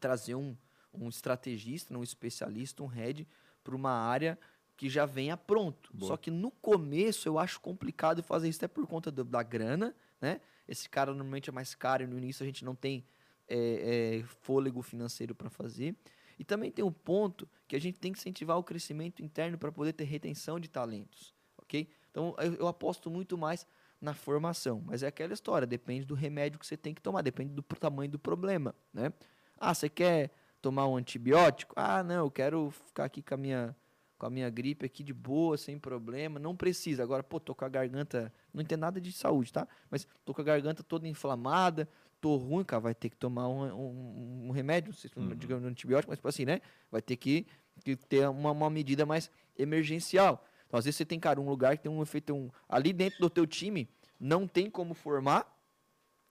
trazer 0.00 0.34
um, 0.34 0.56
um 0.92 1.08
estrategista, 1.08 1.96
um 1.96 2.02
especialista, 2.02 2.82
um 2.82 2.86
head 2.86 3.28
para 3.62 3.76
uma 3.76 3.92
área 3.92 4.36
que 4.76 4.88
já 4.88 5.06
venha 5.06 5.36
pronto. 5.36 5.88
Boa. 5.94 6.08
Só 6.08 6.16
que 6.16 6.32
no 6.32 6.50
começo 6.50 7.28
eu 7.28 7.38
acho 7.38 7.60
complicado 7.60 8.24
fazer 8.24 8.48
isso 8.48 8.58
até 8.58 8.66
por 8.66 8.88
conta 8.88 9.08
do, 9.08 9.22
da 9.22 9.44
grana, 9.44 9.94
né? 10.20 10.40
Esse 10.66 10.88
cara 10.88 11.12
normalmente 11.12 11.48
é 11.48 11.52
mais 11.52 11.76
caro 11.76 12.02
e 12.02 12.08
no 12.08 12.18
início 12.18 12.42
a 12.42 12.46
gente 12.46 12.64
não 12.64 12.74
tem 12.74 13.04
é, 13.48 14.18
é, 14.18 14.22
fôlego 14.22 14.82
financeiro 14.82 15.34
para 15.34 15.50
fazer. 15.50 15.96
E 16.38 16.44
também 16.44 16.70
tem 16.70 16.84
um 16.84 16.92
ponto 16.92 17.48
que 17.68 17.76
a 17.76 17.78
gente 17.78 17.98
tem 17.98 18.12
que 18.12 18.18
incentivar 18.18 18.58
o 18.58 18.64
crescimento 18.64 19.22
interno 19.22 19.58
para 19.58 19.70
poder 19.70 19.92
ter 19.92 20.04
retenção 20.04 20.58
de 20.58 20.68
talentos, 20.68 21.34
ok? 21.58 21.88
Então 22.10 22.34
eu, 22.38 22.54
eu 22.54 22.66
aposto 22.66 23.10
muito 23.10 23.38
mais 23.38 23.66
na 24.00 24.14
formação. 24.14 24.82
Mas 24.84 25.02
é 25.02 25.06
aquela 25.06 25.32
história, 25.32 25.66
depende 25.66 26.04
do 26.04 26.14
remédio 26.14 26.58
que 26.58 26.66
você 26.66 26.76
tem 26.76 26.92
que 26.92 27.00
tomar, 27.00 27.22
depende 27.22 27.52
do 27.52 27.62
tamanho 27.62 28.10
do 28.10 28.18
problema, 28.18 28.74
né? 28.92 29.12
Ah, 29.58 29.72
você 29.72 29.88
quer 29.88 30.32
tomar 30.60 30.88
um 30.88 30.96
antibiótico? 30.96 31.74
Ah, 31.76 32.02
não, 32.02 32.24
eu 32.24 32.30
quero 32.30 32.70
ficar 32.70 33.04
aqui 33.04 33.22
com 33.22 33.34
a 33.34 33.36
minha 33.36 33.76
com 34.18 34.26
a 34.26 34.30
minha 34.30 34.48
gripe 34.48 34.86
aqui 34.86 35.02
de 35.02 35.12
boa, 35.12 35.58
sem 35.58 35.76
problema, 35.76 36.38
não 36.38 36.54
precisa. 36.54 37.02
Agora, 37.02 37.24
pô, 37.24 37.40
tô 37.40 37.56
com 37.56 37.64
a 37.64 37.68
garganta, 37.68 38.32
não 38.54 38.64
tem 38.64 38.78
nada 38.78 39.00
de 39.00 39.10
saúde, 39.10 39.52
tá? 39.52 39.66
Mas 39.90 40.06
tô 40.24 40.32
com 40.32 40.40
a 40.40 40.44
garganta 40.44 40.80
toda 40.80 41.08
inflamada, 41.08 41.88
tô 42.22 42.36
ruim, 42.36 42.62
cara, 42.62 42.80
vai 42.80 42.94
ter 42.94 43.10
que 43.10 43.16
tomar 43.16 43.48
um, 43.48 43.64
um, 43.74 44.46
um 44.46 44.50
remédio, 44.52 44.92
não 44.92 44.96
sei 44.96 45.10
se 45.10 45.18
uhum. 45.18 45.34
digamos 45.34 45.64
um 45.64 45.66
antibiótico, 45.66 46.08
mas 46.08 46.18
tipo 46.18 46.28
assim, 46.28 46.44
né? 46.44 46.60
Vai 46.88 47.02
ter 47.02 47.16
que, 47.16 47.44
que 47.84 47.96
ter 47.96 48.28
uma, 48.28 48.52
uma 48.52 48.70
medida 48.70 49.04
mais 49.04 49.28
emergencial. 49.58 50.42
Então, 50.68 50.78
às 50.78 50.84
vezes 50.84 50.96
você 50.96 51.04
tem, 51.04 51.18
cara, 51.18 51.40
um 51.40 51.48
lugar 51.48 51.76
que 51.76 51.82
tem 51.82 51.90
um 51.90 52.00
efeito. 52.00 52.32
Um, 52.32 52.48
ali 52.68 52.92
dentro 52.92 53.18
do 53.18 53.28
teu 53.28 53.44
time 53.44 53.90
não 54.20 54.46
tem 54.46 54.70
como 54.70 54.94
formar. 54.94 55.52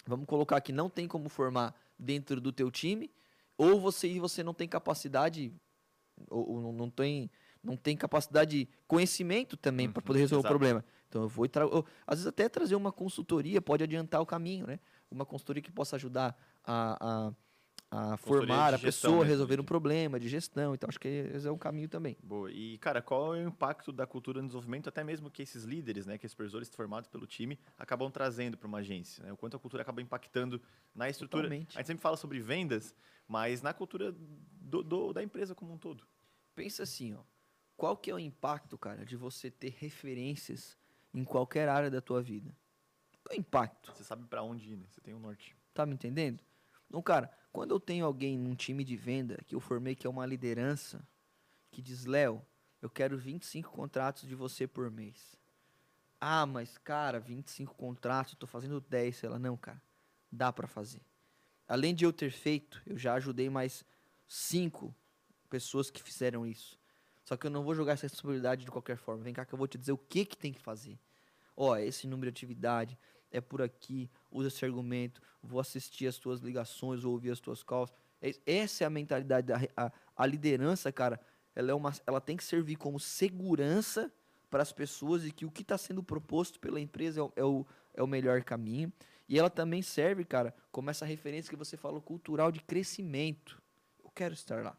Vamos 0.08 0.26
colocar 0.26 0.56
aqui, 0.56 0.72
não 0.72 0.90
tem 0.90 1.10
como 1.10 1.28
formar 1.28 1.76
dentro 2.00 2.40
do 2.40 2.54
teu 2.54 2.72
time. 2.72 3.12
Ou 3.58 3.80
você 3.80 4.18
você 4.18 4.42
não 4.42 4.54
tem 4.54 4.70
capacidade, 4.70 5.54
ou, 6.30 6.66
ou 6.66 6.74
não 6.74 6.90
tem 6.90 7.30
não 7.62 7.76
tem 7.76 7.96
capacidade 7.96 8.66
de 8.66 8.70
conhecimento 8.88 9.56
também 9.56 9.88
uhum, 9.88 9.94
para 9.94 10.02
poder 10.02 10.20
resolver 10.22 10.48
exato. 10.48 10.56
o 10.56 10.58
problema. 10.58 10.86
Então 11.08 11.24
eu 11.24 11.28
vou 11.28 11.46
eu, 11.46 11.86
às 12.08 12.18
vezes 12.18 12.28
até 12.28 12.48
trazer 12.48 12.76
uma 12.76 12.92
consultoria 12.92 13.62
pode 13.62 13.84
adiantar 13.84 14.22
o 14.22 14.26
caminho, 14.26 14.66
né? 14.66 14.80
Uma 15.12 15.26
consultoria 15.26 15.62
que 15.62 15.72
possa 15.72 15.96
ajudar 15.96 16.38
a, 16.64 17.28
a 17.28 17.34
a 17.92 18.16
formar 18.16 18.74
a 18.74 18.80
pessoa, 18.80 19.26
a 19.26 19.28
resolver 19.28 19.60
um 19.60 19.66
problema 19.66 20.18
de 20.18 20.30
gestão. 20.30 20.74
Então, 20.74 20.88
acho 20.88 21.00
que 21.00 21.10
esse 21.10 21.46
é 21.46 21.52
um 21.52 21.58
caminho 21.58 21.90
também. 21.90 22.18
Boa. 22.24 22.50
E, 22.50 22.78
cara, 22.78 23.02
qual 23.02 23.36
é 23.36 23.44
o 23.44 23.48
impacto 23.50 23.92
da 23.92 24.08
cultura 24.08 24.42
no 24.42 24.48
desenvolvimento, 24.48 24.88
até 24.88 25.04
mesmo 25.04 25.30
que 25.30 25.42
esses 25.42 25.66
líderes, 25.66 26.06
né, 26.06 26.18
que 26.18 26.26
esses 26.26 26.32
supervisores 26.32 26.70
formados 26.70 27.10
pelo 27.10 27.28
time, 27.28 27.60
acabam 27.78 28.10
trazendo 28.10 28.58
para 28.58 28.66
uma 28.66 28.78
agência? 28.78 29.26
Né? 29.26 29.34
O 29.34 29.36
quanto 29.36 29.58
a 29.58 29.60
cultura 29.60 29.84
acaba 29.84 30.02
impactando 30.02 30.62
na 30.96 31.10
estrutura. 31.10 31.44
Totalmente. 31.44 31.78
A 31.78 31.82
gente 31.82 31.88
sempre 31.88 32.02
fala 32.02 32.16
sobre 32.16 32.40
vendas, 32.40 32.96
mas 33.28 33.62
na 33.62 33.74
cultura 33.74 34.16
do, 34.62 34.82
do, 34.82 35.12
da 35.12 35.22
empresa 35.22 35.54
como 35.54 35.74
um 35.74 35.78
todo. 35.78 36.08
Pensa 36.56 36.84
assim, 36.84 37.14
ó. 37.14 37.20
Qual 37.76 37.98
que 37.98 38.10
é 38.10 38.14
o 38.14 38.20
impacto, 38.20 38.78
cara, 38.78 39.04
de 39.04 39.18
você 39.18 39.52
ter 39.52 39.76
referências 39.78 40.78
em 41.14 41.26
qualquer 41.26 41.68
área 41.68 41.90
da 41.92 42.00
tua 42.00 42.22
vida? 42.22 42.56
O 43.30 43.34
impacto? 43.34 43.92
Você 43.96 44.04
sabe 44.04 44.26
para 44.26 44.44
onde 44.44 44.74
ir, 44.74 44.78
né? 44.78 44.86
Você 44.90 45.02
tem 45.02 45.14
um 45.14 45.20
norte. 45.20 45.56
Tá 45.74 45.86
me 45.86 45.94
entendendo? 45.94 46.40
Então, 46.88 47.02
cara, 47.02 47.32
quando 47.52 47.72
eu 47.72 47.80
tenho 47.80 48.06
alguém 48.06 48.38
num 48.38 48.56
time 48.56 48.84
de 48.84 48.96
venda 48.96 49.38
que 49.46 49.56
eu 49.56 49.60
formei 49.60 49.96
que 49.96 50.06
é 50.06 50.10
uma 50.10 50.26
liderança, 50.26 51.06
que 51.70 51.82
diz, 51.82 52.06
Léo, 52.06 52.46
eu 52.82 52.90
quero 52.90 53.18
25 53.18 53.72
contratos 53.72 54.28
de 54.28 54.36
você 54.36 54.68
por 54.68 54.90
mês. 54.92 55.38
Ah, 56.20 56.46
mas 56.46 56.78
cara, 56.78 57.20
25 57.20 57.74
contratos, 57.76 58.34
eu 58.34 58.40
tô 58.40 58.48
fazendo 58.48 58.82
10, 58.82 59.16
sei 59.16 59.30
lá, 59.30 59.40
não, 59.40 59.56
cara. 59.56 59.82
Dá 60.32 60.52
para 60.52 60.68
fazer. 60.68 61.02
Além 61.68 61.96
de 61.96 62.06
eu 62.06 62.12
ter 62.12 62.32
feito, 62.32 62.82
eu 62.86 62.98
já 62.98 63.14
ajudei 63.14 63.50
mais 63.50 63.86
cinco 64.28 64.94
pessoas 65.50 65.90
que 65.90 66.02
fizeram 66.02 66.46
isso. 66.46 66.80
Só 67.24 67.38
que 67.38 67.48
eu 67.48 67.52
não 67.52 67.64
vou 67.64 67.74
jogar 67.74 67.94
essa 67.94 68.04
responsabilidade 68.04 68.66
de 68.66 68.72
qualquer 68.72 68.98
forma. 68.98 69.24
Vem 69.24 69.34
cá 69.34 69.46
que 69.46 69.54
eu 69.54 69.58
vou 69.58 69.68
te 69.68 69.78
dizer 69.78 69.92
o 69.92 69.98
que, 69.98 70.26
que 70.26 70.38
tem 70.38 70.52
que 70.52 70.60
fazer. 70.60 71.00
Ó, 71.56 71.78
esse 71.78 72.08
número 72.08 72.32
de 72.32 72.38
atividade 72.38 72.98
é 73.32 73.42
por 73.42 73.62
aqui, 73.62 74.10
usa 74.32 74.50
esse 74.50 74.64
argumento, 74.66 75.22
vou 75.42 75.60
assistir 75.60 76.08
as 76.08 76.18
tuas 76.18 76.42
ligações, 76.42 77.04
vou 77.04 77.14
ouvir 77.14 77.32
as 77.32 77.40
tuas 77.40 77.64
calls. 77.64 77.92
É 78.22 78.36
essa 78.46 78.84
é 78.84 78.88
a 78.88 78.90
mentalidade 78.90 79.48
da 79.48 79.60
a, 79.76 79.92
a 80.16 80.26
liderança, 80.26 80.92
cara. 80.92 81.20
Ela, 81.56 81.72
é 81.72 81.74
uma, 81.74 81.94
ela 82.06 82.22
tem 82.22 82.38
que 82.38 82.44
servir 82.44 82.76
como 82.76 83.00
segurança 83.00 84.12
para 84.50 84.62
as 84.62 84.72
pessoas 84.72 85.26
e 85.26 85.32
que 85.32 85.46
o 85.46 85.52
que 85.52 85.62
está 85.62 85.78
sendo 85.78 86.04
proposto 86.04 86.60
pela 86.60 86.80
empresa 86.80 87.22
é 87.22 87.24
o, 87.24 87.34
é, 87.36 87.44
o, 87.44 87.66
é 87.96 88.04
o 88.04 88.08
melhor 88.08 88.44
caminho. 88.44 88.92
E 89.28 89.40
ela 89.40 89.50
também 89.50 89.82
serve, 89.82 90.26
cara, 90.26 90.54
como 90.72 90.90
essa 90.90 91.06
referência 91.06 91.50
que 91.50 91.56
você 91.56 91.78
falou, 91.78 92.02
cultural 92.02 92.52
de 92.52 92.60
crescimento. 92.60 93.62
Eu 94.04 94.12
quero 94.12 94.34
estar 94.34 94.62
lá. 94.62 94.78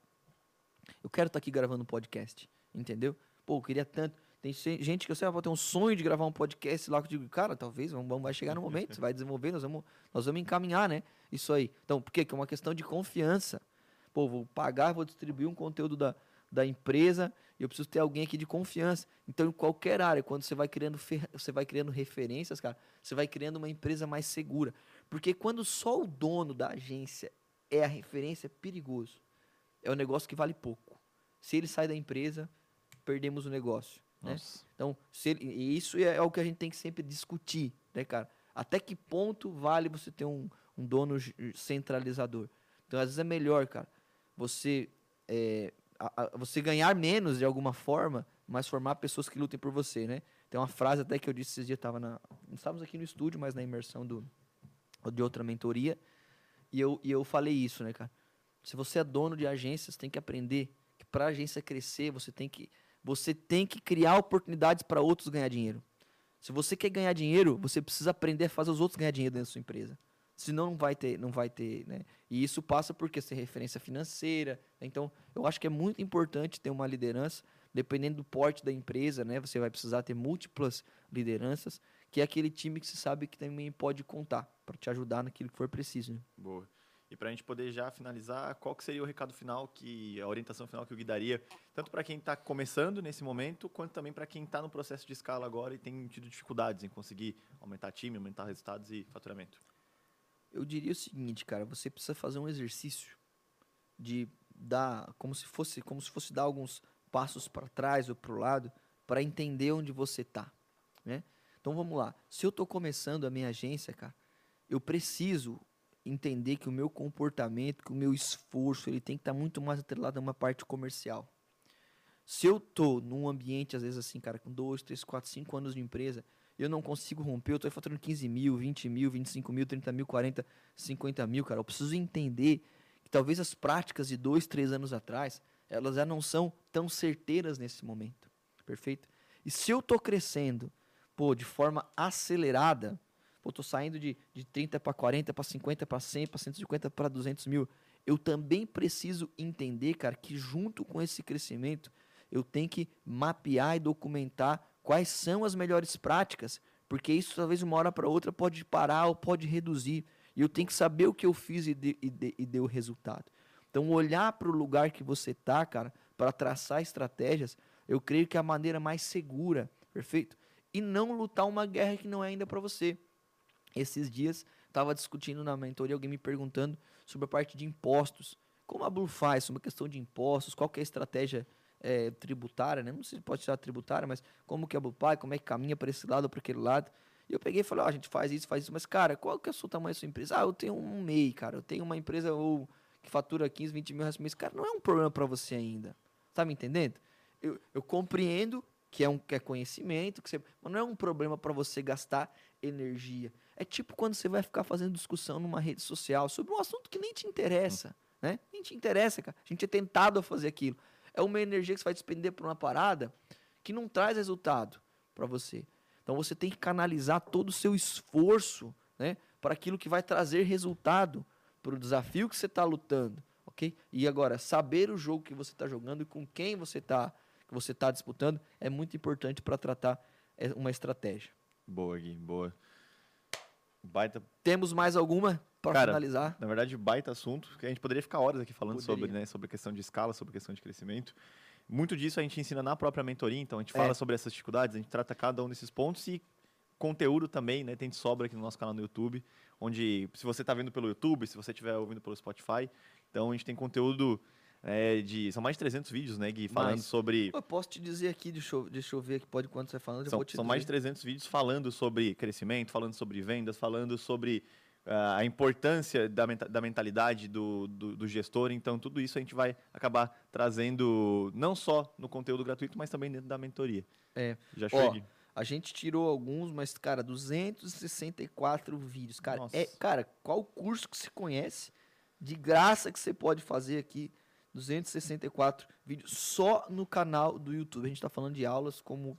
Eu 1.02 1.08
quero 1.08 1.28
estar 1.28 1.38
aqui 1.38 1.50
gravando 1.50 1.82
um 1.82 1.86
podcast, 1.86 2.48
entendeu? 2.74 3.16
Pô, 3.46 3.56
eu 3.56 3.62
queria 3.62 3.84
tanto. 3.84 4.22
Tem 4.42 4.52
gente 4.52 5.06
que 5.06 5.12
eu 5.12 5.16
sei, 5.16 5.30
vai 5.30 5.40
ter 5.40 5.48
um 5.48 5.56
sonho 5.56 5.96
de 5.96 6.02
gravar 6.02 6.26
um 6.26 6.32
podcast 6.32 6.90
lá 6.90 7.00
que 7.00 7.06
eu 7.06 7.18
digo, 7.18 7.30
cara, 7.30 7.56
talvez 7.56 7.92
vamos, 7.92 8.20
vai 8.20 8.34
chegar 8.34 8.54
no 8.54 8.60
momento, 8.60 9.00
vai 9.00 9.12
desenvolver, 9.12 9.52
nós 9.52 9.62
vamos, 9.62 9.84
nós 10.12 10.26
vamos 10.26 10.42
encaminhar, 10.42 10.88
né? 10.88 11.02
Isso 11.30 11.52
aí. 11.52 11.70
Então, 11.84 12.02
por 12.02 12.10
quê? 12.10 12.24
Porque 12.24 12.34
é 12.34 12.38
uma 12.38 12.46
questão 12.46 12.74
de 12.74 12.82
confiança. 12.82 13.62
Pô, 14.12 14.28
vou 14.28 14.44
pagar, 14.46 14.92
vou 14.92 15.04
distribuir 15.04 15.48
um 15.48 15.54
conteúdo 15.54 15.96
da, 15.96 16.14
da 16.50 16.66
empresa 16.66 17.32
e 17.58 17.62
eu 17.62 17.68
preciso 17.68 17.88
ter 17.88 18.00
alguém 18.00 18.24
aqui 18.24 18.36
de 18.36 18.44
confiança. 18.44 19.06
Então, 19.26 19.46
em 19.48 19.52
qualquer 19.52 20.02
área, 20.02 20.22
quando 20.22 20.42
você 20.42 20.54
vai 20.54 20.66
criando 20.68 20.98
você 21.32 21.52
vai 21.52 21.64
criando 21.64 21.90
referências, 21.90 22.60
cara, 22.60 22.76
você 23.00 23.14
vai 23.14 23.28
criando 23.28 23.56
uma 23.56 23.68
empresa 23.68 24.06
mais 24.06 24.26
segura. 24.26 24.74
Porque 25.08 25.32
quando 25.32 25.64
só 25.64 26.02
o 26.02 26.06
dono 26.06 26.52
da 26.52 26.68
agência 26.68 27.32
é 27.70 27.84
a 27.84 27.88
referência, 27.88 28.48
é 28.48 28.50
perigoso 28.50 29.22
é 29.82 29.90
um 29.90 29.94
negócio 29.94 30.28
que 30.28 30.36
vale 30.36 30.54
pouco. 30.54 30.98
Se 31.40 31.56
ele 31.56 31.66
sai 31.66 31.88
da 31.88 31.94
empresa, 31.94 32.48
perdemos 33.04 33.46
o 33.46 33.50
negócio. 33.50 34.00
Né? 34.22 34.36
Então, 34.74 34.96
ele, 35.24 35.44
e 35.44 35.76
isso 35.76 35.98
é, 35.98 36.16
é, 36.16 36.22
o 36.22 36.30
que 36.30 36.40
a 36.40 36.44
gente 36.44 36.56
tem 36.56 36.70
que 36.70 36.76
sempre 36.76 37.02
discutir, 37.02 37.72
né, 37.92 38.04
cara? 38.04 38.30
Até 38.54 38.78
que 38.78 38.94
ponto 38.94 39.50
vale 39.50 39.88
você 39.88 40.10
ter 40.10 40.24
um, 40.24 40.48
um 40.76 40.86
dono 40.86 41.16
centralizador? 41.54 42.48
Então, 42.86 43.00
às 43.00 43.06
vezes 43.06 43.18
é 43.18 43.24
melhor, 43.24 43.66
cara, 43.66 43.88
você, 44.36 44.88
é, 45.26 45.72
a, 45.98 46.22
a, 46.22 46.36
você 46.36 46.60
ganhar 46.60 46.94
menos 46.94 47.38
de 47.38 47.44
alguma 47.44 47.72
forma, 47.72 48.26
mas 48.46 48.68
formar 48.68 48.96
pessoas 48.96 49.28
que 49.28 49.38
lutem 49.38 49.58
por 49.58 49.72
você, 49.72 50.06
né? 50.06 50.22
Tem 50.50 50.60
uma 50.60 50.68
frase 50.68 51.00
até 51.00 51.18
que 51.18 51.28
eu 51.28 51.32
disse 51.32 51.52
esses 51.52 51.66
dias, 51.66 51.78
tava 51.78 51.98
na, 51.98 52.20
não 52.46 52.54
estávamos 52.54 52.82
aqui 52.82 52.98
no 52.98 53.04
estúdio, 53.04 53.40
mas 53.40 53.54
na 53.54 53.62
imersão 53.62 54.06
do, 54.06 54.24
de 55.10 55.22
outra 55.22 55.42
mentoria, 55.42 55.98
e 56.70 56.80
eu, 56.80 57.00
e 57.02 57.10
eu 57.10 57.24
falei 57.24 57.54
isso, 57.54 57.82
né, 57.82 57.92
cara? 57.92 58.10
Se 58.62 58.76
você 58.76 59.00
é 59.00 59.04
dono 59.04 59.36
de 59.36 59.46
agências, 59.46 59.96
tem 59.96 60.08
que 60.08 60.18
aprender 60.18 60.74
que 60.96 61.04
para 61.04 61.24
a 61.24 61.28
agência 61.28 61.60
crescer, 61.60 62.10
você 62.10 62.30
tem 62.30 62.48
que 62.48 62.70
você 63.02 63.34
tem 63.34 63.66
que 63.66 63.80
criar 63.80 64.16
oportunidades 64.16 64.82
para 64.82 65.00
outros 65.00 65.28
ganhar 65.28 65.48
dinheiro. 65.48 65.82
Se 66.40 66.50
você 66.50 66.76
quer 66.76 66.90
ganhar 66.90 67.12
dinheiro, 67.12 67.56
você 67.56 67.80
precisa 67.80 68.10
aprender 68.10 68.46
a 68.46 68.48
fazer 68.48 68.70
os 68.70 68.80
outros 68.80 68.96
ganhar 68.96 69.12
dinheiro 69.12 69.34
dentro 69.34 69.48
da 69.48 69.52
sua 69.52 69.60
empresa. 69.60 69.96
Senão 70.36 70.70
não 70.70 70.76
vai 70.76 70.96
ter, 70.96 71.18
não 71.18 71.30
vai 71.30 71.48
ter, 71.48 71.86
né? 71.86 72.00
E 72.28 72.42
isso 72.42 72.60
passa 72.60 72.92
por 72.92 73.08
ser 73.20 73.34
referência 73.36 73.78
financeira. 73.78 74.60
Né? 74.80 74.88
Então, 74.88 75.10
eu 75.34 75.46
acho 75.46 75.60
que 75.60 75.68
é 75.68 75.70
muito 75.70 76.02
importante 76.02 76.60
ter 76.60 76.70
uma 76.70 76.86
liderança, 76.86 77.44
dependendo 77.72 78.16
do 78.16 78.24
porte 78.24 78.64
da 78.64 78.72
empresa, 78.72 79.24
né? 79.24 79.38
Você 79.38 79.60
vai 79.60 79.70
precisar 79.70 80.02
ter 80.02 80.14
múltiplas 80.14 80.84
lideranças, 81.12 81.80
que 82.10 82.20
é 82.20 82.24
aquele 82.24 82.50
time 82.50 82.80
que 82.80 82.86
você 82.86 82.96
sabe 82.96 83.28
que 83.28 83.38
também 83.38 83.70
pode 83.70 84.02
contar 84.02 84.50
para 84.66 84.76
te 84.76 84.90
ajudar 84.90 85.22
naquilo 85.22 85.48
que 85.48 85.56
for 85.56 85.68
preciso. 85.68 86.14
Né? 86.14 86.20
Boa. 86.36 86.68
E 87.12 87.16
para 87.16 87.28
a 87.28 87.30
gente 87.30 87.44
poder 87.44 87.70
já 87.70 87.90
finalizar, 87.90 88.54
qual 88.54 88.74
que 88.74 88.82
seria 88.82 89.02
o 89.02 89.04
recado 89.04 89.34
final, 89.34 89.68
que 89.68 90.18
a 90.18 90.26
orientação 90.26 90.66
final 90.66 90.86
que 90.86 90.94
eu 90.94 90.96
guiaria, 90.96 91.44
tanto 91.74 91.90
para 91.90 92.02
quem 92.02 92.16
está 92.16 92.34
começando 92.34 93.02
nesse 93.02 93.22
momento, 93.22 93.68
quanto 93.68 93.92
também 93.92 94.14
para 94.14 94.26
quem 94.26 94.44
está 94.44 94.62
no 94.62 94.70
processo 94.70 95.06
de 95.06 95.12
escala 95.12 95.44
agora 95.44 95.74
e 95.74 95.78
tem 95.78 96.08
tido 96.08 96.26
dificuldades 96.26 96.82
em 96.82 96.88
conseguir 96.88 97.36
aumentar 97.60 97.92
time, 97.92 98.16
aumentar 98.16 98.46
resultados 98.46 98.90
e 98.90 99.04
faturamento? 99.04 99.60
Eu 100.50 100.64
diria 100.64 100.92
o 100.92 100.94
seguinte, 100.94 101.44
cara, 101.44 101.66
você 101.66 101.90
precisa 101.90 102.14
fazer 102.14 102.38
um 102.38 102.48
exercício 102.48 103.14
de 103.98 104.26
dar, 104.54 105.12
como 105.18 105.34
se 105.34 105.44
fosse, 105.44 105.82
como 105.82 106.00
se 106.00 106.10
fosse 106.10 106.32
dar 106.32 106.44
alguns 106.44 106.82
passos 107.10 107.46
para 107.46 107.68
trás 107.68 108.08
ou 108.08 108.16
para 108.16 108.32
o 108.32 108.38
lado, 108.38 108.72
para 109.06 109.22
entender 109.22 109.70
onde 109.70 109.92
você 109.92 110.22
está, 110.22 110.50
né? 111.04 111.22
Então 111.60 111.74
vamos 111.74 111.98
lá. 111.98 112.14
Se 112.30 112.46
eu 112.46 112.50
estou 112.50 112.66
começando 112.66 113.26
a 113.26 113.30
minha 113.30 113.48
agência, 113.48 113.92
cara, 113.92 114.14
eu 114.66 114.80
preciso 114.80 115.60
entender 116.04 116.56
que 116.56 116.68
o 116.68 116.72
meu 116.72 116.90
comportamento, 116.90 117.84
que 117.84 117.92
o 117.92 117.94
meu 117.94 118.12
esforço, 118.12 118.90
ele 118.90 119.00
tem 119.00 119.16
que 119.16 119.22
estar 119.22 119.32
tá 119.32 119.38
muito 119.38 119.60
mais 119.60 119.80
atrelado 119.80 120.18
a 120.18 120.22
uma 120.22 120.34
parte 120.34 120.64
comercial. 120.64 121.32
Se 122.24 122.46
eu 122.46 122.60
tô 122.60 123.00
num 123.00 123.28
ambiente, 123.28 123.76
às 123.76 123.82
vezes 123.82 123.98
assim, 123.98 124.20
cara, 124.20 124.38
com 124.38 124.52
2, 124.52 124.82
3, 124.82 125.04
4, 125.04 125.30
5 125.30 125.56
anos 125.56 125.74
de 125.74 125.80
empresa, 125.80 126.24
eu 126.58 126.68
não 126.68 126.82
consigo 126.82 127.22
romper, 127.22 127.52
eu 127.52 127.56
estou 127.56 127.70
faturando 127.70 128.00
15 128.00 128.28
mil, 128.28 128.56
20 128.56 128.88
mil, 128.88 129.10
25 129.10 129.52
mil, 129.52 129.66
30 129.66 129.92
mil, 129.92 130.06
40, 130.06 130.46
50 130.76 131.26
mil, 131.26 131.44
cara. 131.44 131.60
Eu 131.60 131.64
preciso 131.64 131.94
entender 131.94 132.64
que 133.02 133.10
talvez 133.10 133.40
as 133.40 133.54
práticas 133.54 134.08
de 134.08 134.16
2, 134.16 134.46
3 134.46 134.72
anos 134.72 134.92
atrás, 134.92 135.42
elas 135.68 135.96
já 135.96 136.04
não 136.04 136.20
são 136.20 136.52
tão 136.70 136.88
certeiras 136.88 137.58
nesse 137.58 137.84
momento. 137.84 138.30
Perfeito? 138.64 139.08
E 139.44 139.50
se 139.50 139.70
eu 139.70 139.80
estou 139.80 139.98
crescendo, 139.98 140.72
pô, 141.16 141.34
de 141.34 141.44
forma 141.44 141.84
acelerada, 141.96 143.00
Pô, 143.42 143.50
tô 143.50 143.62
saindo 143.62 143.98
de, 143.98 144.16
de 144.32 144.44
30 144.44 144.78
para 144.78 144.94
40, 144.94 145.34
para 145.34 145.44
50, 145.44 145.84
para 145.84 146.00
100, 146.00 146.26
para 146.28 146.38
150, 146.38 146.90
para 146.90 147.08
200 147.08 147.46
mil. 147.46 147.68
Eu 148.06 148.16
também 148.16 148.64
preciso 148.64 149.28
entender, 149.36 149.94
cara, 149.94 150.14
que 150.14 150.36
junto 150.36 150.84
com 150.84 151.02
esse 151.02 151.22
crescimento, 151.22 151.92
eu 152.30 152.42
tenho 152.42 152.68
que 152.68 152.88
mapear 153.04 153.76
e 153.76 153.80
documentar 153.80 154.64
quais 154.82 155.08
são 155.08 155.44
as 155.44 155.54
melhores 155.54 155.96
práticas, 155.96 156.60
porque 156.88 157.12
isso 157.12 157.34
talvez 157.34 157.62
uma 157.62 157.76
hora 157.76 157.90
para 157.92 158.08
outra 158.08 158.32
pode 158.32 158.64
parar 158.64 159.06
ou 159.06 159.14
pode 159.14 159.46
reduzir. 159.46 160.04
E 160.34 160.40
eu 160.40 160.48
tenho 160.48 160.66
que 160.66 160.74
saber 160.74 161.06
o 161.08 161.14
que 161.14 161.26
eu 161.26 161.34
fiz 161.34 161.66
e, 161.66 161.74
de, 161.74 161.98
e, 162.00 162.08
de, 162.08 162.34
e 162.38 162.46
deu 162.46 162.64
resultado. 162.64 163.24
Então, 163.70 163.90
olhar 163.90 164.32
para 164.34 164.48
o 164.48 164.52
lugar 164.52 164.90
que 164.90 165.02
você 165.02 165.34
tá, 165.34 165.66
cara, 165.66 165.92
para 166.16 166.30
traçar 166.30 166.80
estratégias, 166.80 167.56
eu 167.88 168.00
creio 168.00 168.26
que 168.26 168.36
é 168.36 168.40
a 168.40 168.42
maneira 168.42 168.78
mais 168.78 169.02
segura, 169.02 169.70
perfeito? 169.92 170.36
e 170.72 170.80
não 170.80 171.12
lutar 171.12 171.46
uma 171.46 171.66
guerra 171.66 171.96
que 171.96 172.08
não 172.08 172.24
é 172.24 172.28
ainda 172.28 172.46
para 172.46 172.60
você. 172.60 172.96
Esses 173.74 174.10
dias 174.10 174.44
estava 174.66 174.94
discutindo 174.94 175.42
na 175.44 175.56
mentoria 175.56 175.94
alguém 175.94 176.10
me 176.10 176.18
perguntando 176.18 176.76
sobre 177.06 177.24
a 177.24 177.28
parte 177.28 177.56
de 177.56 177.64
impostos. 177.64 178.38
Como 178.66 178.84
a 178.84 178.90
Blue 178.90 179.06
faz 179.06 179.44
sobre 179.44 179.58
a 179.58 179.62
questão 179.62 179.88
de 179.88 179.98
impostos, 179.98 180.54
qual 180.54 180.70
é 180.76 180.80
a 180.80 180.82
estratégia 180.82 181.46
é, 181.80 182.10
tributária, 182.12 182.82
né? 182.82 182.92
Não 182.92 183.02
sei 183.02 183.18
se 183.18 183.24
pode 183.24 183.42
ser 183.42 183.56
tributária, 183.58 184.06
mas 184.06 184.22
como 184.46 184.66
que 184.66 184.76
a 184.76 184.80
Blue 184.80 184.92
Pay, 184.92 185.16
como 185.16 185.34
é 185.34 185.38
que 185.38 185.44
caminha 185.44 185.76
para 185.76 185.90
esse 185.90 186.06
lado 186.06 186.24
ou 186.24 186.30
para 186.30 186.38
aquele 186.38 186.60
lado. 186.60 186.90
E 187.28 187.32
eu 187.32 187.40
peguei 187.40 187.60
e 187.60 187.64
falei, 187.64 187.82
ó, 187.82 187.86
oh, 187.86 187.88
a 187.88 187.92
gente 187.92 188.08
faz 188.08 188.30
isso, 188.30 188.46
faz 188.46 188.64
isso, 188.64 188.72
mas 188.72 188.86
cara, 188.86 189.16
qual 189.16 189.38
que 189.38 189.48
é 189.48 189.52
o 189.52 189.68
tamanho 189.68 189.94
da 189.94 189.98
sua 189.98 190.06
empresa? 190.08 190.38
Ah, 190.38 190.42
eu 190.42 190.52
tenho 190.52 190.74
um 190.74 191.02
MEI, 191.02 191.32
cara, 191.32 191.56
eu 191.56 191.62
tenho 191.62 191.84
uma 191.84 191.96
empresa 191.96 192.32
ou 192.32 192.68
que 193.02 193.10
fatura 193.10 193.48
15, 193.48 193.72
20 193.72 193.92
mil 193.94 194.02
reais 194.02 194.16
por 194.16 194.22
mês. 194.22 194.34
Cara, 194.34 194.52
não 194.54 194.64
é 194.64 194.70
um 194.70 194.80
problema 194.80 195.10
para 195.10 195.26
você 195.26 195.54
ainda. 195.54 195.96
Tá 196.32 196.44
me 196.44 196.52
entendendo? 196.52 196.94
Eu, 197.42 197.60
eu 197.74 197.82
compreendo 197.82 198.64
que 198.90 199.02
é 199.02 199.08
um 199.08 199.18
que 199.18 199.34
é 199.34 199.40
conhecimento, 199.40 200.22
que 200.22 200.30
você, 200.30 200.40
mas 200.62 200.72
não 200.72 200.78
é 200.78 200.82
um 200.82 200.94
problema 200.94 201.36
para 201.36 201.52
você 201.52 201.82
gastar 201.82 202.32
energia. 202.62 203.32
É 203.56 203.64
tipo 203.64 203.94
quando 203.96 204.14
você 204.14 204.28
vai 204.28 204.42
ficar 204.42 204.64
fazendo 204.64 204.92
discussão 204.92 205.38
numa 205.38 205.60
rede 205.60 205.82
social 205.82 206.28
sobre 206.28 206.52
um 206.52 206.58
assunto 206.58 206.88
que 206.88 206.98
nem 206.98 207.12
te 207.12 207.26
interessa, 207.26 207.94
né? 208.20 208.38
Nem 208.52 208.62
te 208.62 208.74
interessa, 208.74 209.20
cara. 209.20 209.36
A 209.44 209.48
gente 209.48 209.64
é 209.64 209.68
tentado 209.68 210.18
a 210.18 210.22
fazer 210.22 210.48
aquilo. 210.48 210.76
É 211.12 211.20
uma 211.20 211.40
energia 211.40 211.74
que 211.74 211.80
você 211.80 211.84
vai 211.84 211.94
despender 211.94 212.32
por 212.32 212.46
uma 212.46 212.56
parada 212.56 213.12
que 213.62 213.72
não 213.72 213.88
traz 213.88 214.16
resultado 214.16 214.80
para 215.14 215.26
você. 215.26 215.66
Então 216.02 216.16
você 216.16 216.34
tem 216.34 216.50
que 216.50 216.56
canalizar 216.56 217.20
todo 217.20 217.50
o 217.50 217.52
seu 217.52 217.74
esforço, 217.74 218.74
né, 218.98 219.16
para 219.40 219.52
aquilo 219.52 219.78
que 219.78 219.88
vai 219.88 220.02
trazer 220.02 220.42
resultado 220.44 221.24
para 221.62 221.74
o 221.74 221.78
desafio 221.78 222.28
que 222.28 222.36
você 222.36 222.46
está 222.46 222.64
lutando, 222.64 223.22
ok? 223.46 223.76
E 223.92 224.08
agora 224.08 224.36
saber 224.38 224.90
o 224.90 224.96
jogo 224.96 225.22
que 225.22 225.34
você 225.34 225.52
está 225.52 225.68
jogando 225.68 226.02
e 226.02 226.04
com 226.04 226.26
quem 226.26 226.56
você 226.56 226.78
está 226.78 227.12
que 227.46 227.54
você 227.54 227.72
está 227.72 227.90
disputando 227.90 228.40
é 228.58 228.70
muito 228.70 228.96
importante 228.96 229.42
para 229.42 229.58
tratar 229.58 230.02
é, 230.38 230.48
uma 230.54 230.70
estratégia. 230.70 231.30
Boa, 231.72 231.98
Gui, 231.98 232.14
boa. 232.14 232.54
Baita. 233.82 234.22
Temos 234.44 234.74
mais 234.74 234.94
alguma 234.94 235.42
para 235.62 235.86
finalizar? 235.86 236.36
Na 236.38 236.46
verdade, 236.46 236.76
baita 236.76 237.10
assunto, 237.10 237.48
que 237.58 237.64
a 237.64 237.68
gente 237.70 237.80
poderia 237.80 238.02
ficar 238.02 238.20
horas 238.20 238.42
aqui 238.42 238.52
falando 238.52 238.76
poderia. 238.76 238.94
sobre, 238.94 239.18
né, 239.18 239.24
sobre 239.24 239.46
a 239.46 239.48
questão 239.48 239.72
de 239.72 239.80
escala, 239.80 240.12
sobre 240.12 240.32
a 240.32 240.34
questão 240.34 240.54
de 240.54 240.60
crescimento. 240.60 241.14
Muito 241.66 241.96
disso 241.96 242.20
a 242.20 242.22
gente 242.22 242.38
ensina 242.38 242.62
na 242.62 242.76
própria 242.76 243.02
mentoria, 243.02 243.40
então 243.40 243.58
a 243.58 243.62
gente 243.62 243.72
fala 243.72 243.92
é. 243.92 243.94
sobre 243.94 244.14
essas 244.14 244.32
dificuldades, 244.32 244.76
a 244.76 244.78
gente 244.78 244.90
trata 244.90 245.14
cada 245.14 245.42
um 245.42 245.48
desses 245.48 245.70
pontos 245.70 246.06
e 246.08 246.20
conteúdo 246.78 247.26
também, 247.26 247.64
né? 247.64 247.74
Tem 247.74 247.88
de 247.88 247.96
sobra 247.96 248.26
aqui 248.26 248.36
no 248.36 248.42
nosso 248.42 248.58
canal 248.58 248.74
no 248.74 248.82
YouTube, 248.82 249.24
onde 249.58 250.10
se 250.12 250.26
você 250.26 250.42
está 250.42 250.52
vendo 250.52 250.70
pelo 250.70 250.88
YouTube, 250.88 251.26
se 251.26 251.36
você 251.36 251.52
estiver 251.52 251.74
ouvindo 251.76 252.02
pelo 252.02 252.14
Spotify, 252.14 252.68
então 253.10 253.30
a 253.30 253.32
gente 253.32 253.46
tem 253.46 253.54
conteúdo 253.54 254.20
é, 254.62 255.00
de 255.02 255.32
são 255.32 255.42
mais 255.42 255.54
de 255.54 255.58
300 255.58 255.90
vídeos, 255.90 256.18
né, 256.18 256.30
Gui, 256.30 256.46
falando 256.48 256.70
mais. 256.70 256.84
sobre. 256.84 257.30
Eu 257.34 257.42
posso 257.42 257.68
te 257.68 257.80
dizer 257.80 258.08
aqui, 258.08 258.30
deixa 258.30 258.54
eu, 258.54 258.70
deixa 258.70 258.94
eu 258.94 259.00
ver 259.00 259.16
aqui, 259.16 259.26
pode 259.26 259.48
quando 259.48 259.70
você 259.70 259.78
falando, 259.80 260.08
são, 260.08 260.18
são 260.18 260.24
dizer. 260.24 260.42
mais 260.42 260.62
de 260.62 260.66
300 260.68 261.02
vídeos 261.02 261.26
falando 261.26 261.72
sobre 261.72 262.14
crescimento, 262.14 262.70
falando 262.70 262.94
sobre 262.94 263.20
vendas, 263.22 263.56
falando 263.56 263.98
sobre 263.98 264.44
uh, 264.86 265.16
a 265.16 265.24
importância 265.24 266.08
da, 266.08 266.26
da 266.26 266.60
mentalidade 266.60 267.26
do, 267.26 267.66
do, 267.66 267.96
do, 267.96 268.06
gestor. 268.06 268.52
Então, 268.52 268.78
tudo 268.78 269.00
isso 269.00 269.18
a 269.18 269.20
gente 269.20 269.34
vai 269.34 269.56
acabar 269.74 270.26
trazendo 270.30 271.32
não 271.34 271.56
só 271.56 271.92
no 271.98 272.08
conteúdo 272.08 272.44
gratuito, 272.44 272.78
mas 272.78 272.88
também 272.88 273.10
dentro 273.10 273.26
da 273.26 273.36
mentoria. 273.36 273.84
É. 274.14 274.36
Já 274.56 274.68
cheguei. 274.68 275.02
A 275.34 275.42
gente 275.44 275.72
tirou 275.72 276.08
alguns, 276.08 276.52
mas, 276.52 276.76
cara, 276.76 277.02
264 277.02 278.76
vídeos. 278.78 279.18
Cara, 279.18 279.38
Nossa. 279.38 279.56
é, 279.56 279.64
cara, 279.64 280.04
qual 280.22 280.44
curso 280.44 280.88
que 280.88 280.96
você 280.96 281.08
conhece 281.10 281.72
de 282.20 282.34
graça 282.34 282.92
que 282.92 283.00
você 283.00 283.14
pode 283.14 283.42
fazer 283.42 283.78
aqui? 283.78 284.12
264 284.54 285.66
vídeos 285.84 286.12
só 286.12 286.66
no 286.68 286.86
canal 286.86 287.38
do 287.38 287.52
YouTube. 287.52 287.84
A 287.84 287.88
gente 287.88 287.98
está 287.98 288.08
falando 288.08 288.34
de 288.34 288.44
aulas 288.44 288.80
como 288.80 289.18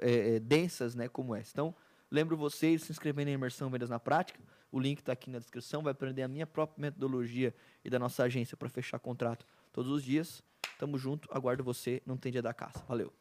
é, 0.00 0.36
é, 0.36 0.40
densas, 0.40 0.94
né, 0.94 1.08
como 1.08 1.34
essa. 1.34 1.50
Então, 1.52 1.74
lembro 2.10 2.36
vocês 2.36 2.80
de 2.80 2.86
se 2.86 2.92
inscrever 2.92 3.24
na 3.24 3.32
imersão 3.32 3.70
Vendas 3.70 3.90
na 3.90 3.98
Prática. 3.98 4.40
O 4.70 4.78
link 4.78 4.98
está 4.98 5.12
aqui 5.12 5.30
na 5.30 5.38
descrição. 5.38 5.82
Vai 5.82 5.92
aprender 5.92 6.22
a 6.22 6.28
minha 6.28 6.46
própria 6.46 6.80
metodologia 6.80 7.54
e 7.84 7.90
da 7.90 7.98
nossa 7.98 8.22
agência 8.22 8.56
para 8.56 8.68
fechar 8.68 8.98
contrato 8.98 9.46
todos 9.72 9.90
os 9.90 10.02
dias. 10.02 10.42
Tamo 10.78 10.98
junto. 10.98 11.28
Aguardo 11.32 11.64
você. 11.64 12.02
Não 12.06 12.16
tem 12.16 12.30
dia 12.30 12.42
da 12.42 12.54
caça. 12.54 12.84
Valeu. 12.86 13.19